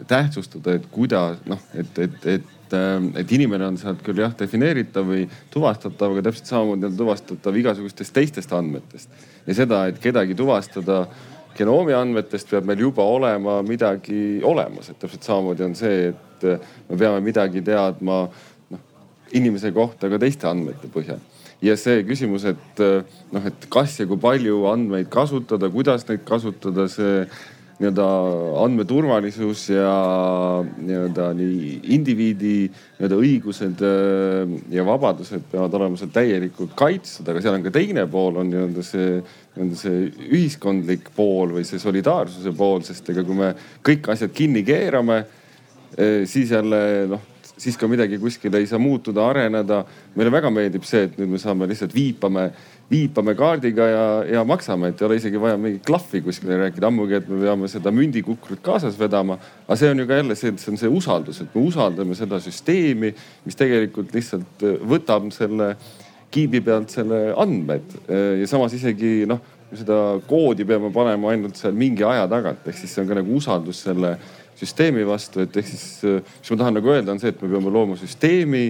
tähtsustada, 0.10 0.78
et 0.78 0.86
kuidas 0.94 1.42
noh, 1.50 1.62
et, 1.74 2.04
et, 2.06 2.30
et, 2.38 2.54
ähm, 2.76 3.12
et 3.20 3.32
inimene 3.32 3.68
on 3.68 3.78
sealt 3.80 4.04
küll 4.06 4.20
jah 4.22 4.34
defineeritav 4.38 5.08
või 5.08 5.26
tuvastatav, 5.54 6.14
aga 6.14 6.26
täpselt 6.28 6.52
samamoodi 6.52 6.90
on 6.90 7.00
tuvastatav 7.00 7.58
igasugustest 7.62 8.14
teistest 8.16 8.54
andmetest. 8.54 9.10
ja 9.48 9.58
seda, 9.58 9.86
et 9.88 10.00
kedagi 10.04 10.36
tuvastada 10.36 11.06
genoomi 11.58 11.96
andmetest, 11.98 12.50
peab 12.52 12.68
meil 12.70 12.84
juba 12.88 13.06
olema 13.06 13.62
midagi 13.66 14.42
olemas, 14.46 14.92
et 14.92 15.00
täpselt 15.00 15.26
samamoodi 15.26 15.66
on 15.66 15.76
see, 15.76 16.12
et 16.12 16.46
me 16.90 16.98
peame 16.98 17.24
midagi 17.26 17.64
teadma 17.66 18.28
inimese 19.36 19.74
kohta 19.76 20.10
ka 20.10 20.20
teiste 20.22 20.48
andmete 20.48 20.90
põhjal. 20.94 21.20
ja 21.62 21.74
see 21.80 22.04
küsimus, 22.06 22.46
et 22.46 22.82
noh, 23.34 23.46
et 23.50 23.70
kas 23.74 24.00
ja 24.00 24.06
kui 24.06 24.20
palju 24.22 24.66
andmeid 24.70 25.10
kasutada, 25.10 25.72
kuidas 25.74 26.06
neid 26.10 26.22
kasutada, 26.28 26.86
see 26.92 27.26
nii-öelda 27.78 28.06
andmeturvalisus 28.64 29.68
ja 29.70 29.92
nii-öelda 30.66 31.28
nii 31.38 31.76
indiviidi 31.94 32.56
nii-öelda 32.66 33.20
õigused 33.22 33.84
äh, 33.86 34.56
ja 34.74 34.86
vabadused 34.88 35.46
peavad 35.52 35.78
olema 35.78 36.00
seal 36.00 36.10
täielikult 36.16 36.74
kaitstud, 36.78 37.30
aga 37.30 37.44
seal 37.44 37.60
on 37.60 37.68
ka 37.68 37.74
teine 37.76 38.08
pool, 38.10 38.42
on 38.42 38.50
nii-öelda 38.50 38.86
see, 38.86 39.22
nii-öelda 39.54 39.80
see 39.84 40.04
ühiskondlik 40.26 41.12
pool 41.16 41.54
või 41.60 41.68
see 41.70 41.82
solidaarsuse 41.82 42.56
pool, 42.58 42.82
sest 42.88 43.14
ega 43.14 43.26
kui 43.28 43.38
me 43.38 43.54
kõik 43.86 44.10
asjad 44.16 44.34
kinni 44.34 44.66
keerame, 44.66 45.22
äh, 45.94 46.22
siis 46.26 46.56
jälle 46.58 46.84
noh 47.14 47.34
siis 47.58 47.78
ka 47.78 47.88
midagi 47.90 48.20
kuskil 48.22 48.54
ei 48.58 48.68
saa 48.70 48.80
muutuda, 48.80 49.26
areneda. 49.30 49.84
meile 50.16 50.32
väga 50.32 50.52
meeldib 50.54 50.86
see, 50.86 51.08
et 51.08 51.18
nüüd 51.18 51.34
me 51.34 51.40
saame 51.42 51.68
lihtsalt 51.70 51.94
viipame, 51.96 52.48
viipame 52.92 53.36
kaardiga 53.38 53.88
ja, 53.90 54.06
ja 54.38 54.44
maksame, 54.48 54.92
et 54.92 55.02
ei 55.02 55.08
ole 55.08 55.18
isegi 55.20 55.42
vaja 55.42 55.58
mingit 55.62 55.86
klahvi 55.86 56.22
kuskile 56.26 56.60
rääkida, 56.62 56.88
ammugi, 56.88 57.18
et 57.20 57.30
me 57.30 57.42
peame 57.42 57.70
seda 57.72 57.94
mündikukrut 57.94 58.62
kaasas 58.66 58.98
vedama. 59.00 59.40
aga 59.68 59.80
see 59.80 59.92
on 59.92 60.04
ju 60.04 60.08
ka 60.08 60.22
jälle 60.22 60.36
see, 60.36 60.54
see 60.58 60.72
on 60.72 60.82
see 60.82 60.94
usaldus, 61.02 61.42
et 61.42 61.56
me 61.56 61.66
usaldame 61.68 62.16
seda 62.16 62.40
süsteemi, 62.44 63.14
mis 63.46 63.60
tegelikult 63.60 64.14
lihtsalt 64.14 64.64
äh, 64.64 64.80
võtab 64.94 65.30
selle 65.36 65.76
kiibi 66.32 66.62
pealt 66.62 66.92
selle 66.94 67.32
andmed 67.40 67.94
äh, 68.06 68.42
ja 68.42 68.50
samas 68.50 68.74
isegi 68.78 69.26
noh, 69.30 69.42
seda 69.76 70.20
koodi 70.28 70.66
peame 70.68 70.92
panema 70.96 71.34
ainult 71.34 71.58
seal 71.60 71.76
mingi 71.76 72.06
aja 72.08 72.28
tagant, 72.32 72.68
ehk 72.68 72.78
siis 72.78 72.94
see 72.94 73.04
on 73.04 73.10
ka 73.10 73.18
nagu 73.20 73.36
usaldus 73.36 73.82
selle 73.84 74.16
süsteemi 74.58 75.06
vastu, 75.08 75.44
et 75.46 75.58
ehk 75.58 75.70
siis, 75.70 75.88
äh, 76.08 76.22
mis 76.42 76.54
ma 76.54 76.60
tahan 76.64 76.80
nagu 76.80 76.94
öelda, 76.94 77.14
on 77.14 77.22
see, 77.22 77.34
et 77.34 77.42
me 77.44 77.52
peame 77.52 77.74
looma 77.74 77.98
süsteemi, 78.00 78.66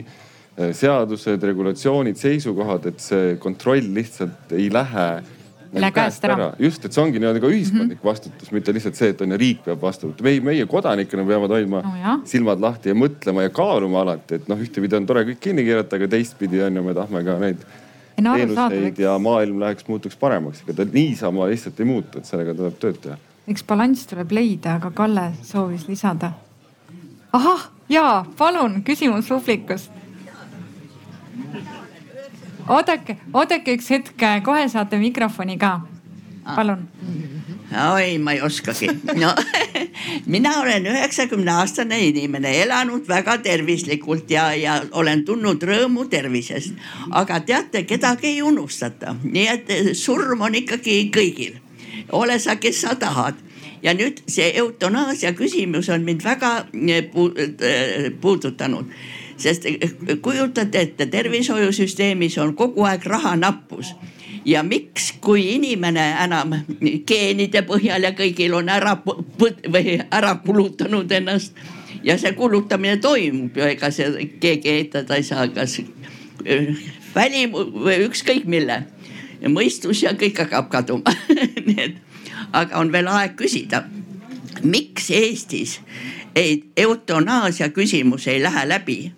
äh, 0.57 0.73
seadused, 0.75 1.43
regulatsioonid, 1.51 2.19
seisukohad, 2.19 2.89
et 2.91 3.03
see 3.03 3.35
kontroll 3.43 3.93
lihtsalt 3.97 4.55
ei 4.57 4.69
lähe 4.73 5.09
Lähe 5.73 5.91
käest 5.91 6.23
ära, 6.23 6.35
ära.. 6.35 6.45
just, 6.63 6.85
et 6.85 6.95
see 6.95 7.01
ongi 7.03 7.19
nii-öelda 7.19 7.41
ka 7.43 7.49
ühiskondlik 7.51 7.97
mm 7.97 8.01
-hmm. 8.01 8.07
vastutus, 8.07 8.51
mitte 8.55 8.73
lihtsalt 8.73 8.95
see, 8.95 9.09
et 9.11 9.21
on 9.21 9.31
ju 9.31 9.37
riik 9.37 9.65
peab 9.65 9.81
vastutama. 9.81 10.23
meie, 10.29 10.41
meie 10.41 10.65
kodanikena 10.65 11.25
peame 11.27 11.47
hoidma 11.51 11.81
no, 11.83 12.19
silmad 12.25 12.63
lahti 12.63 12.89
ja 12.89 12.95
mõtlema 12.95 13.43
ja 13.43 13.49
kaaluma 13.49 14.01
alati, 14.01 14.39
et 14.39 14.47
noh, 14.47 14.57
ühtepidi 14.57 14.95
on 14.95 15.05
tore 15.05 15.25
kõik 15.27 15.41
kinni 15.43 15.65
keerata, 15.67 15.95
aga 15.95 16.07
teistpidi 16.07 16.63
on 16.63 16.75
ju, 16.75 16.83
me 16.83 16.93
tahame 16.93 17.23
ka 17.23 17.37
neid 17.39 17.67
teenuseid 18.15 18.99
ja 18.99 19.17
maailm 19.19 19.59
läheks, 19.59 19.87
muutuks 19.87 20.15
paremaks. 20.15 20.63
ega 20.63 20.73
ta 20.73 20.85
niisama 20.91 21.49
lihtsalt 21.51 21.79
ei 21.79 21.85
muutu, 21.85 22.17
et 22.17 22.25
sellega 22.25 22.53
tuleb 22.53 22.79
tööd 22.79 23.01
teha 23.03 23.17
eks 23.47 23.63
balanss 23.63 24.07
tuleb 24.09 24.31
leida, 24.35 24.75
aga 24.75 24.91
Kalle 24.91 25.31
soovis 25.43 25.87
lisada. 25.87 26.31
ahah, 27.33 27.69
jaa, 27.89 28.25
palun, 28.37 28.83
küsimus 28.83 29.27
publikust. 29.27 29.91
oodake, 32.67 33.17
oodake 33.33 33.77
üks 33.77 33.89
hetk, 33.89 34.25
kohe 34.43 34.67
saate 34.69 34.97
mikrofoni 34.99 35.57
ka. 35.57 35.79
palun. 36.55 36.87
oi, 37.93 38.17
ma 38.17 38.33
ei 38.33 38.41
oskagi. 38.41 38.89
no 39.15 39.31
mina 40.33 40.59
olen 40.59 40.85
üheksakümne 40.91 41.51
aastane 41.51 41.99
inimene, 42.07 42.51
elanud 42.61 43.07
väga 43.07 43.37
tervislikult 43.37 44.31
ja, 44.31 44.49
ja 44.55 44.81
olen 44.91 45.23
tundnud 45.25 45.63
rõõmu 45.63 46.09
tervisest. 46.09 46.75
aga 47.11 47.39
teate, 47.39 47.83
kedagi 47.83 48.27
ei 48.27 48.41
unustata, 48.41 49.15
nii 49.23 49.47
et 49.47 49.73
surm 49.95 50.43
on 50.49 50.59
ikkagi 50.59 50.99
kõigil 51.15 51.55
ole 52.11 52.39
sa, 52.39 52.55
kes 52.55 52.81
sa 52.81 52.95
tahad. 52.95 53.35
Ja 53.83 53.93
nüüd 53.93 54.23
see 54.29 54.49
eutanaasia 54.57 55.33
küsimus 55.37 55.89
on 55.93 56.05
mind 56.05 56.23
väga 56.25 56.65
eh, 56.73 57.03
eh, 57.05 58.11
puudutanud, 58.21 58.89
sest 59.37 59.67
eh, 59.69 59.93
kujutate 60.21 60.81
ette, 60.81 61.05
tervishoiusüsteemis 61.05 62.39
on 62.41 62.55
kogu 62.57 62.87
aeg 62.89 63.05
rahanappus 63.05 63.93
ja 64.45 64.63
miks, 64.63 65.11
kui 65.21 65.43
inimene 65.53 66.07
enam 66.23 66.55
geenide 67.07 67.61
põhjal 67.67 68.09
ja 68.09 68.13
kõigil 68.17 68.57
on 68.57 68.69
ära 68.73 68.95
või 69.03 69.99
ära 70.09 70.35
kulutanud 70.41 71.11
ennast 71.11 71.53
ja 72.03 72.17
see 72.17 72.33
kulutamine 72.33 72.97
toimub 73.03 73.57
ju, 73.57 73.69
ega 73.75 73.91
see 73.93 74.29
keegi 74.41 74.73
eitada 74.79 75.19
ei 75.19 75.27
saa, 75.27 75.47
kas 75.53 75.79
välim 77.15 77.53
või 77.53 78.01
ükskõik 78.07 78.49
mille 78.49 78.85
mõistus 79.45 80.03
ja 80.03 80.13
kõik 80.17 80.43
hakkab 80.43 80.69
kaduma. 80.71 81.13
Nii 81.67 81.79
et, 81.83 81.97
aga 82.55 82.79
on 82.81 82.91
veel 82.91 83.09
aeg 83.11 83.37
küsida, 83.39 83.83
miks 84.63 85.11
Eestis 85.13 85.79
ei, 86.37 86.63
eutanaasia 86.77 87.69
küsimus 87.69 88.27
ei 88.27 88.43
lähe 88.43 88.69
läbi. 88.69 89.11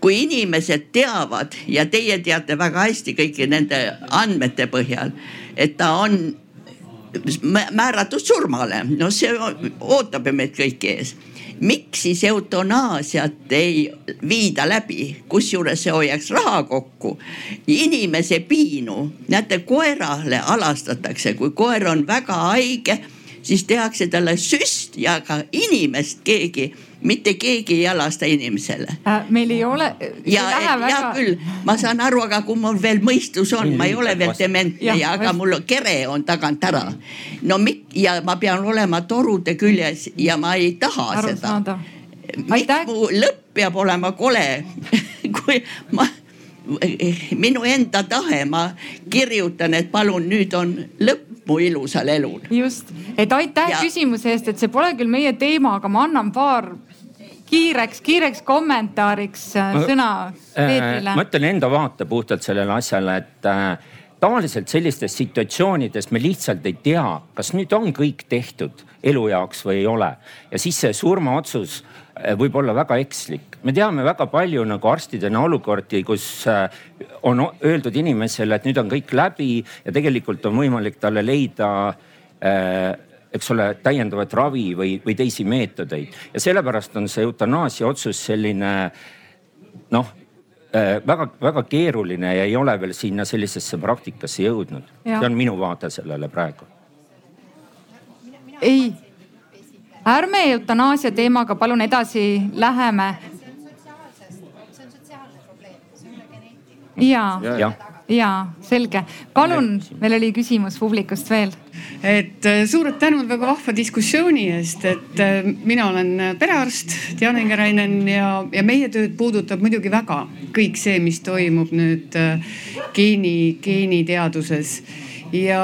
kui 0.00 0.22
inimesed 0.22 0.82
teavad 0.92 1.52
ja 1.68 1.86
teie 1.86 2.18
teate 2.18 2.58
väga 2.58 2.84
hästi 2.86 3.14
kõigi 3.16 3.46
nende 3.48 3.78
andmete 4.10 4.66
põhjal, 4.72 5.10
et 5.56 5.76
ta 5.76 5.90
on 6.04 6.36
määratud 7.72 8.20
surmale, 8.20 8.84
no 8.84 9.10
see 9.10 9.32
ootab 9.80 10.26
ju 10.26 10.32
meid 10.32 10.54
kõiki 10.56 10.92
ees 10.92 11.14
miks 11.60 12.02
siis 12.02 12.24
eutanaasiat 12.24 13.52
ei 13.52 13.92
viida 14.28 14.68
läbi, 14.68 15.16
kusjuures 15.28 15.82
see 15.82 15.92
hoiaks 15.92 16.30
raha 16.30 16.62
kokku. 16.62 17.18
inimese 17.66 18.40
piinu, 18.40 19.12
näete 19.28 19.58
koerale 19.58 20.38
alastatakse, 20.38 21.34
kui 21.34 21.50
koer 21.50 21.88
on 21.88 22.06
väga 22.06 22.34
haige, 22.34 22.98
siis 23.46 23.64
tehakse 23.64 24.08
talle 24.10 24.36
süst 24.36 24.98
ja 24.98 25.20
ka 25.20 25.40
inimest 25.52 26.24
keegi 26.26 26.72
mitte 27.06 27.34
keegi 27.34 27.74
ei 27.74 27.82
jalasta 27.82 28.26
inimesele 28.26 28.86
äh,. 29.06 29.24
meil 29.30 29.50
ei 29.50 29.64
ole. 29.64 29.94
ja, 30.26 30.50
ja 30.60 30.78
väga... 30.80 31.12
küll, 31.14 31.36
ma 31.64 31.76
saan 31.76 32.00
aru, 32.00 32.22
aga 32.26 32.42
kui 32.42 32.58
mul 32.58 32.80
veel 32.82 33.02
mõistus 33.04 33.52
on, 33.58 33.74
ma 33.76 33.86
ei 33.86 33.94
ole 33.94 34.16
veel 34.18 34.34
dementne 34.38 34.96
ja, 34.98 35.12
aga 35.12 35.32
mul 35.36 35.58
kere 35.66 35.98
on 36.08 36.24
tagant 36.24 36.64
ära. 36.64 36.84
no 37.42 37.58
mik- 37.62 37.94
ja 37.94 38.18
ma 38.24 38.36
pean 38.42 38.64
olema 38.64 39.02
torude 39.06 39.54
küljes 39.54 40.10
ja 40.16 40.36
ma 40.36 40.54
ei 40.54 40.74
taha 40.80 41.10
Aru 41.20 41.34
seda. 41.34 41.78
miks 42.36 42.86
mu 42.86 43.10
lõpp 43.12 43.42
peab 43.54 43.76
olema 43.76 44.12
kole 44.12 44.64
kui 45.40 45.62
ma 45.92 46.08
minu 47.36 47.64
enda 47.64 48.02
tahe, 48.08 48.44
ma 48.44 48.68
kirjutan, 49.10 49.74
et 49.74 49.90
palun, 49.92 50.26
nüüd 50.28 50.54
on 50.58 50.74
lõpp 51.00 51.26
mu 51.46 51.58
ilusal 51.62 52.08
elul. 52.10 52.40
just, 52.50 52.90
et 53.18 53.32
aitäh 53.32 53.70
ja... 53.70 53.82
küsimuse 53.82 54.32
eest, 54.34 54.48
et 54.50 54.58
see 54.58 54.72
pole 54.72 54.92
küll 54.98 55.10
meie 55.10 55.32
teema, 55.38 55.76
aga 55.80 55.90
ma 55.92 56.06
annan 56.08 56.32
paar 56.34 56.72
kiireks, 57.46 58.00
kiireks 58.02 58.42
kommentaariks 58.46 59.44
äh, 59.60 59.76
sõna 59.86 60.08
äh, 60.26 60.56
Peetrile. 60.56 61.14
ma 61.14 61.26
ütlen 61.26 61.50
enda 61.52 61.70
vaate 61.70 62.08
puhtalt 62.10 62.42
sellele 62.46 62.74
asjale, 62.74 63.20
et 63.22 63.50
äh, 63.50 63.94
tavaliselt 64.20 64.72
sellistes 64.72 65.14
situatsioonides 65.22 66.10
me 66.10 66.22
lihtsalt 66.22 66.66
ei 66.66 66.78
tea, 66.82 67.06
kas 67.38 67.52
nüüd 67.54 67.72
on 67.78 67.92
kõik 67.94 68.26
tehtud 68.28 68.82
elu 69.06 69.28
jaoks 69.30 69.62
või 69.68 69.84
ei 69.84 69.86
ole. 69.86 70.10
ja 70.50 70.58
siis 70.58 70.82
see 70.82 70.92
surmaotsus 70.96 71.82
äh, 71.84 71.95
võib 72.40 72.54
olla 72.56 72.74
väga 72.74 72.96
ekslik. 73.02 73.58
me 73.62 73.72
teame 73.72 74.04
väga 74.04 74.26
palju 74.32 74.64
nagu 74.64 74.88
arstidena 74.88 75.42
olukordi, 75.44 76.02
kus 76.04 76.46
on 77.22 77.42
öeldud 77.64 77.96
inimesele, 77.96 78.56
et 78.56 78.64
nüüd 78.64 78.78
on 78.80 78.90
kõik 78.90 79.12
läbi 79.12 79.50
ja 79.84 79.92
tegelikult 79.92 80.46
on 80.46 80.56
võimalik 80.56 81.00
talle 81.00 81.22
leida 81.24 81.70
eks 83.36 83.50
ole, 83.52 83.68
täiendavat 83.82 84.32
ravi 84.36 84.68
või, 84.76 84.96
või 85.04 85.16
teisi 85.16 85.44
meetodeid 85.44 86.14
ja 86.32 86.40
sellepärast 86.40 86.96
on 86.96 87.08
see 87.08 87.24
eutanaasia 87.26 87.88
otsus 87.88 88.20
selline 88.30 88.72
noh 89.92 90.14
väga-väga 91.06 91.62
keeruline 91.68 92.34
ja 92.36 92.44
ei 92.44 92.56
ole 92.56 92.74
veel 92.80 92.92
sinna 92.94 93.24
sellisesse 93.24 93.78
praktikasse 93.78 94.42
jõudnud. 94.42 94.82
see 95.04 95.26
on 95.26 95.36
minu 95.36 95.56
vaade 95.58 95.90
sellele 95.90 96.28
praegu. 96.28 96.66
ei, 98.60 98.92
ärme 100.06 100.44
eutanaasia 100.50 101.10
teemaga 101.10 101.54
palun 101.54 101.80
edasi 101.80 102.42
läheme. 102.52 103.14
ja, 106.96 107.40
ja, 107.42 107.58
ja 107.58 107.72
ja 108.08 108.46
selge, 108.62 109.02
palun, 109.34 109.80
meil 110.00 110.16
oli 110.18 110.30
küsimus 110.34 110.78
publikust 110.78 111.30
veel. 111.30 111.50
et 112.02 112.46
äh, 112.46 112.62
suured 112.66 112.98
tänud 113.00 113.26
väga 113.28 113.46
vahva 113.46 113.74
diskussiooni 113.76 114.46
eest, 114.54 114.84
et 114.84 115.20
äh, 115.20 115.40
mina 115.64 115.88
olen 115.90 116.36
perearst 116.38 116.94
Diana 117.20 117.42
Ingerainen 117.42 118.08
ja, 118.08 118.44
ja 118.52 118.62
meie 118.62 118.88
tööd 118.88 119.16
puudutab 119.18 119.60
muidugi 119.60 119.90
väga 119.90 120.22
kõik 120.54 120.78
see, 120.78 121.00
mis 121.02 121.20
toimub 121.26 121.72
nüüd 121.74 122.14
äh, 122.18 122.46
geeni, 122.94 123.58
geeniteaduses 123.62 124.78
ja 125.34 125.60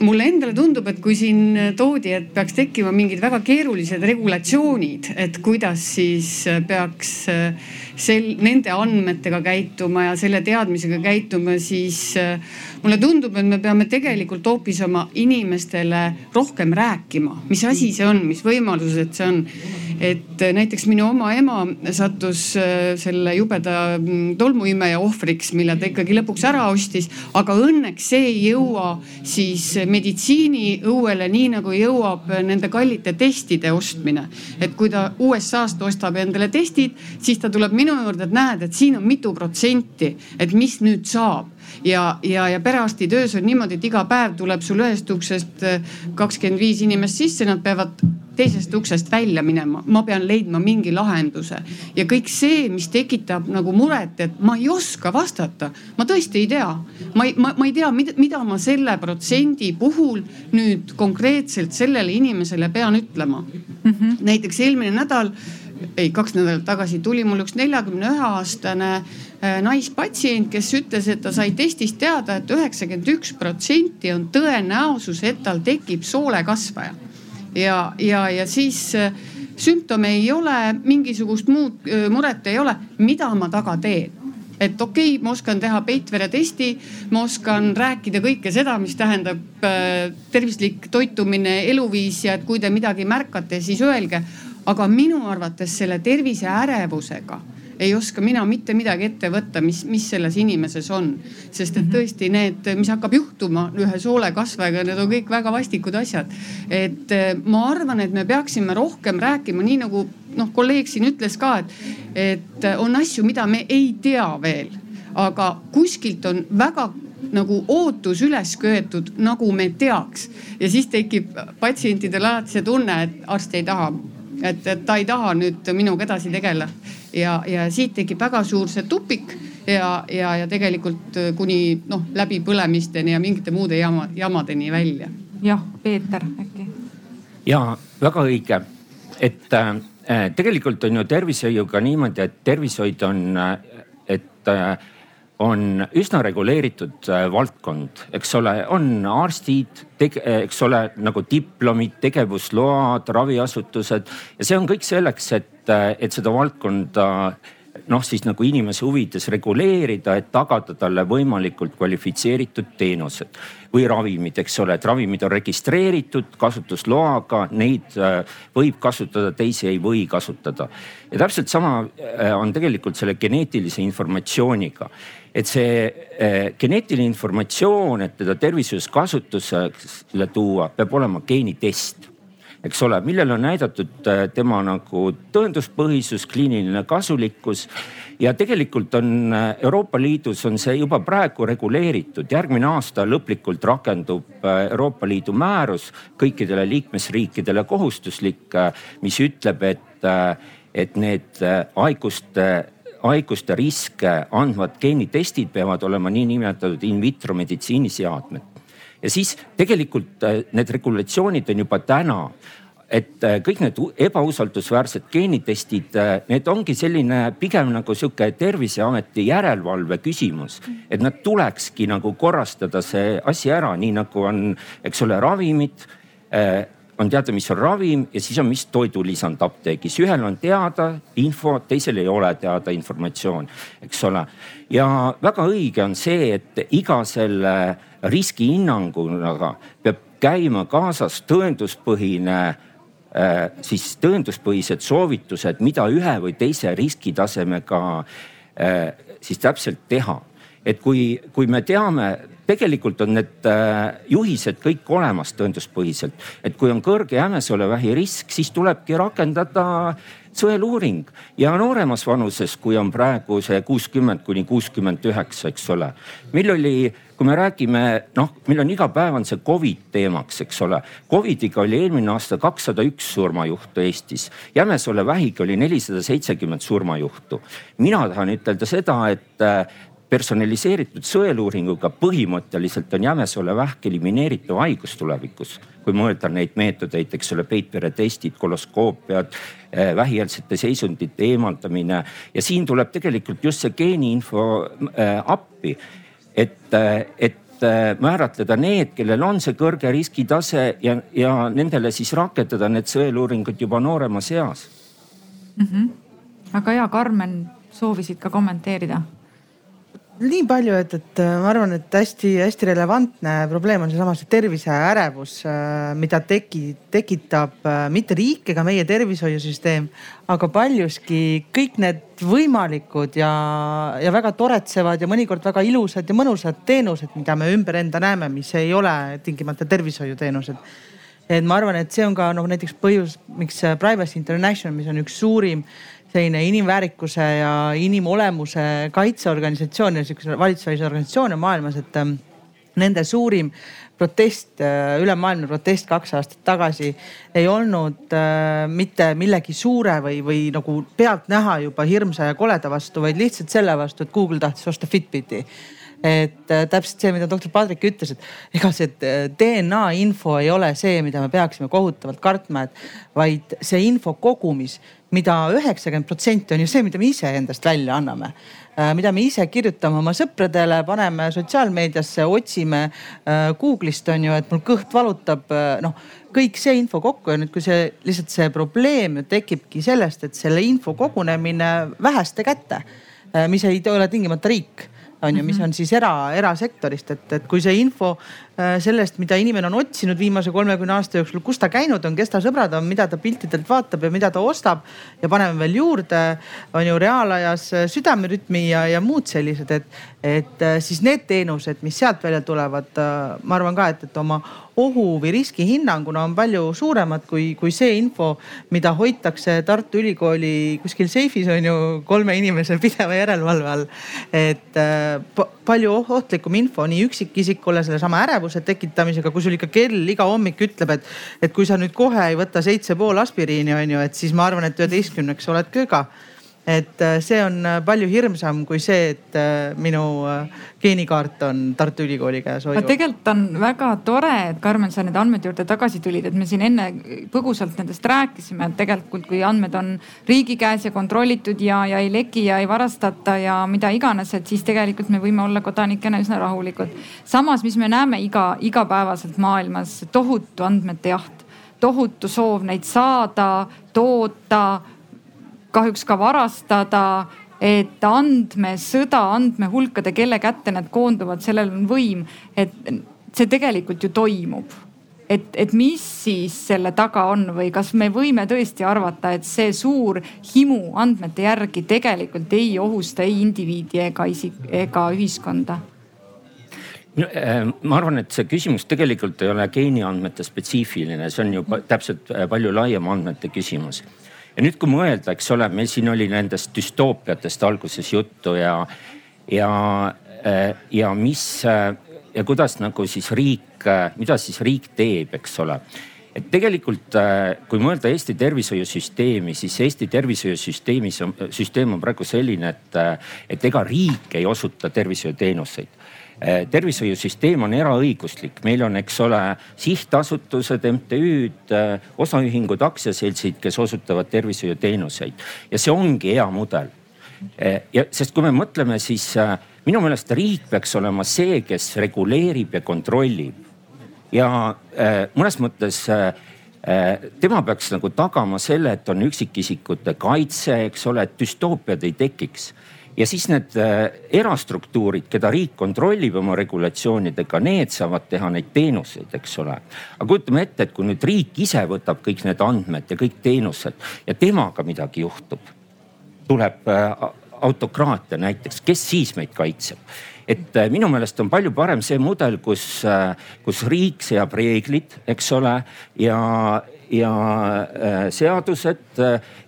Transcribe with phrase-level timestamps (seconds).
[0.00, 5.38] mulle endale tundub, et kui siin toodi, et peaks tekkima mingid väga keerulised regulatsioonid, et
[5.44, 6.30] kuidas siis
[6.68, 12.14] peaks sel, nende andmetega käituma ja selle teadmisega käituma, siis
[12.82, 16.02] mulle tundub, et me peame tegelikult hoopis oma inimestele
[16.34, 19.46] rohkem rääkima, mis asi see on, mis võimalused see on.
[20.02, 21.60] et näiteks minu oma ema
[21.94, 27.06] sattus äh, selle jubeda mm, tolmuimeja ohvriks, mille ta ikkagi lõpuks ära ostis,
[27.38, 34.26] aga õnneks see ei jõua siis meditsiiniõuele, nii nagu jõuab nende kallite testide ostmine.
[34.58, 38.74] et kui ta USA-st ostab endale testid, siis ta tuleb minu juurde, et näed, et
[38.74, 41.52] siin on mitu protsenti, et mis nüüd saab
[41.84, 45.94] ja, ja, ja perearsti töös on niimoodi, et iga päev tuleb sul ühest uksest äh,
[46.16, 48.00] kakskümmend viis inimest sisse, nad peavad
[48.36, 51.58] teisest uksest välja minema, ma pean leidma mingi lahenduse
[51.96, 55.68] ja kõik see, mis tekitab nagu muret, et ma ei oska vastata,
[55.98, 56.70] ma tõesti ei tea.
[57.14, 60.22] ma ei, ma, ma ei tea, mida, ma selle protsendi puhul
[60.56, 63.92] nüüd konkreetselt sellele inimesele pean ütlema mm.
[63.92, 64.16] -hmm.
[64.20, 65.34] näiteks eelmine nädal
[65.96, 71.22] ei, kaks nädalat tagasi tuli mul üks neljakümne ühe aastane äh, naispatsient, kes ütles, et
[71.24, 76.94] ta sai testist teada et, et üheksakümmend üks protsenti on tõenäosus, et tal tekib soolekasvaja.
[77.54, 79.12] ja, ja, ja siis äh,
[79.56, 84.18] sümptome ei ole, mingisugust muud äh, muret ei ole, mida ma taga teen?
[84.62, 86.68] Et okei okay,, ma oskan teha peitveretesti,
[87.10, 92.70] ma oskan rääkida kõike seda, mis tähendab äh, tervislik toitumine, eluviis ja et kui te
[92.70, 94.22] midagi märkate, siis öelge
[94.66, 97.40] aga minu arvates selle terviseärevusega
[97.82, 101.14] ei oska mina mitte midagi ette võtta, mis, mis selles inimeses on.
[101.50, 101.92] sest et mhm.
[101.94, 106.30] tõesti need, mis hakkab juhtuma ühe soolekasvajaga, need on kõik väga vastikud asjad.
[106.70, 110.06] et eh, ma arvan, et me peaksime rohkem rääkima, nii nagu
[110.36, 111.74] noh, kolleeg siin ütles ka, et,
[112.14, 114.70] et on asju, mida me ei tea veel.
[115.14, 116.92] aga kuskilt on väga
[117.32, 120.28] nagu ootus üles köetud, nagu me teaks
[120.60, 123.90] ja siis tekib patsientidel alati see tunne, et arst ei taha
[124.42, 126.68] et, et ta ei taha nüüd minuga edasi tegeleda.
[127.12, 129.36] ja, ja siit tekib väga suur see tupik
[129.66, 135.08] ja, ja, ja tegelikult kuni noh läbipõlemisteni ja mingite muude jama, jamadeni välja.
[135.42, 136.66] jah, Peeter äkki.
[137.46, 138.60] ja väga õige,
[139.20, 139.76] et äh,
[140.36, 143.58] tegelikult on ju tervishoiuga niimoodi, et tervishoid on, äh,
[144.08, 144.78] et äh,
[145.42, 154.12] on üsna reguleeritud äh, valdkond, eks ole, on arstid, eks ole, nagu diplomid, tegevusload, raviasutused
[154.38, 157.08] ja see on kõik selleks, et, äh, et seda valdkonda
[157.88, 163.38] noh, siis nagu inimese huvides reguleerida, et tagada talle võimalikult kvalifitseeritud teenused
[163.72, 168.20] või ravimid, eks ole, et ravimid on registreeritud kasutusloaga, neid äh,
[168.54, 170.68] võib kasutada, teisi ei või kasutada.
[171.10, 171.72] ja täpselt sama
[172.36, 174.90] on tegelikult selle geneetilise informatsiooniga
[175.34, 175.74] et see
[176.18, 182.12] eh, geneetiline informatsioon, et teda tervishoius kasutusele tuua, peab olema geenitest
[182.62, 187.66] eks ole, millel on näidatud eh, tema nagu tõenduspõhisus, kliiniline kasulikkus.
[188.20, 194.46] ja tegelikult on eh, Euroopa Liidus on see juba praegu reguleeritud, järgmine aasta lõplikult rakendub
[194.70, 198.54] Euroopa Liidu määrus kõikidele liikmesriikidele kohustuslik,
[199.02, 200.06] mis ütleb, et,
[200.74, 201.42] et need
[201.76, 202.46] haiguste
[203.02, 208.42] haiguste riske andvad geenitestid peavad olema niinimetatud in vitro meditsiiniseadmed.
[209.02, 212.18] ja siis tegelikult äh, need regulatsioonid on juba täna
[212.92, 219.98] et äh, kõik need ebausaldusväärsed geenitestid, äh, need ongi selline pigem nagu sihuke terviseameti järelevalve
[220.04, 220.60] küsimus.
[220.90, 225.88] et nad tulekski nagu korrastada see asi ära, nii nagu on, eks ole, ravimid
[227.02, 229.98] on teada, mis on ravim ja siis on, mis toidulisand apteegis.
[230.00, 233.48] ühel on teada info, teisel ei ole teada informatsioon,
[233.82, 234.24] eks ole.
[234.70, 234.86] ja
[235.22, 237.54] väga õige on see, et iga selle
[238.02, 248.92] riskihinnanguga peab käima kaasas tõenduspõhine äh, siis tõenduspõhised soovitused, mida ühe või teise riskitasemega äh,
[249.20, 250.20] siis täpselt teha
[250.64, 252.12] et kui, kui me teame,
[252.46, 258.50] tegelikult on need äh, juhised kõik olemas tõenduspõhiselt, et kui on kõrge jämesolevähi risk, siis
[258.54, 259.94] tulebki rakendada
[260.32, 261.08] sõeluuring
[261.40, 265.92] ja nooremas vanuses, kui on praegu see kuuskümmend kuni kuuskümmend üheksa, eks ole.
[266.32, 266.74] meil oli,
[267.16, 267.82] kui me räägime,
[268.16, 270.80] noh, meil on iga päev on see Covid teemaks, eks ole.
[271.10, 277.40] Covidiga oli eelmine aasta kakssada üks surmajuhtu Eestis, jämesolevähiga oli nelisada seitsekümmend surmajuhtu.
[277.78, 279.66] mina tahan ütelda seda, et äh,
[280.12, 285.60] personaliseeritud sõeluuringuga põhimõtteliselt on jämesole vähk elimineeritav haigus tulevikus.
[285.82, 289.32] kui mõelda neid meetodeid, eks ole, peitveretestid, koloskoopiad,
[289.72, 292.04] eh, vähieelsete seisundite eemaldamine
[292.34, 295.78] ja siin tuleb tegelikult just see geeniinfo äh, appi.
[296.36, 297.38] et, äh, et
[298.00, 303.80] määratleda need, kellel on see kõrge riskitase ja, ja nendele siis rakendada need sõeluuringud juba
[303.80, 304.68] nooremas eas
[305.56, 305.66] mm.
[305.66, 305.90] -hmm.
[306.52, 309.02] väga hea, Karmen, soovisid ka kommenteerida
[310.22, 315.34] nii palju, et, et äh, ma arvan, et hästi-hästi relevantne probleem on seesama see terviseärevus,
[315.48, 316.62] äh, mida teki,
[316.92, 319.88] tekitab äh, mitte riik ega meie tervishoiusüsteem,
[320.32, 321.22] aga paljuski
[321.54, 323.32] kõik need võimalikud ja,
[324.02, 328.30] ja väga toretsevad ja mõnikord väga ilusad ja mõnusad teenused, mida me ümber enda näeme,
[328.32, 328.94] mis ei ole
[329.24, 330.62] tingimata tervishoiuteenused.
[331.32, 334.98] Et ma arvan, et see on ka noh, näiteks põhjus, miks Privacy International, mis on
[335.00, 335.62] üks suurim
[336.12, 342.18] selline inimväärikuse ja inimolemuse kaitseorganisatsioon ja sihukese valitsusvälise organisatsioone maailmas, et ähm,
[342.76, 343.50] nende suurim
[343.98, 346.90] protest, äh, ülemaailmne protest kaks aastat tagasi
[347.34, 353.04] ei olnud äh, mitte millegi suure või, või nagu pealtnäha juba hirmsa ja koleda vastu,
[353.04, 355.44] vaid lihtsalt selle vastu, et Google tahtis osta Fitbiti
[356.02, 360.50] et äh, täpselt see, mida doktor Padrik ütles, et ega see äh, DNA info ei
[360.50, 362.82] ole see, mida me peaksime kohutavalt kartma, et
[363.18, 364.80] vaid see info kogumis
[365.12, 368.32] mida üheksakümmend protsenti on ju see, mida me ise endast välja anname.
[368.74, 372.86] Äh, mida me ise kirjutame oma sõpradele, paneme sotsiaalmeediasse, otsime
[373.60, 375.52] Google'ist on ju, et mul kõht valutab,
[375.84, 380.24] noh kõik see info kokku ja nüüd, kui see lihtsalt see probleem ju tekibki sellest,
[380.24, 381.68] et selle info kogunemine
[382.02, 382.80] väheste kätte,
[383.52, 384.88] mis ei ole tingimata riik
[385.22, 385.64] on ju, mis mhm.
[385.64, 388.16] on siis era, erasektorist, et, et kui see info
[388.56, 392.40] sellest, mida inimene on otsinud viimase kolmekümne aasta jooksul, kus ta käinud on, kes ta
[392.44, 394.82] sõbrad on, mida ta piltidelt vaatab ja mida ta ostab
[395.22, 396.20] ja paneme veel juurde,
[396.76, 401.80] on ju reaalajas äh, südamerütmi ja, ja muud sellised, et, et äh, siis need teenused,
[401.86, 402.92] mis sealt välja tulevad,
[403.42, 404.42] ma arvan ka, et, et oma
[404.76, 408.36] ohu või riskihinnanguna on palju suuremad kui, kui see info,
[408.72, 411.74] mida hoitakse Tartu Ülikooli kuskil seifis on ju
[412.08, 413.86] kolme inimese pideva järelevalve all.
[414.32, 420.26] et äh, palju ohtlikum info nii üksikisikule sellesama ärevuse tekitamisega, kui sul ikka kell iga
[420.28, 421.06] hommik ütleb, et,
[421.42, 424.46] et kui sa nüüd kohe ei võta seitse pool aspiriini on ju, et siis ma
[424.46, 426.06] arvan, et üheteistkümneks oled köga
[426.66, 430.02] et äh, see on äh, palju hirmsam kui see, et äh, minu
[430.82, 432.68] geenikaart on Tartu Ülikooli käes.
[432.70, 436.46] aga tegelikult on väga tore, et Karmen, sa nende andmete juurde tagasi tulid, et me
[436.46, 436.86] siin enne
[437.32, 439.90] põgusalt nendest rääkisime, et tegelikult kui andmed on
[440.28, 444.46] riigi käes ja kontrollitud ja, ja ei leki ja ei varastata ja mida iganes, et
[444.46, 446.94] siis tegelikult me võime olla kodanikena üsna rahulikud.
[447.24, 451.46] samas, mis me näeme iga, igapäevaselt maailmas, tohutu andmete jaht,
[451.82, 454.64] tohutu soov neid saada, toota
[455.72, 457.04] kahjuks ka varastada,
[457.62, 462.24] et andmesõda, andmehulkade, kelle kätte need koonduvad, sellel on võim,
[462.56, 462.74] et
[463.32, 464.80] see tegelikult ju toimub
[465.32, 469.72] et, et mis siis selle taga on või kas me võime tõesti arvata, et see
[469.76, 470.20] suur
[470.52, 475.78] himu andmete järgi tegelikult ei ohusta ei indiviidi ega isik ega ühiskonda?
[477.12, 482.32] Äh, ma arvan, et see küsimus tegelikult ei ole geeniandmete spetsiifiline, see on ju täpselt
[482.32, 484.02] äh, palju laiem andmete küsimus
[484.56, 488.74] ja nüüd, kui mõelda, eks ole, meil siin oli nendest düstoopiatest alguses juttu ja,
[489.50, 489.72] ja,
[490.44, 491.92] äh, ja mis äh,
[492.34, 495.80] ja kuidas nagu siis riik, äh, mida siis riik teeb, eks ole.
[496.32, 497.12] Et tegelikult,
[497.68, 502.96] kui mõelda Eesti tervishoiusüsteemi, siis Eesti tervishoiusüsteemis on, süsteem on praegu selline, et,
[503.52, 506.00] et ega riik ei osuta tervishoiuteenuseid
[506.40, 509.40] tervishoiusüsteem on eraõiguslik, meil on, eks ole,
[509.78, 516.90] sihtasutused, MTÜ-d, eh, osaühingud, aktsiaseltsid, kes osutavad tervishoiuteenuseid ja see ongi hea mudel.
[517.58, 519.32] Eh, ja sest kui me mõtleme, siis
[519.86, 523.68] minu meelest riik peaks olema see, kes reguleerib ja kontrollib.
[524.32, 524.48] ja
[525.36, 526.06] mõnes mõttes
[527.40, 532.72] tema peaks nagu tagama selle, et on üksikisikute kaitse, eks ole, et düstoopiad ei tekiks
[533.16, 534.06] ja siis need äh,
[534.40, 539.76] erastruktuurid, keda riik kontrollib oma regulatsioonidega, need saavad teha neid teenuseid, eks ole.
[540.16, 544.10] aga kujutame ette, et kui nüüd riik ise võtab kõik need andmed ja kõik teenused
[544.26, 545.72] ja temaga midagi juhtub,
[546.48, 547.26] tuleb äh,
[547.62, 550.00] autokraatia näiteks, kes siis meid kaitseb?
[550.48, 553.04] et äh, minu meelest on palju parem see mudel, kus,
[553.64, 555.76] kus riik seab reeglid, eks ole,
[556.18, 556.38] ja,
[557.12, 557.30] ja
[558.34, 559.20] seadused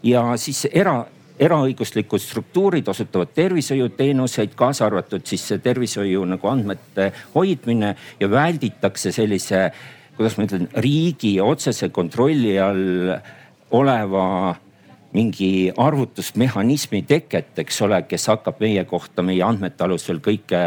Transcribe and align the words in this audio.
ja 0.02 0.24
siis 0.40 0.64
era, 0.72 0.96
eraõiguslikud 1.38 2.22
struktuurid 2.22 2.88
osutavad 2.88 3.32
tervishoiuteenuseid, 3.34 4.54
kaasa 4.58 4.86
arvatud 4.86 5.24
siis 5.26 5.46
see 5.48 5.62
tervishoiu 5.62 6.24
nagu 6.28 6.50
andmete 6.50 7.10
hoidmine 7.34 7.94
ja 8.20 8.30
välditakse 8.30 9.12
sellise, 9.14 9.66
kuidas 10.16 10.38
ma 10.38 10.46
ütlen, 10.46 10.68
riigi 10.78 11.36
otsese 11.42 11.90
kontrolli 11.94 12.54
all 12.62 13.16
oleva 13.74 14.54
mingi 15.14 15.70
arvutusmehhanismi 15.78 17.04
teket, 17.06 17.58
eks 17.62 17.82
ole, 17.86 18.00
kes 18.10 18.26
hakkab 18.32 18.62
meie 18.62 18.82
kohta 18.90 19.22
meie 19.22 19.42
andmete 19.46 19.86
alusel 19.86 20.18
kõike 20.22 20.62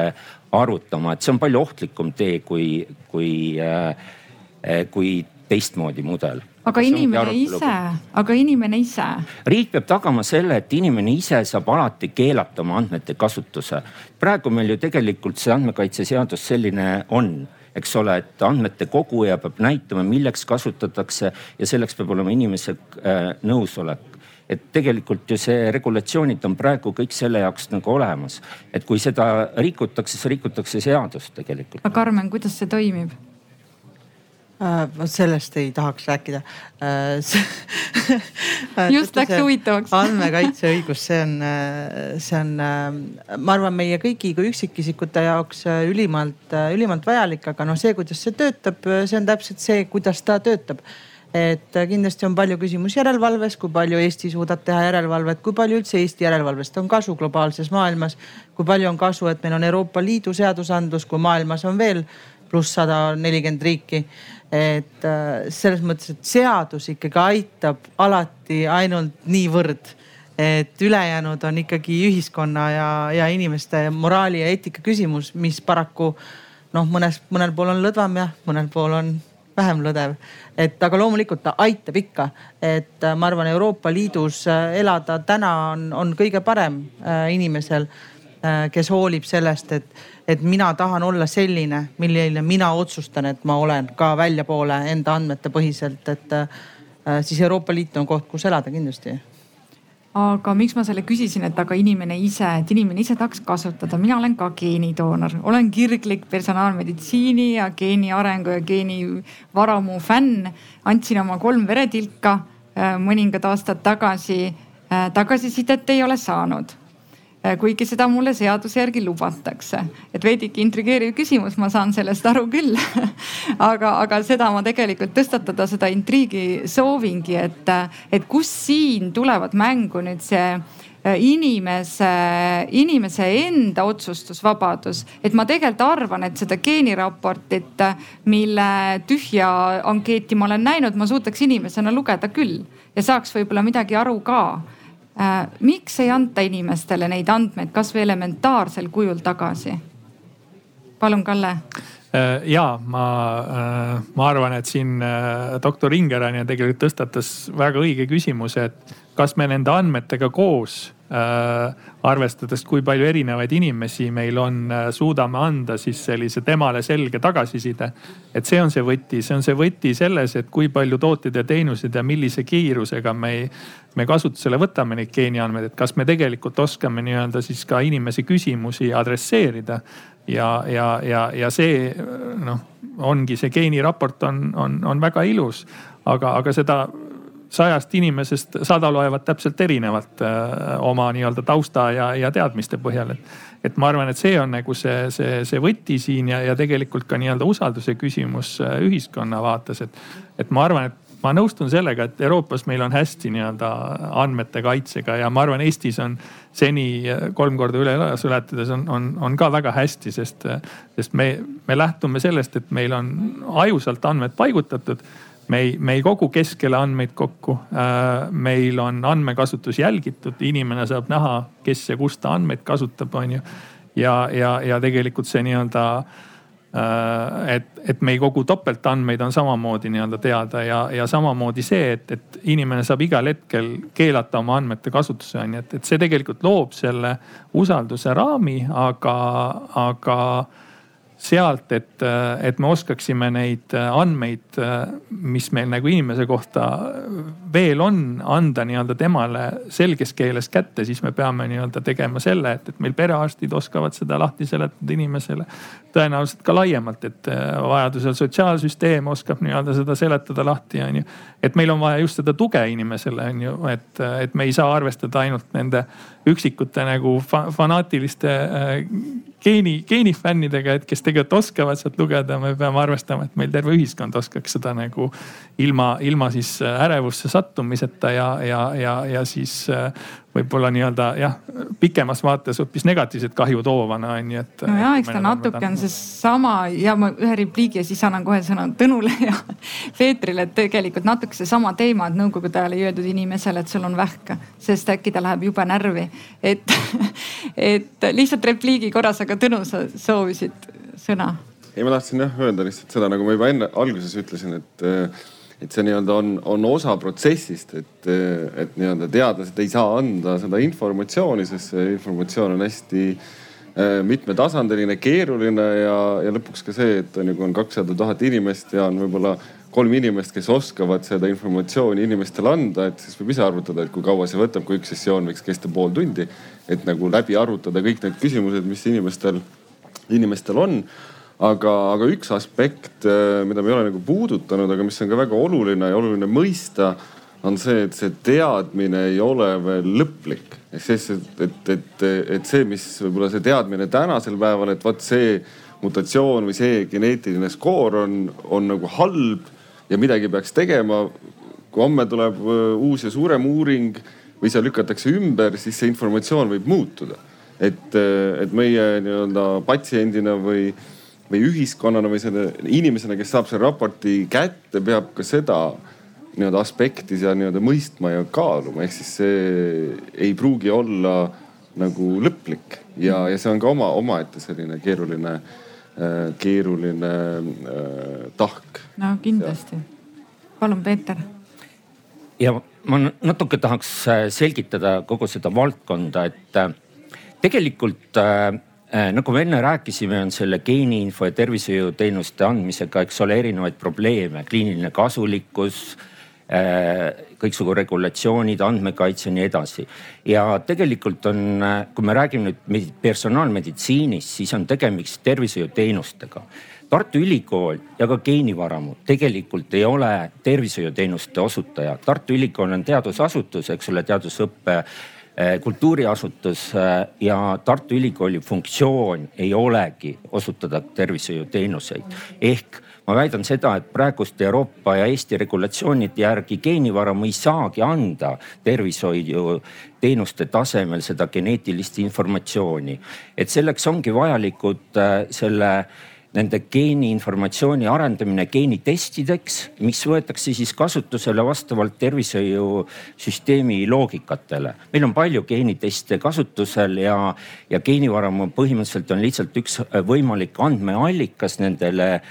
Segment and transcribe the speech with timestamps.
[0.55, 5.20] arvutama, et see on palju ohtlikum tee kui, kui, äh, kui
[5.50, 6.41] teistmoodi mudel.
[6.68, 7.74] aga inimene ise,
[8.22, 9.06] aga inimene ise?
[9.48, 13.82] riik peab tagama selle, et inimene ise saab alati keelata oma andmete kasutuse.
[14.20, 20.04] praegu meil ju tegelikult see andmekaitseseadus selline on eks ole, et andmete koguja peab näitama,
[20.04, 24.18] milleks kasutatakse ja selleks peab olema inimese äh, nõusolek
[24.50, 28.41] et tegelikult ju see regulatsioonid on praegu kõik selle jaoks nagu olemas.
[28.74, 31.84] et kui seda rikutakse, siis rikutakse seadust tegelikult.
[31.84, 33.12] aga Karmen, kuidas see toimib?
[34.97, 36.39] Vot sellest ei tahaks rääkida
[36.82, 37.36] uh,.
[38.97, 41.36] just läks huvitavaks andmekaitseõigus, see on,
[42.24, 42.55] see on,
[43.38, 48.34] ma arvan, meie kõigi kui üksikisikute jaoks ülimalt, ülimalt vajalik, aga noh, see, kuidas see
[48.38, 50.82] töötab, see on täpselt see, kuidas ta töötab
[51.36, 55.99] et kindlasti on palju küsimusi järelevalves, kui palju Eesti suudab teha järelevalvet, kui palju üldse
[55.99, 58.18] Eesti järelevalvest on kasu globaalses maailmas.
[58.55, 62.03] kui palju on kasu, et meil on Euroopa Liidu seadusandlus, kui maailmas on veel
[62.49, 64.05] pluss sada nelikümmend riiki.
[64.52, 69.95] Et äh, selles mõttes, et seadus ikkagi aitab alati ainult niivõrd
[70.38, 76.12] et ülejäänud on ikkagi ühiskonna ja, ja inimeste moraali ja eetika küsimus, mis paraku
[76.74, 79.16] noh, mõnes, mõnel pool on lõdvam ja mõnel pool on
[79.58, 80.14] vähem lõdev.
[80.58, 82.30] et aga loomulikult ta aitab ikka,
[82.62, 86.86] et äh, ma arvan, Euroopa Liidus äh, elada täna on, on kõige parem
[87.32, 87.88] inimesel,
[88.72, 89.86] kes hoolib sellest, et,
[90.28, 95.49] et mina tahan olla selline, milline mina otsustan, et ma olen ka väljapoole enda andmete
[95.49, 96.36] põhiselt, et
[97.21, 99.15] siis Euroopa Liit on koht, kus elada kindlasti
[100.17, 104.17] aga miks ma selle küsisin, et aga inimene ise, et inimene ise tahaks kasutada, mina
[104.17, 110.49] olen ka geenidoonor, olen kirglik personaalmeditsiini ja geeni arengu ja geenivaramu fänn.
[110.86, 114.53] andsin oma kolm veretilka äh, mõningad aastad tagasi.
[114.91, 116.87] Äh, tagasisidet ei ole saanud Äh,
[117.60, 119.80] kuigi seda mulle seaduse järgi lubatakse.
[120.14, 122.76] et veidike intrigeeriv küsimus, ma saan sellest aru küll
[123.72, 127.72] aga, aga seda ma tegelikult tõstatada, seda intriigi soovingi, et,
[128.12, 132.10] et kus siin tulevad mängu nüüd see äh, inimese,
[132.72, 135.06] inimese enda otsustusvabadus.
[135.24, 137.86] et ma tegelikult arvan, et seda geeniraportit,
[138.26, 138.72] mille
[139.08, 139.52] tühja
[139.86, 142.66] ankeeti ma olen näinud, ma suudaks inimesena lugeda küll
[142.96, 144.76] ja saaks võib-olla midagi aru ka Äh,
[145.59, 149.74] miks ei anta inimestele neid andmeid kasvõi elementaarsel kujul tagasi?
[150.99, 151.49] palun, Kalle
[152.13, 153.05] äh, ja ma,
[153.39, 154.99] äh, ma arvan, et siin
[155.63, 162.64] doktor Ingerainen tegelikult tõstatas väga õige küsimuse, et kas me nende andmetega koos Äh, arvestades,
[162.68, 167.91] kui palju erinevaid inimesi meil on, äh, suudame anda siis sellise temale selge tagasiside.
[168.34, 171.43] et see on see võti, see on see võti selles, et kui palju tooteid ja
[171.43, 173.49] teenuseid ja millise kiirusega me,
[173.95, 178.93] me kasutusele võtame neid geeniandmeid, et kas me tegelikult oskame nii-öelda siis ka inimese küsimusi
[178.93, 179.80] adresseerida.
[180.28, 181.95] ja, ja, ja, ja see
[182.43, 182.60] noh,
[182.97, 185.66] ongi see geeniraport on, on, on väga ilus,
[186.05, 186.88] aga, aga seda
[187.50, 190.30] sajast inimesest sada loevad täpselt erinevalt äh,
[190.84, 193.36] oma nii-öelda tausta ja, ja teadmiste põhjal, et.
[193.64, 197.08] et ma arvan, et see on nagu see, see, see võti siin ja, ja tegelikult
[197.08, 200.02] ka nii-öelda usalduse küsimus äh, ühiskonna vaates, et.
[200.38, 203.70] et ma arvan, et ma nõustun sellega, et Euroopas meil on hästi nii-öelda
[204.22, 206.18] andmete kaitsega ja ma arvan, Eestis on
[206.56, 210.50] seni äh, kolm korda üle suletades on, on, on ka väga hästi, sest,
[211.00, 211.32] sest me,
[211.68, 213.16] me lähtume sellest, et meil on
[213.64, 215.02] ajusalt andmed paigutatud
[215.48, 217.58] me ei, me ei kogu keskele andmeid kokku.
[217.72, 223.38] Äh, meil on andmekasutus jälgitud, inimene saab näha, kes ja kus ta andmeid kasutab, on
[223.38, 223.41] ju.
[223.95, 225.86] ja, ja, ja tegelikult see nii-öelda,
[226.76, 231.91] äh, et, et me ei kogu topeltandmeid on samamoodi nii-öelda teada ja, ja samamoodi see,
[231.95, 236.00] et, et inimene saab igal hetkel keelata oma andmete kasutuse, on ju, et, et see
[236.02, 237.18] tegelikult loob selle
[237.54, 239.18] usalduse raami, aga,
[239.88, 240.18] aga
[241.18, 242.03] sealt, et,
[242.45, 244.59] et me oskaksime neid andmeid,
[245.09, 246.65] mis meil nagu inimese kohta
[247.53, 252.70] veel on, anda nii-öelda temale selges keeles kätte, siis me peame nii-öelda tegema selle, et,
[252.70, 255.45] et meil perearstid oskavad seda lahti seletada inimesele.
[255.97, 257.30] tõenäoliselt ka laiemalt, et
[257.70, 261.07] vajadusel sotsiaalsüsteem oskab nii-öelda seda seletada lahti, on ju.
[261.43, 264.70] et meil on vaja just seda tuge inimesele, on ju, et, et me ei saa
[264.76, 265.88] arvestada ainult nende
[266.30, 267.18] üksikute nagu
[267.57, 268.38] fanaatiliste
[269.44, 274.16] geeni, geenifännidega, et kes tegelikult oskavad sealt lugeda, me peame arvestama, et meil terve ühiskond
[274.18, 275.10] oskaks seda nagu
[275.62, 279.66] ilma, ilma siis ärevusse sattumiseta ja, ja, ja, ja siis
[280.38, 281.36] võib-olla nii-öelda jah,
[281.80, 284.66] pikemas vaates hoopis negatiivset kahju toovana on ju, et.
[284.70, 288.40] no ja eks ta natuke on seesama ja ma ühe repliigi ja siis annan kohe
[288.46, 289.34] sõna Tõnule ja
[289.98, 293.98] Peetrile, et tegelikult natuke seesama teema, et nõukogude ajal ei öeldud inimesele, et sul on
[293.98, 296.08] vähk, sest äkki ta läheb jube närvi.
[296.44, 296.78] et,
[297.56, 300.70] et lihtsalt repliigi korras, aga Tõnu, sa soovisid
[301.02, 301.34] sõna?
[301.76, 304.88] ei, ma tahtsin jah öelda lihtsalt seda, nagu ma juba enne alguses ütlesin, et
[305.62, 310.62] et see nii-öelda on, on osa protsessist, et, et nii-öelda teadlased ei saa anda seda
[310.62, 317.18] informatsiooni, sest see informatsioon on hästi äh, mitmetasandiline, keeruline ja, ja lõpuks ka see, et
[317.18, 319.34] on ju, kui on kakssada tuhat inimest ja on võib-olla
[319.74, 324.05] kolm inimest, kes oskavad seda informatsiooni inimestele anda, et siis võib ise arvutada, et kui
[324.05, 326.28] kaua see võtab, kui üks sessioon võiks kesta pool tundi.
[326.68, 329.38] et nagu läbi arutada kõik need küsimused, mis inimestel,
[330.10, 330.82] inimestel on
[331.38, 335.20] aga, aga üks aspekt, äh, mida me ei ole nagu puudutanud, aga mis on ka
[335.20, 336.96] väga oluline ja oluline mõista,
[337.46, 340.58] on see, et see teadmine ei ole veel lõplik.
[340.74, 342.04] ehk siis, et, et, et,
[342.38, 345.38] et see, mis võib-olla see teadmine tänasel päeval, et vot see
[345.84, 348.20] mutatsioon või see geneetiline skoor on,
[348.50, 349.46] on nagu halb
[349.92, 351.08] ja midagi peaks tegema.
[351.72, 353.98] kui homme tuleb äh, uus ja suurem uuring
[354.42, 357.16] või see lükatakse ümber, siis see informatsioon võib muutuda.
[357.60, 360.74] et, äh, et meie nii-öelda patsiendina või
[361.32, 365.59] või ühiskonnana või selle inimesena, kes saab selle raporti kätte, peab ka seda
[366.38, 369.38] nii-öelda aspekti seal nii-öelda mõistma ja kaaluma, ehk siis see
[370.15, 371.15] ei pruugi olla
[371.78, 375.34] nagu lõplik ja, ja see on ka oma, omaette selline keeruline,
[375.97, 378.82] äh, keeruline äh, tahk.
[379.01, 379.82] no kindlasti.
[380.61, 381.19] palun, Peeter.
[382.39, 382.55] ja
[382.88, 386.71] ma natuke tahaks äh, selgitada kogu seda valdkonda, et äh,
[387.41, 393.40] tegelikult äh, Äh, nagu me enne rääkisime, on selle geeniinfo ja tervishoiuteenuste andmisega, eks ole,
[393.40, 395.98] erinevaid probleeme, kliiniline kasulikkus,
[396.48, 399.88] äh, kõiksugu regulatsioonid, andmekaitse ja nii edasi.
[400.26, 406.42] ja tegelikult on, äh, kui me räägime nüüd personaalmeditsiinist, siis on tegemist tervishoiuteenustega.
[406.90, 411.98] Tartu Ülikool ja ka geenivaramu tegelikult ei ole tervishoiuteenuste osutaja.
[411.98, 414.84] Tartu Ülikool on teadusasutus, eks ole, teadusõppe Eh,
[415.64, 422.04] kultuuriasutus eh, ja Tartu Ülikooli funktsioon ei olegi osutada tervishoiuteenuseid.
[422.42, 428.38] ehk ma väidan seda, et praeguste Euroopa ja Eesti regulatsioonide järgi geenivaramu ei saagi anda
[428.64, 433.00] tervishoiuteenuste tasemel seda geneetilist informatsiooni.
[433.38, 435.86] et selleks ongi vajalikud eh, selle
[436.38, 444.74] nende geeniinformatsiooni arendamine geenitestideks, mis võetakse siis kasutusele vastavalt tervishoiusüsteemi loogikatele.
[444.94, 447.18] meil on palju geeniteste kasutusel ja,
[447.70, 452.22] ja geenivaramu põhimõtteliselt on lihtsalt üks võimalik andmeallikas nendele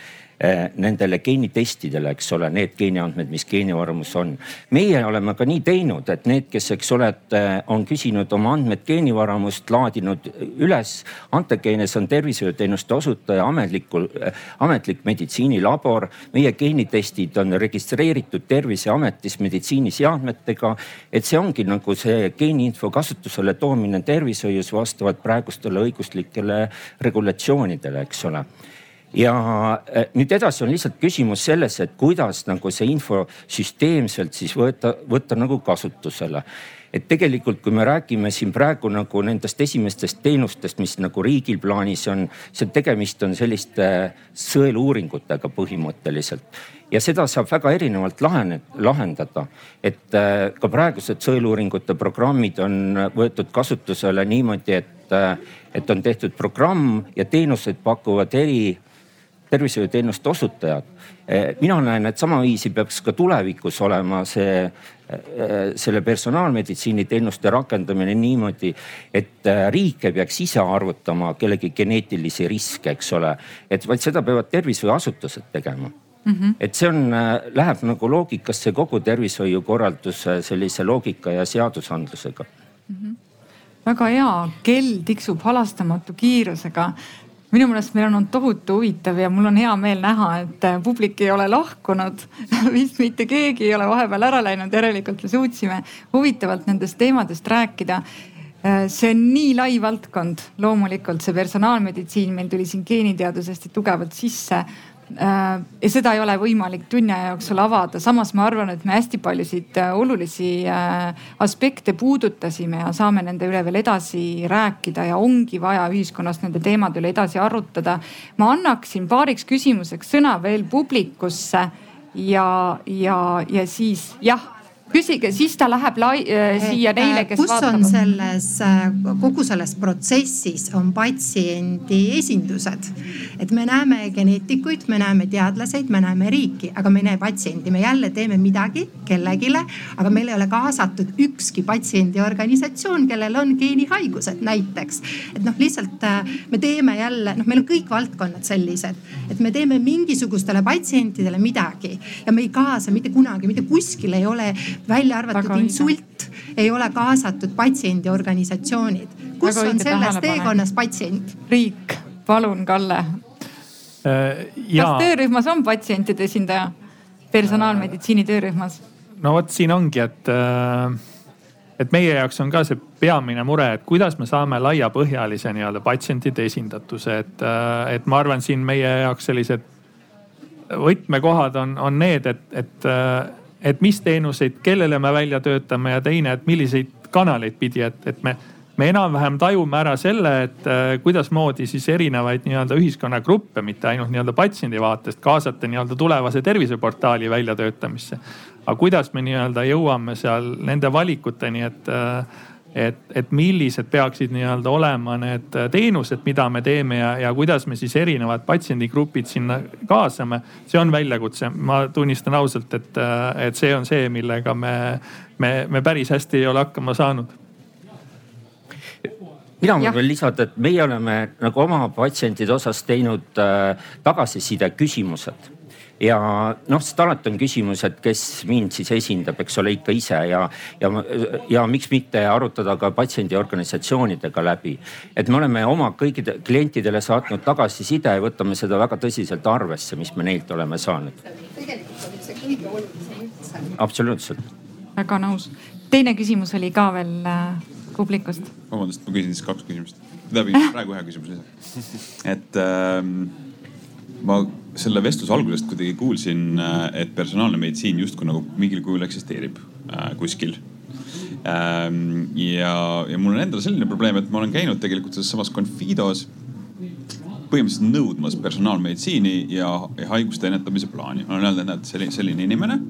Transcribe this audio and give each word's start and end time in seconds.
nendele 0.77 1.19
geenitestidele, 1.25 2.11
eks 2.13 2.33
ole, 2.37 2.51
need 2.53 2.75
geeniandmed, 2.77 3.31
mis 3.33 3.47
geenivaramus 3.49 4.11
on. 4.21 4.35
meie 4.71 5.01
oleme 5.05 5.33
ka 5.35 5.47
nii 5.49 5.63
teinud, 5.65 6.09
et 6.13 6.27
need, 6.29 6.51
kes, 6.53 6.71
eks 6.75 6.93
ole, 6.93 7.09
et 7.09 7.37
eh, 7.39 7.47
on 7.73 7.87
küsinud 7.89 8.33
oma 8.37 8.53
andmed 8.57 8.85
geenivaramust, 8.87 9.71
laadinud 9.73 10.29
üles. 10.61 10.99
Antegeenes 11.37 11.97
on 11.97 12.09
tervishoiuteenuste 12.09 12.95
osutaja 12.95 13.47
ametlikul, 13.49 14.11
eh, 14.21 14.45
ametlik 14.61 15.05
meditsiinilabor. 15.09 16.09
meie 16.33 16.53
geenitestid 16.53 17.37
on 17.37 17.57
registreeritud 17.61 18.43
Terviseametis 18.49 19.39
meditsiiniseadmetega. 19.41 20.77
et 21.13 21.25
see 21.25 21.39
ongi 21.39 21.65
nagu 21.65 21.95
see 21.95 22.31
geeniinfo 22.31 22.91
kasutusele 22.91 23.55
toomine 23.55 24.03
tervishoius 24.03 24.73
vastavalt 24.73 25.23
praegustele 25.23 25.81
õiguslikele 25.81 26.69
regulatsioonidele, 27.01 28.01
eks 28.03 28.25
ole 28.25 28.45
ja 29.15 29.35
äh, 29.95 30.09
nüüd 30.15 30.33
edasi 30.33 30.65
on 30.65 30.73
lihtsalt 30.73 30.99
küsimus 31.01 31.45
selles, 31.45 31.81
et 31.81 31.95
kuidas 31.97 32.47
nagu 32.47 32.71
see 32.71 32.89
info 32.91 33.27
süsteemselt 33.47 34.35
siis 34.35 34.57
võtta, 34.57 34.97
võtta 35.09 35.39
nagu 35.39 35.61
kasutusele 35.65 36.43
et 36.97 37.09
tegelikult, 37.09 37.61
kui 37.63 37.75
me 37.75 37.85
räägime 37.85 38.31
siin 38.33 38.53
praegu 38.55 38.89
nagu 38.93 39.23
nendest 39.25 39.61
esimestest 39.61 40.23
teenustest, 40.25 40.81
mis 40.81 40.97
nagu 41.03 41.25
riigil 41.25 41.59
plaanis 41.63 42.07
on, 42.13 42.25
see 42.53 42.71
tegemist 42.73 43.23
on 43.27 43.37
selliste 43.37 43.89
sõeluuringutega 44.47 45.51
põhimõtteliselt. 45.53 46.65
ja 46.91 47.01
seda 47.03 47.27
saab 47.27 47.49
väga 47.51 47.73
erinevalt 47.75 48.21
lahene, 48.23 48.61
lahendada. 48.79 49.47
et 49.83 50.15
äh, 50.15 50.53
ka 50.61 50.69
praegused 50.69 51.21
sõeluuringute 51.21 51.95
programmid 51.95 52.59
on 52.59 53.11
võetud 53.15 53.51
kasutusele 53.53 54.25
niimoodi, 54.25 54.73
et, 54.73 55.13
äh, 55.13 55.39
et 55.75 55.91
on 55.91 56.03
tehtud 56.03 56.37
programm 56.37 57.05
ja 57.17 57.25
teenuseid 57.25 57.83
pakuvad 57.83 58.35
eri 58.35 58.79
tervishoiuteenuste 59.51 60.29
osutajad. 60.29 60.85
Eh, 61.29 61.57
mina 61.61 61.81
näen, 61.81 62.07
et 62.07 62.19
samaviisi 62.19 62.71
peaks 62.71 63.01
ka 63.03 63.13
tulevikus 63.13 63.81
olema 63.83 64.25
see, 64.25 64.65
eh, 64.65 65.21
selle 65.75 66.01
personaalmeditsiini 66.01 67.05
teenuste 67.05 67.51
rakendamine 67.51 68.15
niimoodi, 68.15 68.75
et 69.15 69.47
eh, 69.47 69.67
riik 69.71 70.05
ei 70.05 70.13
peaks 70.13 70.41
ise 70.41 70.63
arvutama 70.63 71.35
kellegi 71.35 71.71
geneetilisi 71.71 72.49
riske, 72.49 72.91
eks 72.91 73.13
ole. 73.13 73.37
et 73.71 73.89
vaid 73.89 74.03
seda 74.03 74.23
peavad 74.23 74.51
tervishoiuasutused 74.51 75.53
tegema 75.53 75.91
Mm 76.27 76.33
-hmm. 76.33 76.55
et 76.61 76.75
see 76.75 76.89
on, 76.89 77.11
läheb 77.55 77.83
nagu 77.83 78.11
loogikasse 78.11 78.73
kogu 78.73 79.01
tervishoiukorralduse 79.01 80.43
sellise 80.43 80.85
loogika 80.85 81.31
ja 81.31 81.45
seadusandlusega 81.45 82.45
mm. 82.89 82.97
-hmm. 82.97 83.15
väga 83.87 84.05
hea, 84.05 84.49
kell 84.63 84.97
tiksub 85.05 85.41
halastamatu 85.43 86.13
kiirusega 86.13 86.93
minu 87.55 87.69
meelest 87.71 87.95
meil 87.95 88.09
on 88.09 88.19
olnud 88.19 88.31
tohutu 88.33 88.79
huvitav 88.81 89.19
ja 89.21 89.31
mul 89.31 89.47
on 89.51 89.59
hea 89.61 89.73
meel 89.79 90.01
näha, 90.03 90.31
et 90.43 90.65
äh, 90.67 90.79
publik 90.83 91.21
ei 91.23 91.31
ole 91.31 91.47
lahkunud. 91.49 92.25
Vist 92.75 92.99
mitte 93.03 93.27
keegi 93.31 93.69
ei 93.69 93.75
ole 93.77 93.87
vahepeal 93.91 94.29
ära 94.29 94.43
läinud, 94.45 94.73
järelikult 94.75 95.23
me 95.23 95.31
suutsime 95.31 95.83
huvitavalt 96.15 96.67
nendest 96.67 96.99
teemadest 96.99 97.47
rääkida. 97.49 98.01
Äh, 98.67 98.87
see 98.93 99.13
on 99.15 99.23
nii 99.31 99.55
lai 99.59 99.79
valdkond, 99.83 100.43
loomulikult 100.63 101.23
see 101.23 101.37
personaalmeditsiin 101.37 102.35
meil 102.35 102.51
tuli 102.51 102.67
siin 102.67 102.85
geeniteadusest 102.87 103.71
tugevalt 103.73 104.17
sisse. 104.17 104.65
Äh, 105.07 105.61
ja 105.83 105.89
seda 105.91 106.17
ei 106.17 106.19
ole 106.19 106.35
võimalik 106.41 106.89
tunni 106.91 107.13
aja 107.15 107.29
jooksul 107.37 107.61
avada, 107.63 108.01
samas 108.03 108.33
ma 108.35 108.43
arvan, 108.49 108.73
et 108.73 108.83
me 108.83 108.97
hästi 108.97 109.21
paljusid 109.23 109.79
äh, 109.79 109.93
olulisi 109.95 110.49
äh, 110.67 111.29
aspekte 111.39 111.95
puudutasime 111.95 112.81
ja 112.81 112.91
saame 112.97 113.23
nende 113.23 113.47
üle 113.47 113.61
veel 113.69 113.79
edasi 113.85 114.25
rääkida 114.51 115.05
ja 115.07 115.21
ongi 115.23 115.61
vaja 115.63 115.87
ühiskonnas 115.93 116.43
nende 116.43 116.59
teemade 116.65 116.99
üle 116.99 117.15
edasi 117.15 117.39
arutada. 117.39 118.01
ma 118.37 118.51
annaksin 118.57 119.07
paariks 119.07 119.47
küsimuseks 119.47 120.11
sõna 120.17 120.41
veel 120.43 120.67
publikusse 120.67 121.69
ja, 122.17 122.51
ja, 122.87 123.21
ja 123.47 123.67
siis 123.71 124.09
jah 124.21 124.56
küsige, 124.93 125.33
siis 125.35 125.57
ta 125.59 125.69
läheb 125.71 125.99
lai, 125.99 126.21
äh, 126.31 126.61
siia 126.63 126.93
neile, 126.97 127.25
kes 127.29 127.41
kus 127.41 127.51
vaatavad. 127.51 127.75
on 127.75 127.85
selles, 127.85 128.49
äh, 128.61 128.85
kogu 129.21 129.45
selles 129.45 129.75
protsessis 129.75 130.71
on 130.75 130.93
patsiendi 130.93 132.19
esindused. 132.19 132.93
et 133.39 133.51
me 133.51 133.67
näeme 133.67 134.11
geneetikuid, 134.11 134.87
me 134.89 134.99
näeme 134.99 135.27
teadlaseid, 135.27 135.91
me 135.91 136.01
näeme 136.01 136.31
riiki, 136.31 136.73
aga 136.75 136.91
me 136.91 137.01
ei 137.01 137.05
näe 137.05 137.19
patsienti, 137.19 137.71
me 137.71 137.81
jälle 137.81 138.11
teeme 138.11 138.37
midagi 138.39 138.89
kellelegi, 139.05 139.47
aga 139.97 140.11
meil 140.11 140.29
ei 140.29 140.35
ole 140.35 140.47
kaasatud 140.47 141.13
ükski 141.19 141.63
patsiendiorganisatsioon, 141.63 143.07
kellel 143.09 143.37
on 143.37 143.55
geenihaigused 143.59 144.41
näiteks. 144.41 145.03
et 145.35 145.45
noh, 145.45 145.55
lihtsalt 145.59 146.05
äh, 146.05 146.25
me 146.51 146.59
teeme 146.59 146.97
jälle, 146.97 147.37
noh, 147.37 147.47
meil 147.47 147.61
on 147.61 147.67
kõik 147.69 147.91
valdkonnad 147.91 148.45
sellised, 148.45 148.97
et 149.31 149.41
me 149.41 149.51
teeme 149.51 149.79
mingisugustele 149.79 150.63
patsientidele 150.63 151.39
midagi 151.39 151.99
ja 152.27 152.33
me 152.33 152.43
ei 152.43 152.49
kaasa 152.49 152.91
mitte 152.91 153.11
kunagi, 153.11 153.47
mitte 153.47 153.63
kuskil 153.63 154.13
ei 154.13 154.27
ole 154.27 154.55
välja 154.89 155.19
arvatud 155.19 155.57
insult, 155.61 156.31
ei 156.57 156.71
ole 156.71 156.91
kaasatud 156.95 157.55
patsiendiorganisatsioonid. 157.57 159.09
kus 159.39 159.57
Väga 159.57 159.71
on 159.71 159.79
selles 159.81 160.17
teekonnas 160.21 160.73
patsient? 160.73 161.37
riik, 161.51 161.97
palun, 162.27 162.65
Kalle. 162.67 163.05
kas 164.03 164.99
töörühmas 164.99 165.47
on 165.47 165.65
patsientide 165.65 166.25
esindaja? 166.25 166.71
personaalmeditsiini 167.33 168.25
töörühmas? 168.25 168.83
no 169.23 169.33
vot, 169.33 169.51
siin 169.51 169.73
ongi, 169.73 170.01
et, 170.01 170.29
et 171.79 171.93
meie 171.93 172.15
jaoks 172.15 172.41
on 172.41 172.51
ka 172.51 172.65
see 172.65 172.79
peamine 173.01 173.45
mure, 173.45 173.73
et 173.75 173.87
kuidas 173.87 174.19
me 174.19 174.27
saame 174.27 174.61
laiapõhjalise 174.63 175.53
nii-öelda 175.53 175.81
patsientide 175.85 176.47
esindatuse, 176.51 177.19
et, 177.25 177.49
et 177.93 178.07
ma 178.07 178.21
arvan, 178.23 178.45
siin 178.45 178.65
meie 178.65 179.01
jaoks 179.03 179.29
sellised 179.31 179.73
võtmekohad 180.71 181.57
on, 181.61 181.77
on 181.79 181.99
need, 181.99 182.27
et, 182.27 182.47
et, 182.53 182.87
et 183.61 183.81
mis 183.81 184.01
teenuseid, 184.01 184.61
kellele 184.63 184.99
me 184.99 185.13
välja 185.13 185.41
töötame 185.41 185.97
ja 185.97 186.01
teine, 186.01 186.33
et 186.33 186.47
milliseid 186.47 186.93
kanaleid 187.11 187.57
pidi, 187.59 187.81
et, 187.87 188.07
et 188.07 188.23
me 188.23 188.37
me 188.77 188.89
enam-vähem 188.93 189.39
tajume 189.41 189.79
ära 189.79 189.95
selle, 189.97 190.33
et 190.47 190.67
äh, 190.69 190.97
kuidasmoodi 191.03 191.67
siis 191.69 191.87
erinevaid 191.89 192.45
nii-öelda 192.45 192.77
ühiskonnagruppe, 192.77 193.63
mitte 193.65 193.89
ainult 193.89 194.13
nii-öelda 194.13 194.35
patsiendi 194.37 194.81
vaatest 194.81 195.21
kaasata 195.25 195.69
nii-öelda 195.71 195.97
tulevase 195.97 196.43
terviseportaali 196.43 197.31
väljatöötamisse. 197.31 198.19
aga 198.67 198.77
kuidas 198.77 199.13
me 199.15 199.23
nii-öelda 199.23 199.65
jõuame 199.65 200.15
seal 200.15 200.57
nende 200.61 200.93
valikuteni, 200.93 201.63
et 201.63 201.89
äh, 201.89 202.27
et, 202.77 202.99
et 203.15 203.31
millised 203.33 203.89
peaksid 203.91 204.33
nii-öelda 204.35 204.71
olema 204.71 205.17
need 205.21 205.57
teenused, 205.73 206.21
mida 206.27 206.49
me 206.53 206.61
teeme 206.63 206.99
ja, 206.99 207.15
ja 207.25 207.33
kuidas 207.35 207.65
me 207.67 207.77
siis 207.77 207.97
erinevad 207.97 208.45
patsiendigrupid 208.47 209.27
sinna 209.31 209.61
kaasame. 209.89 210.41
see 210.67 210.81
on 210.81 210.93
väljakutse, 210.93 211.49
ma 211.49 211.87
tunnistan 211.89 212.35
ausalt, 212.35 212.75
et, 212.75 213.01
et 213.49 213.57
see 213.57 213.73
on 213.77 213.89
see, 213.89 214.09
millega 214.13 214.55
me, 214.55 214.77
me, 215.39 215.53
me 215.69 215.83
päris 215.83 216.13
hästi 216.13 216.43
ei 216.43 216.47
ole 216.47 216.67
hakkama 216.67 216.95
saanud. 216.95 217.33
Mina 219.61 219.79
võin 219.81 219.95
veel 219.97 220.11
lisada, 220.13 220.45
et 220.45 220.57
meie 220.61 220.83
oleme 220.85 221.17
nagu 221.41 221.61
oma 221.65 221.87
patsientide 221.97 222.53
osas 222.53 222.83
teinud 222.85 223.41
äh, 223.41 223.89
tagasiside 224.05 224.69
küsimused 224.77 225.56
ja 226.01 226.19
noh, 226.69 226.83
sest 226.83 227.01
alati 227.01 227.31
on 227.31 227.39
küsimus, 227.41 227.83
et 227.87 228.01
kes 228.05 228.23
mind 228.49 228.75
siis 228.77 228.91
esindab, 228.97 229.39
eks 229.41 229.61
ole, 229.63 229.73
ikka 229.79 229.95
ise 229.97 230.19
ja, 230.31 230.43
ja, 230.81 230.91
ja 231.51 231.65
miks 231.71 231.89
mitte 231.93 232.23
arutada 232.29 232.77
ka 232.81 232.91
patsiendiorganisatsioonidega 232.97 234.45
läbi. 234.45 234.77
et 235.17 235.29
me 235.29 235.41
oleme 235.41 235.65
oma 235.67 235.93
kõikide 235.99 236.39
klientidele 236.45 237.01
saatnud 237.01 237.45
tagasiside 237.45 238.17
ja 238.17 238.25
võtame 238.25 238.59
seda 238.59 238.79
väga 238.79 238.99
tõsiselt 239.01 239.47
arvesse, 239.51 239.97
mis 239.97 240.13
me 240.17 240.27
neilt 240.29 240.51
oleme 240.51 240.79
saanud. 240.79 241.25
tegelikult 241.55 242.11
on 242.11 242.21
see 242.29 242.37
kõige 242.43 242.69
olulisem 242.69 243.25
üldse. 243.25 243.65
absoluutselt. 243.79 244.53
väga 244.97 245.21
nõus. 245.23 245.49
teine 245.91 246.15
küsimus 246.19 246.55
oli 246.59 246.71
ka 246.77 246.91
veel 246.93 247.17
äh, 247.25 247.57
publikust. 247.97 248.53
vabandust, 248.71 249.07
ma 249.07 249.17
küsin 249.17 249.33
siis 249.33 249.47
kaks 249.47 249.65
küsimust. 249.65 250.05
tähendab 250.29 250.73
praegu 250.77 250.97
ühe 250.97 251.03
küsimuse 251.09 251.41
et 252.35 252.61
ähm, 252.61 253.29
ma 254.27 254.43
selle 254.81 255.03
vestluse 255.05 255.33
algusest 255.35 255.69
kuidagi 255.71 255.95
kuulsin, 255.99 256.61
et 256.95 257.13
personaalne 257.17 257.59
meditsiin 257.61 258.01
justkui 258.03 258.29
nagu 258.29 258.43
mingil 258.61 258.83
kujul 258.85 259.05
eksisteerib 259.07 259.59
äh, 259.91 260.11
kuskil 260.21 260.57
ähm,. 261.49 262.33
ja, 262.37 262.75
ja 263.09 263.19
mul 263.19 263.37
on 263.37 263.45
endal 263.47 263.63
selline 263.65 263.89
probleem, 263.89 264.21
et 264.21 264.31
ma 264.31 264.43
olen 264.43 264.55
käinud 264.55 264.83
tegelikult 264.83 265.17
selles 265.17 265.33
samas 265.33 265.53
Confidos 265.53 266.27
põhimõtteliselt 267.47 267.93
nõudmas 267.93 268.35
personaalmeditsiini 268.43 269.37
ja, 269.55 269.71
ja 270.01 270.09
haiguste 270.11 270.49
ennetamise 270.51 270.91
plaani. 270.91 271.25
ma 271.29 271.37
olen 271.37 271.51
öelnud, 271.51 271.63
et 271.63 271.71
näed, 271.71 271.89
selline, 271.89 272.15
selline 272.15 272.47
inimene 272.49 272.81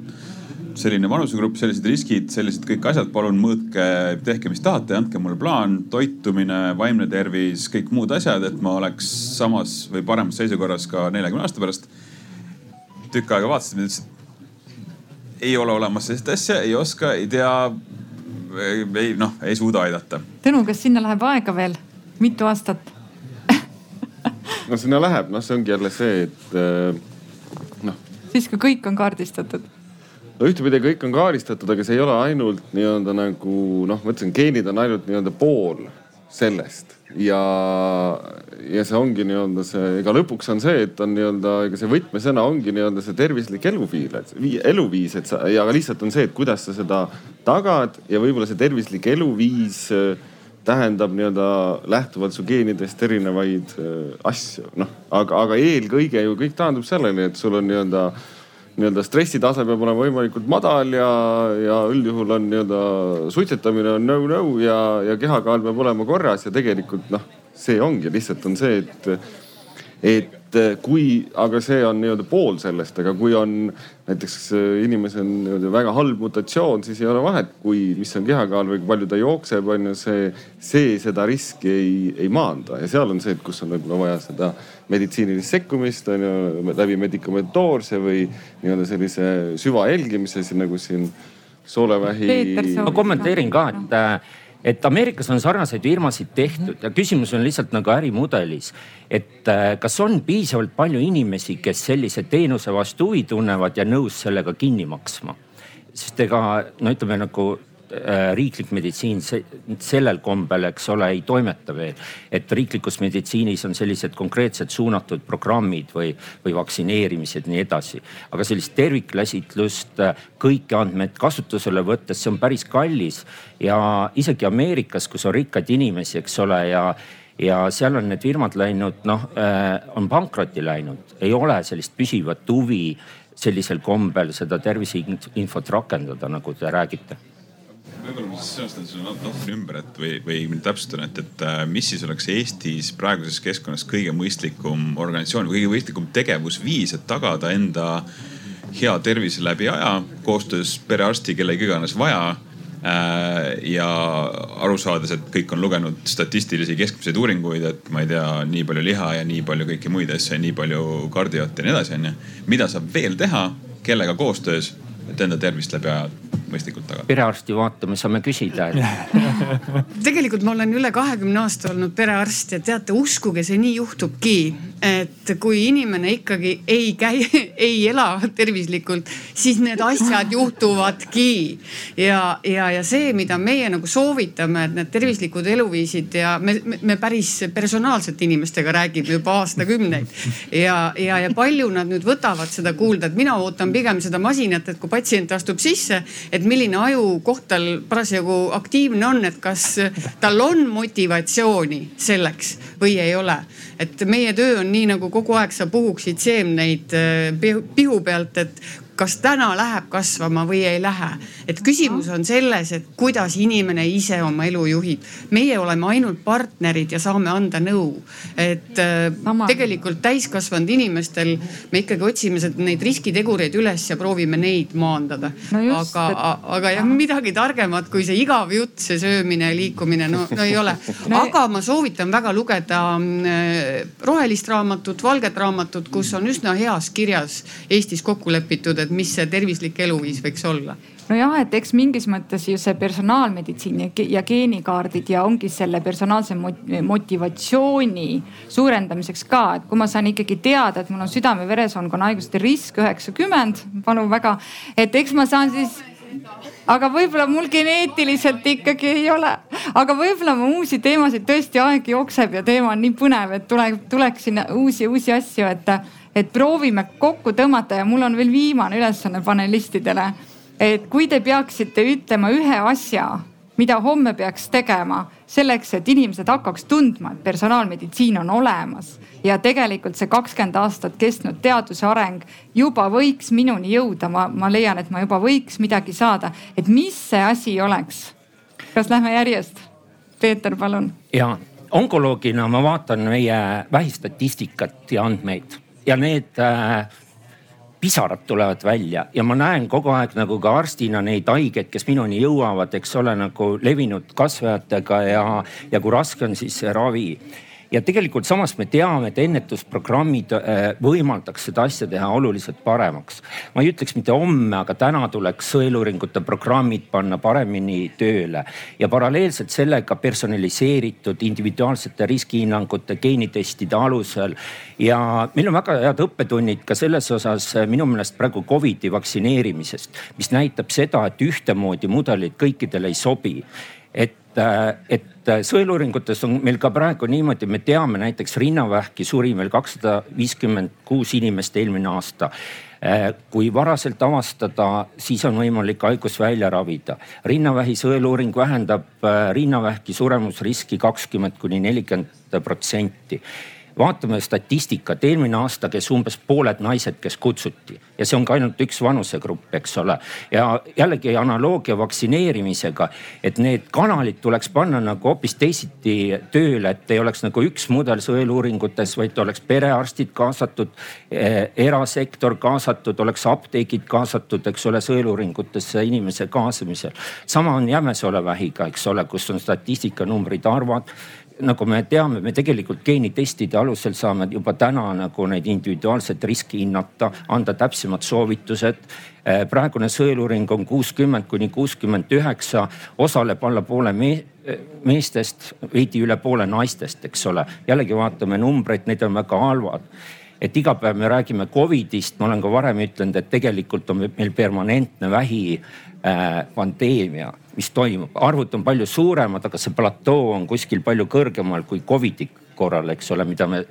selline 0.81 1.09
vanusegrupp, 1.11 1.57
sellised 1.59 1.87
riskid, 1.89 2.29
sellised 2.33 2.67
kõik 2.69 2.85
asjad, 2.91 3.09
palun 3.15 3.39
mõõtke, 3.41 3.85
tehke, 4.27 4.51
mis 4.53 4.63
tahate, 4.65 4.97
andke 4.97 5.21
mulle 5.23 5.39
plaan, 5.41 5.79
toitumine, 5.93 6.61
vaimne 6.79 7.09
tervis, 7.11 7.69
kõik 7.73 7.93
muud 7.95 8.13
asjad, 8.17 8.45
et 8.49 8.59
ma 8.65 8.77
oleks 8.81 9.09
samas 9.37 9.79
või 9.93 10.05
paremas 10.07 10.41
seisukorras 10.41 10.89
ka 10.91 11.09
neljakümne 11.15 11.47
aasta 11.47 11.63
pärast. 11.63 11.89
tükk 13.15 13.33
aega 13.33 13.49
vaatasid 13.49 13.79
mind, 13.79 13.91
ütlesid, 13.91 15.41
ei 15.41 15.57
ole 15.57 15.73
olemas 15.73 16.09
sellist 16.09 16.29
asja, 16.29 16.61
ei 16.61 16.75
oska, 16.75 17.13
ei 17.15 17.27
tea, 17.31 17.53
ei 18.97 19.15
noh, 19.17 19.37
ei 19.43 19.57
suuda 19.57 19.87
aidata. 19.87 20.21
Tõnu, 20.45 20.65
kas 20.67 20.83
sinna 20.83 21.03
läheb 21.05 21.23
aega 21.23 21.55
veel, 21.57 21.79
mitu 22.21 22.49
aastat? 22.49 22.93
no 24.69 24.77
sinna 24.77 25.01
läheb, 25.01 25.33
noh, 25.33 25.45
see 25.45 25.57
ongi 25.57 25.73
jälle 25.73 25.93
see, 25.95 26.27
et 26.27 27.81
noh. 27.87 28.05
siis 28.35 28.51
kui 28.53 28.61
kõik 28.69 28.91
on 28.91 28.99
kaardistatud 28.99 29.76
no 30.37 30.51
ühtepidi 30.51 30.81
kõik 30.85 31.07
on 31.07 31.15
kaardistatud, 31.15 31.71
aga 31.73 31.87
see 31.87 31.97
ei 31.97 32.03
ole 32.05 32.17
ainult 32.27 32.75
nii-öelda 32.77 33.15
nagu 33.17 33.87
noh, 33.89 34.03
ma 34.03 34.13
ütlesin, 34.13 34.35
geenid 34.37 34.69
on 34.71 34.83
ainult 34.83 35.09
nii-öelda 35.09 35.33
pool 35.37 35.87
sellest. 36.33 36.93
Ja, 37.17 37.39
ja 38.67 38.83
see 38.85 38.99
ongi 38.99 39.25
nii-öelda 39.25 39.65
see, 39.65 39.91
ega 40.03 40.13
lõpuks 40.17 40.51
on 40.53 40.61
see, 40.61 40.83
et 40.85 41.01
on 41.01 41.15
nii-öelda, 41.17 41.55
ega 41.69 41.81
see 41.81 41.91
võtmesõna 41.91 42.45
ongi 42.45 42.75
nii-öelda 42.75 43.05
see 43.05 43.17
tervislik 43.17 43.69
eluviis, 43.71 44.35
eluviis, 44.67 45.17
et 45.21 45.31
sa 45.31 45.41
ja 45.49 45.65
lihtsalt 45.71 46.03
on 46.05 46.13
see, 46.13 46.27
et 46.29 46.35
kuidas 46.37 46.67
sa 46.67 46.75
seda 46.77 47.05
tagad 47.47 48.01
ja 48.13 48.21
võib-olla 48.21 48.49
see 48.51 48.59
tervislik 48.61 49.07
eluviis 49.15 49.87
tähendab 50.67 51.15
nii-öelda 51.15 51.49
lähtuvalt 51.89 52.35
su 52.35 52.43
geenidest 52.45 53.03
erinevaid 53.07 53.77
asju, 54.27 54.67
noh, 54.83 54.91
aga, 55.15 55.45
aga 55.47 55.61
eelkõige 55.63 56.27
ju 56.27 56.35
kõik 56.43 56.59
taandub 56.59 56.85
sellele, 56.85 57.31
et 57.31 57.39
sul 57.39 57.55
on 57.55 57.71
nii-öelda 57.71 58.09
nii-öelda 58.77 59.05
stressitase 59.07 59.65
peab 59.65 59.83
olema 59.87 60.05
võimalikult 60.05 60.49
madal 60.53 60.93
ja, 60.93 61.09
ja 61.63 61.81
üldjuhul 61.93 62.37
on 62.37 62.49
nii-öelda 62.51 62.81
suitsetamine 63.33 63.97
on 63.97 64.07
no-no 64.09 64.43
ja, 64.61 64.79
ja 65.07 65.17
kehakaal 65.21 65.65
peab 65.65 65.81
olema 65.87 66.07
korras 66.09 66.45
ja 66.45 66.53
tegelikult 66.53 67.09
noh, 67.15 67.25
see 67.57 67.81
ongi 67.81 68.13
lihtsalt 68.13 68.45
on 68.51 68.57
see, 68.61 68.83
et, 68.85 69.09
et 70.05 70.59
kui, 70.85 71.25
aga 71.41 71.61
see 71.65 71.81
on 71.89 72.03
nii-öelda 72.03 72.27
pool 72.29 72.61
sellest, 72.61 73.01
aga 73.01 73.15
kui 73.17 73.35
on 73.37 73.57
näiteks 74.07 74.37
inimesel 74.85 75.25
on 75.25 75.33
nii-öelda 75.47 75.73
väga 75.73 75.97
halb 75.97 76.21
mutatsioon, 76.23 76.85
siis 76.87 77.01
ei 77.01 77.09
ole 77.11 77.25
vahet, 77.25 77.57
kui, 77.65 77.81
mis 77.99 78.13
on 78.21 78.29
kehakaal 78.29 78.69
või 78.71 78.81
kui 78.83 78.91
palju 78.93 79.09
ta 79.11 79.19
jookseb, 79.21 79.73
on 79.73 79.91
ju 79.91 79.97
see, 79.99 80.31
see 80.63 80.97
seda 81.03 81.27
riski 81.29 81.73
ei, 81.73 81.95
ei 82.27 82.29
maanda. 82.33 82.81
Ja 82.83 82.93
seal 82.93 83.17
on 83.17 83.25
see, 83.25 83.35
et 83.37 83.45
kus 83.45 83.65
on 83.65 83.73
võib-olla 83.75 84.05
vaja 84.05 84.21
seda 84.29 84.53
meditsiinilist 84.89 85.51
sekkumist 85.51 86.09
on 86.09 86.23
ju 86.23 86.75
läbi 86.77 86.97
medikamentoorse 87.01 87.99
või 88.03 88.27
nii-öelda 88.63 88.87
sellise 88.87 89.29
süvajälgimise 89.59 90.45
nagu 90.55 90.79
siin 90.79 91.09
soolevähi. 91.67 92.57
ma 92.85 92.93
kommenteerin 92.95 93.51
ka, 93.51 93.69
et 93.69 93.97
et 94.67 94.85
Ameerikas 94.85 95.29
on 95.31 95.41
sarnaseid 95.41 95.83
firmasid 95.83 96.33
tehtud 96.35 96.83
ja 96.83 96.91
küsimus 96.91 97.35
on 97.35 97.45
lihtsalt 97.45 97.73
nagu 97.73 97.91
ärimudelis. 97.91 98.73
et 99.11 99.47
kas 99.81 100.01
on 100.01 100.21
piisavalt 100.21 100.77
palju 100.77 101.01
inimesi, 101.01 101.57
kes 101.57 101.87
sellise 101.87 102.23
teenuse 102.23 102.73
vastu 102.73 103.07
huvi 103.07 103.23
tunnevad 103.23 103.77
ja 103.77 103.85
nõus 103.85 104.23
sellega 104.23 104.55
kinni 104.55 104.87
maksma? 104.87 105.35
sest 105.95 106.21
ega 106.21 106.65
no 106.81 106.91
ütleme 106.93 107.17
nagu 107.17 107.59
riiklik 108.35 108.71
meditsiin 108.75 109.21
sellel 109.23 110.21
kombel, 110.25 110.69
eks 110.71 110.89
ole, 110.95 111.09
ei 111.15 111.23
toimeta 111.27 111.75
veel. 111.77 111.95
et 112.31 112.53
riiklikus 112.53 113.01
meditsiinis 113.01 113.65
on 113.69 113.75
sellised 113.75 114.15
konkreetsed 114.19 114.71
suunatud 114.71 115.23
programmid 115.27 115.93
või, 115.95 116.15
või 116.45 116.55
vaktsineerimised, 116.57 117.47
nii 117.47 117.61
edasi. 117.65 118.01
aga 118.31 118.45
sellist 118.45 118.75
tervikkäsitlust, 118.75 120.03
kõiki 120.43 120.79
andmeid 120.79 121.19
kasutusele 121.19 121.85
võttes, 121.87 122.23
see 122.23 122.33
on 122.33 122.41
päris 122.43 122.65
kallis 122.65 123.25
ja 123.61 124.11
isegi 124.15 124.47
Ameerikas, 124.47 125.09
kus 125.09 125.27
on 125.27 125.35
rikkaid 125.37 125.71
inimesi, 125.71 126.19
eks 126.19 126.39
ole, 126.45 126.67
ja 126.71 126.89
ja 127.39 127.67
seal 127.71 127.99
on 127.99 128.09
need 128.09 128.23
firmad 128.25 128.55
läinud, 128.57 129.05
noh 129.05 129.29
on 129.97 130.09
pankrotti 130.09 130.65
läinud, 130.65 131.17
ei 131.21 131.35
ole 131.37 131.61
sellist 131.69 131.93
püsivat 131.97 132.49
huvi 132.49 132.97
sellisel 133.37 133.83
kombel 133.85 134.33
seda 134.33 134.59
terviseinfot 134.65 135.73
rakendada, 135.77 136.31
nagu 136.33 136.55
te 136.57 136.71
räägite 136.73 137.36
võib-olla 138.07 138.31
ma 138.31 138.41
sõnastan 138.43 138.89
selle 138.89 139.05
natukene 139.09 139.57
ümber, 139.57 139.81
et 139.83 140.01
või, 140.01 140.15
või 140.27 140.61
täpsustan, 140.65 141.05
et, 141.09 141.21
et 141.23 141.45
äh, 141.47 141.61
mis 141.71 141.91
siis 141.93 142.05
oleks 142.07 142.29
Eestis 142.33 142.93
praeguses 142.97 143.41
keskkonnas 143.45 143.87
kõige 143.89 144.15
mõistlikum 144.17 144.95
organisatsioon 145.03 145.51
või 145.51 145.61
kõige 145.61 145.75
mõistlikum 145.75 146.11
tegevusviis, 146.17 146.97
et 146.97 147.07
tagada 147.11 147.53
enda 147.55 147.89
hea 148.77 148.99
tervis 149.05 149.39
läbi 149.41 149.71
aja 149.73 150.01
koostöös 150.27 150.79
perearsti, 150.89 151.37
kellega 151.39 151.69
iganes 151.69 151.97
vaja 151.99 152.37
Äh, 152.87 153.73
ja 153.73 153.87
aru 154.63 154.77
saades, 154.79 155.11
et 155.15 155.29
kõik 155.35 155.51
on 155.57 155.63
lugenud 155.65 156.05
statistilisi 156.07 156.77
keskmiseid 156.79 157.17
uuringuid, 157.19 157.65
et 157.67 157.89
ma 157.91 158.05
ei 158.05 158.11
tea, 158.11 158.27
nii 158.47 158.67
palju 158.69 158.85
liha 158.85 159.09
ja 159.17 159.25
nii 159.27 159.41
palju 159.49 159.67
kõiki 159.73 159.91
muid 159.91 160.13
asju 160.15 160.37
ja 160.37 160.43
nii 160.43 160.53
palju 160.55 160.83
kardiot 161.15 161.57
ja 161.57 161.67
nii 161.67 161.73
edasi, 161.73 161.97
onju. 161.97 162.13
mida 162.53 162.69
saab 162.71 162.87
veel 162.95 163.17
teha, 163.19 163.49
kellega 163.87 164.15
koostöös, 164.19 164.75
et 165.11 165.25
enda 165.25 165.39
tervist 165.41 165.73
läbi 165.75 165.91
aja 165.91 166.05
mõistlikult 166.51 166.87
tagada. 166.89 167.07
perearsti 167.09 167.55
vaata, 167.57 167.89
me 167.91 167.97
saame 167.99 168.21
küsida 168.25 168.69
et... 168.71 169.15
tegelikult 170.07 170.45
ma 170.47 170.55
olen 170.55 170.75
üle 170.79 170.91
kahekümne 170.95 171.43
aasta 171.43 171.71
olnud 171.73 171.95
perearst 171.97 172.57
ja 172.57 172.61
teate, 172.65 172.95
uskuge, 172.97 173.45
see 173.47 173.59
nii 173.61 173.75
juhtubki, 173.79 174.37
et 174.85 175.33
kui 175.41 175.67
inimene 175.69 176.13
ikkagi 176.19 176.53
ei 176.71 176.93
käi, 176.99 177.25
ei 177.69 177.81
ela 177.91 178.09
tervislikult, 178.37 179.11
siis 179.35 179.61
need 179.63 179.81
asjad 179.85 180.33
juhtuvadki. 180.33 181.59
ja, 181.97 182.39
ja, 182.45 182.71
ja 182.79 182.85
see, 182.87 183.13
mida 183.17 183.39
meie 183.39 183.69
nagu 183.73 183.89
soovitame, 183.91 184.67
et 184.69 184.77
need 184.81 184.93
tervislikud 184.95 185.47
eluviisid 185.57 186.15
ja 186.21 186.37
me, 186.43 186.59
me, 186.65 186.81
me 186.83 186.99
päris 187.01 187.33
personaalselt 187.55 188.23
inimestega 188.23 188.73
räägime 188.81 189.19
juba 189.19 189.41
aastakümneid. 189.43 190.07
ja, 190.53 190.93
ja, 190.99 191.21
ja 191.27 191.33
palju 191.35 191.69
nad 191.75 191.91
nüüd 191.91 192.07
võtavad 192.07 192.51
seda 192.53 192.75
kuulda, 192.79 193.11
et 193.11 193.19
mina 193.19 193.37
ootan 193.43 193.73
pigem 193.75 194.01
seda 194.05 194.21
masinat, 194.23 194.69
et 194.69 194.81
kui 194.83 194.91
patsient 194.93 195.33
astub 195.37 195.61
sisse, 195.63 196.03
et 196.37 196.45
milline 196.45 196.77
ajukoht 196.77 197.47
tal 197.49 197.67
parasjagu 197.89 198.39
aktiivne 198.57 199.07
on, 199.09 199.23
et 199.25 199.39
kas 199.43 199.67
tal 200.21 200.41
on 200.45 200.67
motivatsiooni 200.71 201.81
selleks 201.97 202.57
või 202.81 202.99
ei 203.03 203.15
ole. 203.17 203.39
et 203.79 204.03
meie 204.09 204.33
töö 204.37 204.61
on 204.61 204.73
nii 204.73 204.87
nagu 204.95 205.11
kogu 205.13 205.37
aeg 205.37 205.53
sa 205.53 205.67
puhuksid 205.71 206.21
seemneid 206.21 206.93
eh, 206.97 207.63
pihu 207.75 208.01
pealt, 208.05 208.39
et 208.41 208.61
kas 208.97 209.19
täna 209.23 209.51
läheb 209.57 209.89
kasvama 209.93 210.47
või 210.49 210.63
ei 210.67 210.81
lähe. 210.83 211.11
et 211.49 211.61
küsimus 211.65 212.09
on 212.13 212.25
selles, 212.25 212.73
et 212.73 212.87
kuidas 212.97 213.37
inimene 213.37 213.87
ise 213.89 214.23
oma 214.23 214.47
elu 214.47 214.67
juhib. 214.67 215.03
meie 215.31 215.59
oleme 215.59 215.87
ainult 215.87 216.23
partnerid 216.25 216.93
ja 216.93 216.99
saame 216.99 217.31
anda 217.31 217.61
nõu. 217.61 218.03
et 218.37 218.79
äh, 218.79 219.13
Sama. 219.25 219.47
tegelikult 219.47 220.01
täiskasvanud 220.03 220.71
inimestel 220.71 221.37
me 221.73 221.83
ikkagi 221.85 222.03
otsime 222.03 222.41
neid 222.57 222.83
riskitegureid 222.83 223.55
üles 223.55 223.91
ja 223.91 223.97
proovime 223.97 224.37
neid 224.37 224.75
maandada 224.75 225.33
no. 225.53 225.63
aga 225.81 226.07
et..., 226.11 226.49
aga 226.59 226.75
jah, 226.79 226.89
midagi 226.89 227.33
targemat 227.37 227.91
kui 227.93 228.05
see 228.05 228.17
igav 228.23 228.53
jutt, 228.53 228.79
see 228.81 228.99
söömine 229.01 229.53
liikumine, 229.57 230.09
no, 230.09 230.27
no 230.31 230.45
ei 230.45 230.57
ole 230.57 230.77
aga 231.25 231.47
ma 231.49 231.63
soovitan 231.63 232.11
väga 232.13 232.33
lugeda 232.33 232.83
äh, 232.97 233.85
rohelist 234.01 234.49
raamatut, 234.49 235.03
valget 235.03 235.37
raamatut, 235.37 235.93
kus 235.93 236.15
on 236.17 236.27
üsna 236.33 236.57
heas 236.57 236.91
kirjas 236.97 237.43
Eestis 237.71 238.03
kokku 238.07 238.33
lepitud, 238.33 238.79
et 238.79 238.86
mis 238.91 239.15
see 239.17 239.27
tervislik 239.31 239.79
eluviis 239.87 240.21
võiks 240.25 240.45
olla? 240.49 240.77
nojah, 241.07 241.37
et 241.41 241.55
eks 241.55 241.73
mingis 241.77 242.09
mõttes 242.11 242.49
ju 242.51 242.57
see 242.59 242.75
personaalmeditsiin 242.79 243.83
ja 244.11 244.23
geenikaardid 244.27 245.11
ja 245.13 245.23
ongi 245.27 245.49
selle 245.53 245.81
personaalse 245.85 246.35
motivatsiooni 246.35 248.09
suurendamiseks 248.53 249.27
ka, 249.31 249.45
et 249.59 249.69
kui 249.71 249.79
ma 249.79 249.87
saan 249.91 250.11
ikkagi 250.11 250.41
teada, 250.43 250.83
et 250.83 250.91
mul 250.91 251.05
on 251.07 251.13
südame-veresoonkonna 251.13 252.11
haiguste 252.11 252.43
risk 252.43 252.81
üheksakümmend, 252.83 253.63
palun 253.87 254.11
väga, 254.11 254.39
et 254.77 254.95
eks 254.99 255.15
ma 255.15 255.29
saan 255.31 255.55
siis 255.55 255.79
aga 256.71 256.89
võib-olla 256.93 257.27
mul 257.31 257.49
geneetiliselt 257.53 258.47
ikkagi 258.47 258.91
ei 259.03 259.07
ole, 259.13 259.31
aga 259.75 259.97
võib-olla 259.99 260.37
ma 260.39 260.49
uusi 260.59 260.79
teemasid 260.83 261.27
tõesti 261.29 261.63
aeg 261.63 261.91
jookseb 261.93 262.39
ja 262.39 262.43
teema 262.47 262.73
on 262.75 262.83
nii 262.83 262.95
põnev, 262.99 263.37
et 263.37 263.47
tuleb, 263.51 263.85
tuleks 263.91 264.29
sinna 264.29 264.47
uusi, 264.55 264.89
uusi 264.91 265.15
asju, 265.15 265.47
et 265.51 265.71
et 266.17 266.33
proovime 266.33 266.87
kokku 266.99 267.35
tõmmata 267.37 267.77
ja 267.81 267.85
mul 267.85 268.07
on 268.07 268.17
veel 268.17 268.33
viimane 268.33 268.79
ülesanne 268.79 269.21
panelistidele. 269.25 270.13
et 270.61 270.87
kui 270.89 271.09
te 271.09 271.21
peaksite 271.21 271.83
ütlema 271.85 272.31
ühe 272.33 272.59
asja, 272.71 273.19
mida 273.57 273.77
homme 273.81 274.15
peaks 274.15 274.49
tegema 274.49 275.07
selleks, 275.27 275.75
et 275.75 275.89
inimesed 275.89 276.29
hakkaks 276.29 276.65
tundma, 276.65 277.13
et 277.13 277.25
personaalmeditsiin 277.25 278.19
on 278.19 278.31
olemas 278.31 278.99
ja 279.25 279.39
tegelikult 279.39 279.97
see 279.97 280.09
kakskümmend 280.09 280.57
aastat 280.57 280.97
kestnud 280.99 281.43
teaduse 281.43 281.87
areng 281.87 282.25
juba 282.55 282.89
võiks 282.89 283.31
minuni 283.33 283.75
jõuda, 283.75 284.09
ma, 284.09 284.29
ma 284.29 284.49
leian, 284.53 284.79
et 284.79 284.91
ma 284.91 285.05
juba 285.05 285.21
võiks 285.21 285.61
midagi 285.61 285.93
saada, 285.93 286.33
et 286.57 286.69
mis 286.69 286.97
see 287.11 287.21
asi 287.23 287.61
oleks? 287.61 288.15
kas 288.75 288.89
lähme 288.91 289.13
järjest? 289.13 289.61
Peeter, 290.21 290.57
palun. 290.57 290.93
ja 291.13 291.37
onkoloogina 291.71 292.49
ma 292.49 292.63
vaatan 292.63 293.05
meie 293.13 293.39
vähistatistikat 293.73 294.93
ja 294.93 295.05
andmeid 295.05 295.66
ja 295.87 295.97
need 295.97 296.39
äh, 296.39 296.87
pisarad 297.81 298.27
tulevad 298.27 298.65
välja. 298.65 299.07
Ja 299.15 299.23
ma 299.23 299.35
näen 299.35 299.69
kogu 299.69 299.93
aeg 299.95 300.17
nagu 300.19 300.39
ka 300.43 300.57
arstina 300.59 301.03
neid 301.03 301.29
haigeid, 301.31 301.69
kes 301.71 301.87
minuni 301.87 302.21
jõuavad, 302.23 302.75
eks 302.75 302.97
ole, 302.97 303.15
nagu 303.17 303.53
levinud 303.63 304.15
kasvajatega 304.17 305.03
ja, 305.07 305.25
ja 305.71 305.81
kui 305.81 305.95
raske 305.95 306.27
on 306.27 306.37
siis 306.37 306.57
see 306.63 306.73
ravi 306.73 307.09
ja 307.71 307.83
tegelikult 307.83 308.27
samas 308.27 308.57
me 308.59 308.67
teame, 308.71 309.11
et 309.11 309.19
ennetusprogrammid 309.23 310.33
äh, 310.37 310.65
võimaldaks 310.83 311.49
seda 311.49 311.67
asja 311.67 311.89
teha 311.91 312.09
oluliselt 312.15 312.63
paremaks. 312.65 313.23
ma 313.55 313.63
ei 313.63 313.73
ütleks 313.73 313.97
mitte 313.97 314.15
homme, 314.15 314.57
aga 314.57 314.75
täna 314.75 315.07
tuleks 315.13 315.53
sõeluuringute 315.55 316.23
programmid 316.27 316.89
panna 316.91 317.19
paremini 317.19 317.91
tööle 317.99 318.45
ja 318.79 318.89
paralleelselt 318.89 319.51
sellega 319.51 319.97
personaliseeritud 319.97 321.23
individuaalsete 321.23 322.07
riskihinnangute 322.07 322.97
geenitestide 323.03 323.77
alusel. 323.77 324.37
ja 324.79 325.29
meil 325.35 325.49
on 325.49 325.59
väga 325.61 325.79
head 325.87 326.05
õppetunnid 326.07 326.65
ka 326.67 326.75
selles 326.75 327.11
osas 327.11 327.53
minu 327.67 327.87
meelest 327.87 328.17
praegu 328.19 328.45
Covidi 328.47 328.91
vaktsineerimisest, 328.93 329.91
mis 330.19 330.31
näitab 330.31 330.71
seda, 330.71 331.07
et 331.07 331.23
ühtemoodi 331.23 331.89
mudelid 331.89 332.37
kõikidele 332.39 332.93
ei 332.93 332.95
sobi 332.95 333.41
et, 333.97 334.13
äh, 334.13 334.26
et 334.37 335.29
äh, 335.29 335.43
sõeluuringutes 335.47 336.23
on 336.27 336.39
meil 336.45 336.59
ka 336.63 336.71
praegu 336.75 337.09
niimoodi, 337.11 337.49
me 337.49 337.61
teame 337.65 338.01
näiteks 338.03 338.37
rinnavähki 338.43 339.07
suri 339.09 339.35
meil 339.39 339.51
kakssada 339.53 340.03
viiskümmend 340.17 340.85
kuus 340.89 341.15
inimest 341.19 341.57
eelmine 341.57 341.89
aasta 341.91 342.31
äh, 342.31 343.09
kui 343.33 343.49
varaselt 343.55 344.03
avastada, 344.03 344.87
siis 344.99 345.25
on 345.29 345.41
võimalik 345.41 345.83
haigus 345.89 346.21
välja 346.21 346.51
ravida. 346.53 346.99
rinnavähi 347.25 347.77
sõeluuring 347.79 348.37
vähendab 348.37 349.05
rinnavähki 349.37 349.97
suremusriski 349.97 350.79
kakskümmend 350.79 351.39
kuni 351.41 351.61
nelikümmend 351.61 352.41
protsenti 352.45 353.21
vaatame 353.79 354.21
statistikat, 354.21 355.05
eelmine 355.05 355.37
aasta 355.37 355.69
käis 355.69 355.91
umbes 355.91 356.17
pooled 356.17 356.63
naised, 356.65 357.01
kes 357.01 357.17
kutsuti 357.17 357.81
ja 357.99 358.07
see 358.07 358.17
on 358.17 358.25
ka 358.29 358.37
ainult 358.37 358.61
üks 358.61 358.79
vanusegrupp, 358.85 359.49
eks 359.57 359.77
ole. 359.83 359.99
ja 360.31 360.61
jällegi 360.77 361.17
analoogia 361.17 361.77
vaktsineerimisega, 361.79 362.89
et 363.25 363.39
need 363.43 363.69
kanalid 363.73 364.21
tuleks 364.23 364.49
panna 364.53 364.81
nagu 364.81 365.09
hoopis 365.09 365.37
teisiti 365.41 365.97
tööle, 366.33 366.71
et 366.71 366.91
ei 366.91 367.01
oleks 367.01 367.25
nagu 367.25 367.45
üks 367.45 367.69
mudel 367.73 368.03
sõeluuringutes, 368.05 368.97
vaid 368.99 369.19
oleks 369.19 369.41
perearstid 369.41 370.13
kaasatud 370.17 370.73
eh,, 371.11 371.53
erasektor 371.67 372.37
kaasatud, 372.41 373.01
oleks 373.01 373.27
apteegid 373.31 373.87
kaasatud, 373.89 374.47
eks 374.53 374.67
ole, 374.71 374.81
sõeluuringutesse 374.85 375.85
inimese 375.85 376.29
kaasamisel. 376.33 376.93
sama 377.27 377.55
on 377.57 377.69
Jämesole 377.69 378.25
vähiga, 378.25 378.67
eks 378.67 378.87
ole, 378.87 379.05
kus 379.05 379.31
on 379.31 379.41
statistikanumbrid, 379.41 380.47
arvad 380.47 380.93
nagu 381.41 381.67
me 381.67 381.83
teame, 381.89 382.21
me 382.21 382.33
tegelikult 382.33 382.83
geenitestide 382.85 383.59
alusel 383.59 383.95
saame 383.97 384.29
juba 384.31 384.55
täna 384.59 384.87
nagu 384.97 385.27
neid 385.29 385.47
individuaalset 385.47 386.25
riski 386.25 386.63
hinnata, 386.63 387.11
anda 387.29 387.55
täpsemad 387.55 388.05
soovitused. 388.07 388.83
Eh, 389.27 389.45
praegune 389.51 389.89
sõeluuring 389.93 390.51
on 390.55 390.67
kuuskümmend 390.67 391.27
kuni 391.29 391.49
kuuskümmend 391.53 392.13
üheksa, 392.15 392.67
osaleb 392.99 393.43
alla 393.45 393.63
poole 393.67 393.93
meestest, 393.93 395.53
veidi 395.73 396.05
üle 396.07 396.17
poole 396.23 396.47
naistest, 396.47 397.05
eks 397.05 397.27
ole. 397.27 397.47
jällegi 397.67 397.97
vaatame 397.97 398.39
numbreid, 398.39 398.87
need 398.87 399.03
on 399.03 399.15
väga 399.15 399.41
halvad 399.41 399.91
et 400.41 400.57
iga 400.57 400.75
päev 400.77 400.99
me 401.01 401.09
räägime 401.09 401.47
Covidist, 401.49 402.19
ma 402.19 402.27
olen 402.27 402.43
ka 402.45 402.51
varem 402.53 402.81
ütlenud, 402.85 403.17
et 403.17 403.31
tegelikult 403.33 403.91
on 403.91 404.03
meil 404.05 404.33
permanentne 404.37 405.11
vähi 405.11 405.41
äh, 405.57 405.71
pandeemia 406.55 407.33
mis 407.57 407.71
toimub, 407.71 408.11
arvud 408.15 408.55
on 408.55 408.65
palju 408.65 408.87
suuremad, 408.87 409.45
aga 409.49 409.59
see 409.59 409.75
platoo 409.77 410.33
on 410.35 410.45
kuskil 410.49 410.83
palju 410.85 411.07
kõrgemal 411.11 411.65
kui 411.69 411.81
Covidi 411.89 412.29
korral, 412.57 412.89
eks 412.93 413.11
ole, 413.17 413.25
mida 413.29 413.47
me, 413.49 413.63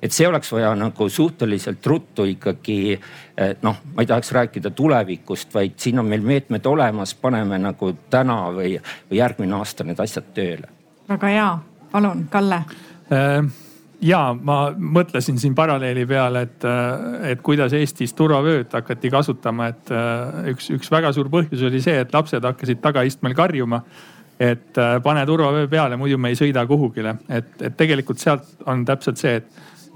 et 0.00 0.12
see 0.12 0.28
oleks 0.28 0.52
vaja 0.52 0.72
nagu 0.78 1.08
suhteliselt 1.12 1.86
ruttu 1.86 2.26
ikkagi 2.28 2.78
eh, 2.94 3.54
noh, 3.64 3.80
ma 3.94 4.04
ei 4.04 4.10
tahaks 4.10 4.32
rääkida 4.36 4.72
tulevikust, 4.76 5.54
vaid 5.56 5.78
siin 5.80 6.00
on 6.00 6.08
meil 6.08 6.24
meetmed 6.24 6.68
olemas, 6.68 7.14
paneme 7.16 7.58
nagu 7.60 7.94
täna 8.12 8.42
või, 8.56 8.76
või 9.10 9.20
järgmine 9.20 9.56
aasta 9.60 9.88
need 9.88 10.00
asjad 10.00 10.32
tööle. 10.36 10.68
väga 11.08 11.34
hea, 11.34 11.50
palun, 11.92 12.28
Kalle 12.32 12.62
ja 14.02 14.20
ma 14.34 14.58
mõtlesin 14.76 15.38
siin 15.40 15.54
paralleeli 15.54 16.06
peale, 16.08 16.44
et, 16.46 16.66
et 17.32 17.42
kuidas 17.44 17.74
Eestis 17.76 18.14
turvavööd 18.16 18.72
hakati 18.72 19.10
kasutama, 19.12 19.70
et 19.72 19.92
üks, 20.54 20.70
üks 20.76 20.92
väga 20.92 21.12
suur 21.16 21.28
põhjus 21.32 21.66
oli 21.68 21.82
see, 21.84 21.98
et 22.00 22.14
lapsed 22.14 22.44
hakkasid 22.44 22.80
tagaistmel 22.82 23.36
karjuma. 23.36 23.82
et 24.40 24.78
pane 25.04 25.26
turvavöö 25.26 25.66
peale, 25.68 25.96
muidu 26.00 26.16
me 26.18 26.30
ei 26.32 26.36
sõida 26.38 26.62
kuhugile, 26.66 27.18
et, 27.28 27.50
et 27.60 27.74
tegelikult 27.76 28.18
sealt 28.18 28.62
on 28.66 28.86
täpselt 28.88 29.20
see, 29.20 29.34
et 29.36 29.50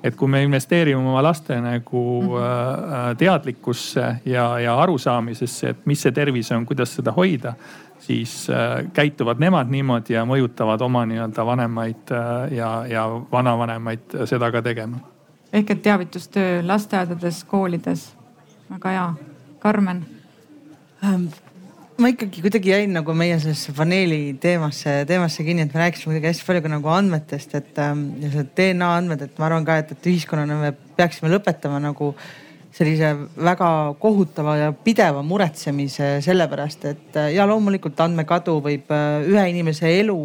et 0.05 0.17
kui 0.17 0.29
me 0.29 0.43
investeerime 0.45 1.01
oma 1.01 1.23
laste 1.25 1.57
nagu 1.65 2.03
äh, 2.37 3.15
teadlikkusse 3.17 4.05
ja, 4.29 4.45
ja 4.61 4.77
arusaamisesse, 4.83 5.73
et 5.73 5.87
mis 5.89 6.03
see 6.05 6.13
tervis 6.13 6.53
on, 6.53 6.67
kuidas 6.69 6.93
seda 6.99 7.15
hoida, 7.17 7.55
siis 8.07 8.51
äh, 8.51 8.85
käituvad 8.93 9.41
nemad 9.41 9.71
niimoodi 9.73 10.17
ja 10.17 10.25
mõjutavad 10.29 10.83
oma 10.85 11.05
nii-öelda 11.09 11.47
vanemaid 11.47 12.13
äh, 12.13 12.57
ja, 12.59 12.71
ja 12.89 13.07
vanavanemaid 13.33 14.19
seda 14.29 14.51
ka 14.53 14.63
tegema. 14.63 15.01
ehk 15.53 15.71
et 15.71 15.83
teavitustöö 15.83 16.61
lasteaedades, 16.67 17.45
koolides, 17.45 18.13
väga 18.71 18.91
hea. 18.91 19.09
Karmen 19.59 20.05
ähm, 21.05 21.29
ma 21.99 22.11
ikkagi 22.11 22.43
kuidagi 22.43 22.73
jäin 22.73 22.95
nagu 22.97 23.15
meie 23.17 23.37
sellesse 23.39 23.73
paneeli 23.77 24.37
teemasse, 24.41 25.03
teemasse 25.09 25.45
kinni, 25.47 25.65
et 25.65 25.75
me 25.75 25.85
rääkisime 25.85 26.13
kuidagi 26.13 26.33
hästi 26.33 26.47
palju 26.49 26.63
ka 26.65 26.73
nagu 26.73 26.91
andmetest, 26.91 27.55
et 27.55 27.79
ähm, 27.83 28.07
ja 28.23 28.31
see 28.33 28.47
DNA 28.57 28.89
andmed, 28.99 29.23
et 29.23 29.39
ma 29.39 29.49
arvan 29.49 29.67
ka, 29.67 29.79
et, 29.83 29.93
et 29.95 30.09
ühiskonnana 30.11 30.59
me 30.61 30.73
peaksime 30.99 31.31
lõpetama 31.33 31.81
nagu 31.83 32.13
sellise 32.75 33.11
väga 33.39 33.69
kohutava 34.03 34.57
ja 34.59 34.73
pideva 34.73 35.23
muretsemise 35.23 36.17
sellepärast, 36.25 36.85
et 36.91 37.19
ja 37.35 37.47
loomulikult 37.47 38.01
andmekadu 38.03 38.57
võib 38.65 38.91
äh, 38.91 39.27
ühe 39.31 39.45
inimese 39.53 39.93
elu 40.01 40.17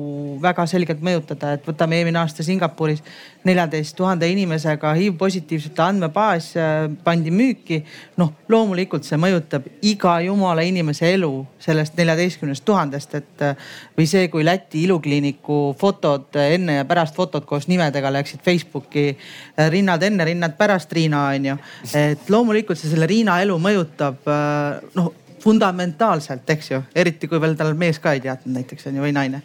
väga 0.41 0.65
selgelt 0.69 1.03
mõjutada, 1.05 1.53
et 1.53 1.67
võtame 1.67 1.99
eelmine 1.99 2.17
aasta 2.23 2.45
Singapuris 2.45 3.03
neljateist 3.45 3.95
tuhande 3.95 4.27
inimesega 4.31 4.95
HIV-positiivsete 4.97 5.83
andmebaas 5.85 6.49
äh, 6.57 6.87
pandi 7.03 7.31
müüki. 7.31 7.83
noh, 8.17 8.33
loomulikult 8.49 9.05
see 9.05 9.19
mõjutab 9.21 9.69
iga 9.85 10.17
jumala 10.25 10.65
inimese 10.65 11.13
elu 11.13 11.31
sellest 11.61 11.95
neljateistkümnest 11.99 12.65
tuhandest, 12.65 13.15
et 13.15 13.45
äh, 13.45 13.69
või 13.97 14.09
see, 14.09 14.25
kui 14.33 14.45
Läti 14.45 14.83
ilukliiniku 14.87 15.59
fotod 15.77 16.33
enne 16.41 16.79
ja 16.79 16.89
pärast 16.89 17.15
fotod 17.15 17.45
koos 17.45 17.69
nimedega 17.69 18.09
läksid 18.13 18.41
Facebooki. 18.41 19.11
Äh, 19.13 19.69
rinnad 19.69 20.03
enne, 20.03 20.25
rinnad 20.25 20.57
pärast 20.57 20.91
Riina 20.97 21.27
on 21.29 21.45
ju. 21.51 21.57
et 21.93 22.29
loomulikult 22.29 22.38
see 22.79 22.91
selle 22.91 23.07
Riina 23.09 23.39
elu 23.43 23.57
mõjutab 23.59 24.29
noh 24.95 25.13
fundamentaalselt, 25.39 26.49
eks 26.49 26.71
ju, 26.71 26.81
eriti 26.95 27.27
kui 27.27 27.41
veel 27.41 27.57
tal 27.59 27.75
mees 27.77 27.99
ka 28.03 28.13
ei 28.15 28.23
teadnud 28.23 28.57
näiteks 28.57 28.89
on 28.89 28.97
ju 28.99 29.05
või 29.05 29.13
naine. 29.15 29.41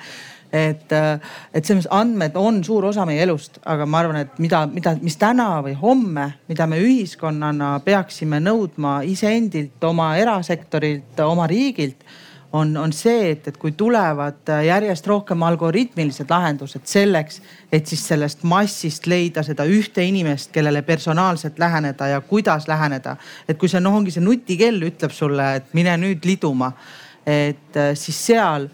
Et, 0.54 0.92
äh, 0.92 1.18
et 1.50 1.66
selles 1.66 1.82
mõttes 1.82 1.94
andmed 1.96 2.36
on 2.38 2.60
suur 2.64 2.84
osa 2.86 3.02
meie 3.08 3.24
elust, 3.24 3.58
aga 3.66 3.86
ma 3.90 4.04
arvan, 4.04 4.20
et 4.22 4.36
mida, 4.38 4.60
mida, 4.70 4.92
mis 5.02 5.16
täna 5.18 5.48
või 5.64 5.74
homme, 5.80 6.28
mida 6.48 6.68
me 6.70 6.78
ühiskonnana 6.78 7.72
peaksime 7.84 8.38
nõudma 8.42 9.00
iseendilt, 9.02 9.82
oma 9.82 10.12
erasektorilt, 10.20 11.18
oma 11.26 11.48
riigilt 11.50 12.06
on, 12.54 12.76
on 12.76 12.92
see, 12.94 13.30
et, 13.32 13.48
et 13.48 13.56
kui 13.58 13.72
tulevad 13.74 14.50
järjest 14.62 15.06
rohkem 15.10 15.42
algoritmilised 15.42 16.30
lahendused 16.30 16.86
selleks, 16.86 17.40
et 17.72 17.90
siis 17.90 18.04
sellest 18.12 18.44
massist 18.46 19.08
leida 19.10 19.42
seda 19.42 19.66
ühte 19.66 20.04
inimest, 20.06 20.52
kellele 20.54 20.84
personaalselt 20.86 21.58
läheneda 21.58 22.12
ja 22.12 22.20
kuidas 22.20 22.68
läheneda. 22.70 23.16
et 23.48 23.58
kui 23.58 23.68
see 23.68 23.82
noh, 23.82 23.96
ongi 23.98 24.14
see 24.14 24.22
nutikell 24.22 24.86
ütleb 24.86 25.12
sulle, 25.12 25.48
et 25.58 25.74
mine 25.74 25.96
nüüd 25.98 26.22
liduma, 26.24 26.70
et 27.26 27.76
äh, 27.76 27.92
siis 27.98 28.22
seal 28.26 28.68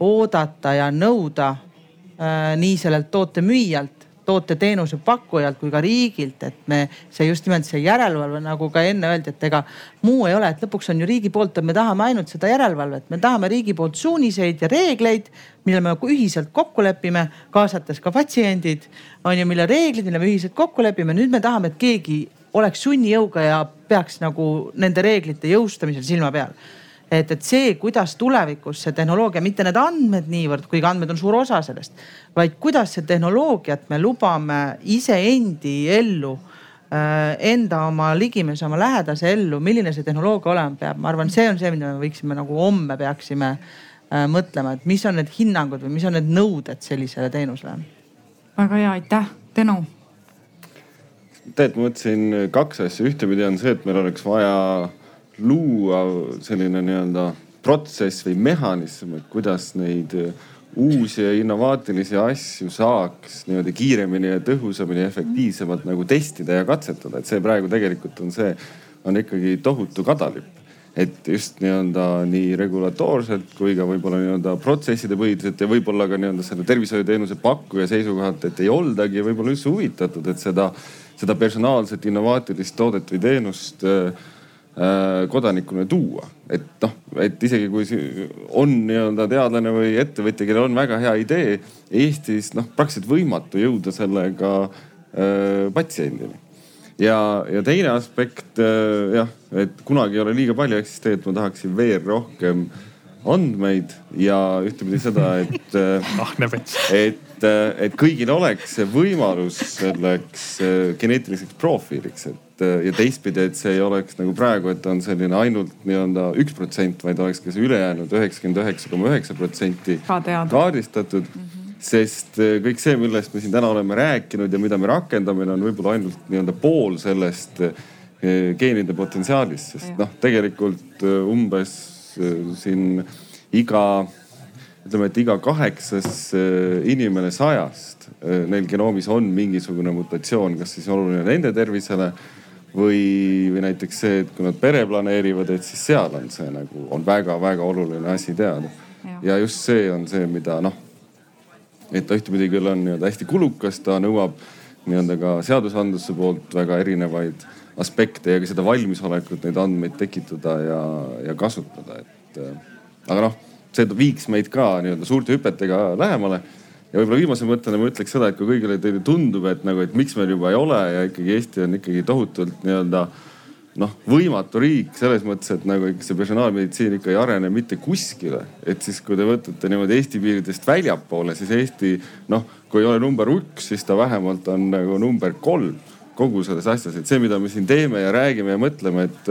oodata 0.00 0.72
ja 0.78 0.88
nõuda 0.90 1.50
äh, 1.52 2.54
nii 2.56 2.76
sellelt 2.80 3.10
toote 3.12 3.44
müüjalt, 3.44 3.95
toote-teenuse 4.26 4.98
pakkujalt 5.04 5.58
kui 5.60 5.70
ka 5.70 5.80
riigilt, 5.82 6.42
et 6.42 6.68
me 6.70 6.80
see 7.14 7.28
just 7.28 7.46
nimelt 7.46 7.66
see 7.68 7.80
järelevalve, 7.84 8.40
nagu 8.44 8.68
ka 8.74 8.82
enne 8.86 9.10
öeldi, 9.10 9.32
et 9.32 9.46
ega 9.48 9.62
muu 10.06 10.26
ei 10.28 10.36
ole, 10.36 10.50
et 10.50 10.62
lõpuks 10.64 10.90
on 10.92 11.02
ju 11.02 11.08
riigi 11.08 11.30
poolt, 11.32 11.60
me 11.62 11.74
tahame 11.76 12.08
ainult 12.10 12.32
seda 12.32 12.50
järelevalvet, 12.50 13.08
me 13.10 13.20
tahame 13.22 13.50
riigi 13.52 13.74
poolt 13.78 13.98
suuniseid 13.98 14.62
ja 14.62 14.70
reegleid, 14.72 15.30
mille 15.66 15.82
me 15.82 15.94
ühiselt 16.06 16.52
kokku 16.54 16.84
lepime, 16.86 17.26
kaasates 17.54 18.00
ka 18.02 18.12
patsiendid 18.14 18.88
on 19.24 19.38
ju, 19.38 19.46
mille 19.46 19.66
reeglid, 19.70 20.06
mille 20.06 20.22
me 20.22 20.30
ühiselt 20.30 20.54
kokku 20.54 20.82
lepime. 20.82 21.14
nüüd 21.14 21.30
me 21.30 21.40
tahame, 21.40 21.72
et 21.72 21.78
keegi 21.78 22.24
oleks 22.56 22.82
sunnijõuga 22.86 23.42
ja 23.44 23.60
peaks 23.88 24.20
nagu 24.22 24.72
nende 24.74 25.02
reeglite 25.04 25.50
jõustamisel 25.50 26.04
silma 26.06 26.32
peal 26.34 26.54
et, 27.10 27.30
et 27.30 27.42
see, 27.42 27.74
kuidas 27.80 28.16
tulevikus 28.18 28.82
see 28.82 28.94
tehnoloogia, 28.96 29.42
mitte 29.44 29.64
need 29.66 29.78
andmed 29.78 30.28
niivõrd, 30.30 30.66
kuigi 30.70 30.86
andmed 30.88 31.12
on 31.14 31.20
suur 31.20 31.38
osa 31.42 31.60
sellest, 31.64 31.94
vaid 32.36 32.58
kuidas 32.62 32.96
see 32.96 33.06
tehnoloogiat 33.06 33.88
me 33.92 34.00
lubame 34.02 34.60
iseendi 34.96 35.76
ellu 35.94 36.34
äh, 36.34 37.36
enda 37.52 37.84
oma 37.86 38.12
ligimese, 38.18 38.66
oma 38.66 38.80
lähedase 38.80 39.30
ellu, 39.36 39.60
milline 39.62 39.94
see 39.94 40.06
tehnoloogia 40.06 40.52
olema 40.54 40.80
peab, 40.82 41.02
ma 41.02 41.12
arvan, 41.12 41.30
see 41.32 41.46
on 41.50 41.60
see, 41.62 41.72
mida 41.74 41.94
me 41.94 42.02
võiksime 42.02 42.38
nagu 42.38 42.58
homme 42.58 42.98
peaksime 42.98 43.52
äh, 43.54 44.26
mõtlema, 44.30 44.74
et 44.76 44.86
mis 44.90 45.06
on 45.06 45.20
need 45.20 45.30
hinnangud 45.38 45.86
või 45.86 45.98
mis 45.98 46.08
on 46.08 46.18
need 46.18 46.30
nõuded 46.30 46.82
sellisele 46.82 47.30
teenusele. 47.30 47.78
väga 48.58 48.82
hea, 48.82 48.96
aitäh, 48.98 49.34
Tõnu. 49.56 49.78
tegelikult 51.54 51.78
ma 51.78 51.88
mõtlesin 51.88 52.50
kaks 52.52 52.82
asja, 52.82 53.06
ühtepidi 53.06 53.46
on 53.46 53.54
see, 53.62 53.78
et 53.78 53.86
meil 53.86 54.02
oleks 54.02 54.24
vaja 54.26 54.56
luua 55.38 56.02
selline 56.44 56.82
nii-öelda 56.82 57.30
protsess 57.66 58.24
või 58.26 58.36
mehhanism, 58.50 59.16
et 59.18 59.26
kuidas 59.30 59.72
neid 59.78 60.14
äh, 60.16 60.30
uusi 60.76 61.22
ja 61.22 61.32
innovaatilisi 61.34 62.16
asju 62.20 62.70
saaks 62.70 63.46
niimoodi 63.48 63.72
kiiremini 63.76 64.34
ja 64.34 64.42
tõhusamini 64.44 65.02
ja 65.02 65.10
efektiivsemalt 65.10 65.86
nagu 65.88 66.04
testida 66.08 66.60
ja 66.60 66.66
katsetada, 66.68 67.18
et 67.18 67.30
see 67.30 67.40
praegu 67.44 67.70
tegelikult 67.72 68.20
on 68.24 68.34
see, 68.34 68.52
on 69.08 69.16
ikkagi 69.16 69.56
tohutu 69.64 70.04
kadalipp. 70.04 70.52
et 70.96 71.28
just 71.28 71.58
nii-öelda 71.60 72.24
nii 72.24 72.54
regulatoorselt 72.56 73.50
kui 73.58 73.74
ka 73.76 73.84
võib-olla 73.84 74.16
nii-öelda 74.16 74.54
protsesside 74.64 75.16
põhiliselt 75.20 75.60
ja 75.60 75.66
võib-olla 75.68 76.06
ka 76.08 76.16
nii-öelda 76.16 76.44
selle 76.44 76.64
tervishoiuteenuse 76.64 77.36
pakkuja 77.42 77.84
seisukohalt, 77.90 78.46
et 78.48 78.62
ei 78.64 78.70
oldagi 78.72 79.24
võib-olla 79.26 79.52
üldse 79.52 79.68
huvitatud, 79.68 80.24
et 80.32 80.40
seda, 80.40 80.70
seda 81.20 81.36
personaalset 81.36 82.08
innovaatilist 82.08 82.76
toodet 82.80 83.12
või 83.12 83.20
teenust 83.26 83.84
äh, 83.84 84.24
Äh, 84.76 85.24
kodanikule 85.32 85.86
tuua. 85.88 86.26
et 86.52 86.82
noh, 86.82 86.90
et 87.24 87.42
isegi 87.42 87.70
kui 87.72 87.86
on 88.60 88.74
nii-öelda 88.84 89.24
teadlane 89.30 89.70
või 89.72 89.94
ettevõtja, 90.02 90.44
kellel 90.44 90.66
on 90.68 90.76
väga 90.76 90.98
hea 91.00 91.14
idee, 91.22 91.54
Eestis 91.88 92.50
noh, 92.52 92.66
praktiliselt 92.76 93.08
võimatu 93.08 93.56
jõuda 93.56 93.94
sellega 93.96 94.50
äh, 94.66 95.72
patsiendini. 95.72 96.36
ja, 97.00 97.16
ja 97.48 97.62
teine 97.64 97.94
aspekt 97.94 98.60
äh, 98.60 99.16
jah, 99.16 99.32
et 99.64 99.80
kunagi 99.88 100.20
ei 100.20 100.24
ole 100.26 100.36
liiga 100.36 100.58
palju, 100.60 100.82
tegelikult 100.84 101.32
ma 101.32 101.38
tahaksin 101.40 101.72
veel 101.80 102.04
rohkem 102.04 102.68
andmeid 103.32 103.92
ja 104.18 104.38
ühtepidi 104.64 105.00
seda, 105.02 105.36
et 105.42 105.76
äh, 105.76 106.50
et, 107.06 107.46
et 107.46 107.96
kõigil 107.98 108.30
oleks 108.32 108.76
see 108.78 108.88
võimalus 108.88 109.58
selleks 109.76 110.46
geneetiliseks 111.00 111.56
profiiliks, 111.60 112.28
et 112.30 112.64
ja 112.86 112.92
teistpidi, 112.96 113.50
et 113.50 113.58
see 113.58 113.74
ei 113.76 113.82
oleks 113.84 114.16
nagu 114.16 114.32
praegu, 114.36 114.70
et 114.72 114.86
on 114.88 115.02
selline 115.04 115.36
ainult 115.36 115.74
nii-öelda 115.84 116.30
üks 116.40 116.56
protsent, 116.56 117.02
vaid 117.04 117.20
oleks 117.20 117.42
ka 117.44 117.52
see 117.52 117.66
ülejäänud 117.66 118.14
üheksakümmend 118.16 118.62
üheksa 118.62 118.92
koma 118.92 119.10
üheksa 119.12 119.36
protsenti 119.36 119.98
kaardistatud 120.06 121.26
mm. 121.26 121.42
-hmm. 121.42 121.74
sest 121.90 122.40
kõik 122.64 122.80
see, 122.80 122.96
millest 123.00 123.34
me 123.34 123.42
siin 123.44 123.52
täna 123.52 123.68
oleme 123.74 123.98
rääkinud 123.98 124.52
ja 124.52 124.62
mida 124.62 124.78
me 124.80 124.88
rakendame, 124.88 125.44
on 125.52 125.68
võib-olla 125.68 125.98
ainult 125.98 126.30
nii-öelda 126.32 126.56
pool 126.62 126.96
sellest 127.02 127.60
geenide 128.58 128.96
potentsiaalist, 128.96 129.76
sest 129.76 130.00
noh, 130.00 130.08
tegelikult 130.20 131.04
umbes 131.04 131.76
siin 132.60 133.02
iga 133.56 133.82
ütleme, 134.86 135.08
et 135.10 135.18
iga 135.18 135.36
kaheksas 135.42 136.30
inimene 136.86 137.32
sajast, 137.34 138.08
neil 138.22 138.66
genoomis 138.70 139.08
on 139.10 139.26
mingisugune 139.34 139.90
mutatsioon, 139.94 140.58
kas 140.60 140.76
siis 140.76 140.86
oluline 140.92 141.24
nende 141.26 141.50
tervisele 141.54 142.12
või, 142.76 143.50
või 143.52 143.62
näiteks 143.64 144.00
see, 144.02 144.18
et 144.24 144.32
kui 144.36 144.46
nad 144.46 144.58
pere 144.60 144.84
planeerivad, 144.88 145.50
et 145.54 145.64
siis 145.66 145.82
seal 145.90 146.14
on 146.18 146.28
see 146.32 146.48
nagu 146.52 146.86
on 146.94 147.06
väga-väga 147.06 147.64
oluline 147.64 148.12
asi 148.12 148.34
teada. 148.34 148.70
ja 149.22 149.38
just 149.38 149.62
see 149.64 149.90
on 149.90 150.06
see, 150.08 150.26
mida 150.26 150.60
noh, 150.60 150.74
et 151.92 152.06
ta 152.06 152.18
ühtepidi 152.18 152.50
küll 152.52 152.66
on 152.66 152.82
nii-öelda 152.84 153.08
hästi 153.08 153.26
kulukas, 153.28 153.80
ta 153.80 154.00
nõuab 154.02 154.34
nii-öelda 154.86 155.16
ka 155.20 155.36
seadusandluse 155.46 156.14
poolt 156.14 156.54
väga 156.54 156.78
erinevaid 156.82 157.46
aspekte 157.80 158.32
ja 158.32 158.40
ka 158.42 158.48
seda 158.48 158.64
valmisolekut 158.64 159.44
neid 159.44 159.58
andmeid 159.60 159.96
tekitada 160.00 160.56
ja, 160.64 160.80
ja 161.28 161.34
kasutada, 161.38 162.00
et 162.00 162.40
äh, 162.40 162.56
aga 163.08 163.28
noh, 163.28 163.36
see 163.76 163.88
viiks 163.98 164.30
meid 164.32 164.48
ka 164.52 164.78
nii-öelda 164.84 165.08
suurte 165.08 165.36
hüpetega 165.36 165.80
lähemale 166.00 166.40
ja 166.92 166.98
võib-olla 166.98 167.20
viimase 167.20 167.48
mõttena 167.48 167.78
ma 167.80 167.90
ütleks 167.90 168.14
seda, 168.16 168.30
et 168.30 168.38
kui 168.38 168.48
kõigile 168.48 168.78
teile 168.80 169.02
tundub, 169.04 169.48
et 169.50 169.64
nagu, 169.68 169.82
et 169.84 169.96
miks 169.98 170.16
meil 170.16 170.32
juba 170.32 170.52
ei 170.52 170.58
ole 170.58 170.82
ja 170.94 171.06
ikkagi 171.10 171.34
Eesti 171.36 171.64
on 171.66 171.78
ikkagi 171.80 172.04
tohutult 172.08 172.62
nii-öelda 172.64 173.02
noh, 173.82 173.92
võimatu 174.08 174.62
riik 174.62 174.94
selles 174.96 175.24
mõttes, 175.26 175.52
et 175.52 175.66
nagu 175.68 175.90
ikka 175.90 176.06
see 176.06 176.16
personaalmeditsiin 176.16 176.96
ikka 176.96 177.12
ei 177.12 177.18
arene 177.20 177.50
mitte 177.52 177.76
kuskile. 177.82 178.46
et 178.64 178.80
siis, 178.82 179.02
kui 179.04 179.18
te 179.18 179.26
võtate 179.28 179.68
niimoodi 179.68 179.98
Eesti 179.98 180.22
piiridest 180.22 180.64
väljapoole, 180.66 181.36
siis 181.36 181.52
Eesti 181.52 181.92
noh, 182.32 182.46
kui 182.72 182.80
ei 182.80 182.88
ole 182.88 183.02
number 183.02 183.28
üks, 183.34 183.68
siis 183.74 183.84
ta 183.84 183.98
vähemalt 183.98 184.48
on 184.48 184.70
nagu 184.72 184.96
number 185.02 185.36
kolm 185.40 185.76
kogu 186.16 186.44
selles 186.46 186.66
asjas, 186.70 186.96
et 186.96 187.08
see, 187.08 187.20
mida 187.22 187.38
me 187.42 187.50
siin 187.52 187.66
teeme 187.68 188.00
ja 188.02 188.12
räägime 188.14 188.54
ja 188.54 188.60
mõtleme, 188.60 189.06
et 189.08 189.30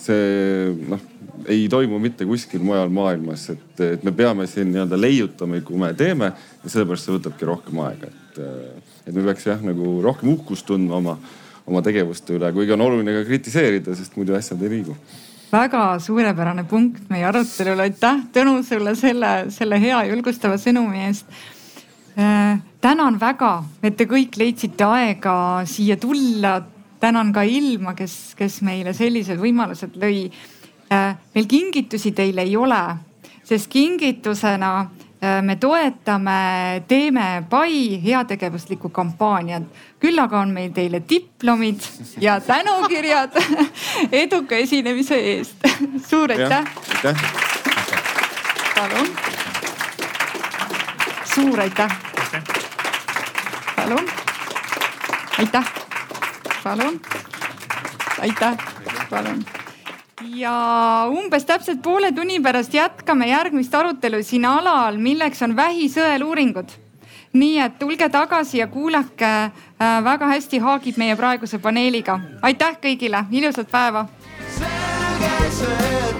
see 0.00 0.72
noh, 0.88 1.02
ei 1.52 1.66
toimu 1.70 2.00
mitte 2.02 2.26
kuskil 2.28 2.64
mujal 2.64 2.92
maailmas, 2.92 3.48
et, 3.54 3.82
et 3.84 4.04
me 4.06 4.12
peame 4.16 4.46
siin 4.50 4.70
nii-öelda 4.72 4.98
leiutama, 5.00 5.60
kui 5.64 5.80
me 5.80 5.92
teeme 5.98 6.32
ja 6.32 6.72
sellepärast 6.72 7.08
see 7.08 7.16
võtabki 7.18 7.48
rohkem 7.48 7.82
aega, 7.84 8.10
et, 8.10 8.40
et 9.06 9.14
me 9.14 9.24
peaks 9.28 9.48
jah, 9.48 9.60
nagu 9.64 9.98
rohkem 10.04 10.32
uhkust 10.36 10.68
tundma 10.68 11.02
oma 11.02 11.18
oma 11.66 11.80
tegevuste 11.82 12.36
üle, 12.36 12.52
kuigi 12.54 12.74
on 12.76 12.84
oluline 12.84 13.10
ka 13.16 13.24
kritiseerida, 13.26 13.94
sest 13.98 14.14
muidu 14.18 14.36
asjad 14.38 14.60
ei 14.62 14.70
liigu 14.76 14.94
väga 15.52 15.98
suurepärane 16.02 16.64
punkt 16.68 17.10
meie 17.10 17.26
arutelul, 17.28 17.80
aitäh 17.84 18.24
Tõnu 18.34 18.58
sulle 18.66 18.96
selle, 18.98 19.32
selle 19.54 19.78
hea 19.80 20.00
julgustava 20.10 20.58
sõnumi 20.60 21.06
eest 21.06 21.28
äh,. 22.18 22.58
Tänan 22.86 23.18
väga, 23.20 23.64
et 23.82 23.96
te 23.98 24.06
kõik 24.06 24.38
leidsite 24.38 24.86
aega 24.86 25.36
siia 25.66 25.96
tulla. 25.96 26.62
tänan 27.00 27.32
ka 27.32 27.42
Ilma, 27.42 27.94
kes, 27.94 28.34
kes 28.36 28.62
meile 28.62 28.92
sellised 28.94 29.38
võimalused 29.38 29.98
lõi 30.00 30.30
äh,. 30.92 31.16
meil 31.34 31.46
kingitusi 31.46 32.12
teile 32.12 32.42
ei 32.42 32.56
ole, 32.56 32.96
sest 33.44 33.68
kingitusena 33.68 34.88
Äh, 35.22 35.42
me 35.42 35.56
toetame 35.56 36.82
Teeme 36.88 37.44
Pai 37.50 38.00
heategevuslikku 38.04 38.88
kampaaniat. 38.88 39.62
küll 40.00 40.18
aga 40.20 40.40
on 40.40 40.50
meil 40.52 40.74
teile 40.76 41.00
diplomid 41.08 41.80
ja 42.20 42.40
tänukirjad 42.50 43.32
eduka 44.24 44.56
esinemise 44.56 45.16
eest. 45.16 45.56
suur 46.10 46.30
aitäh. 46.32 46.68
aitäh. 46.94 47.22
palun. 48.74 49.08
suur 51.34 51.60
aitäh. 51.60 51.98
Palun. 53.86 54.08
aitäh. 55.38 55.72
palun. 56.64 57.00
aitäh, 58.20 58.56
palun 59.10 59.44
ja 60.34 61.06
umbes 61.10 61.44
täpselt 61.44 61.82
poole 61.82 62.12
tunni 62.12 62.40
pärast 62.42 62.74
jätkame 62.74 63.28
järgmist 63.28 63.74
arutelu 63.74 64.22
siin 64.22 64.44
alal, 64.44 64.98
milleks 64.98 65.42
on 65.42 65.56
vähisõeluuringud. 65.56 66.68
nii 67.32 67.58
et 67.60 67.78
tulge 67.78 68.08
tagasi 68.08 68.58
ja 68.58 68.66
kuulake, 68.66 69.24
äh, 69.24 70.04
väga 70.04 70.26
hästi 70.26 70.58
haagib 70.58 70.96
meie 70.96 71.16
praeguse 71.16 71.58
paneeliga. 71.58 72.20
aitäh 72.42 72.76
kõigile, 72.82 73.24
ilusat 73.30 73.70
päeva. 73.70 74.06
selge 74.58 75.50
see, 75.50 76.10
et 76.10 76.16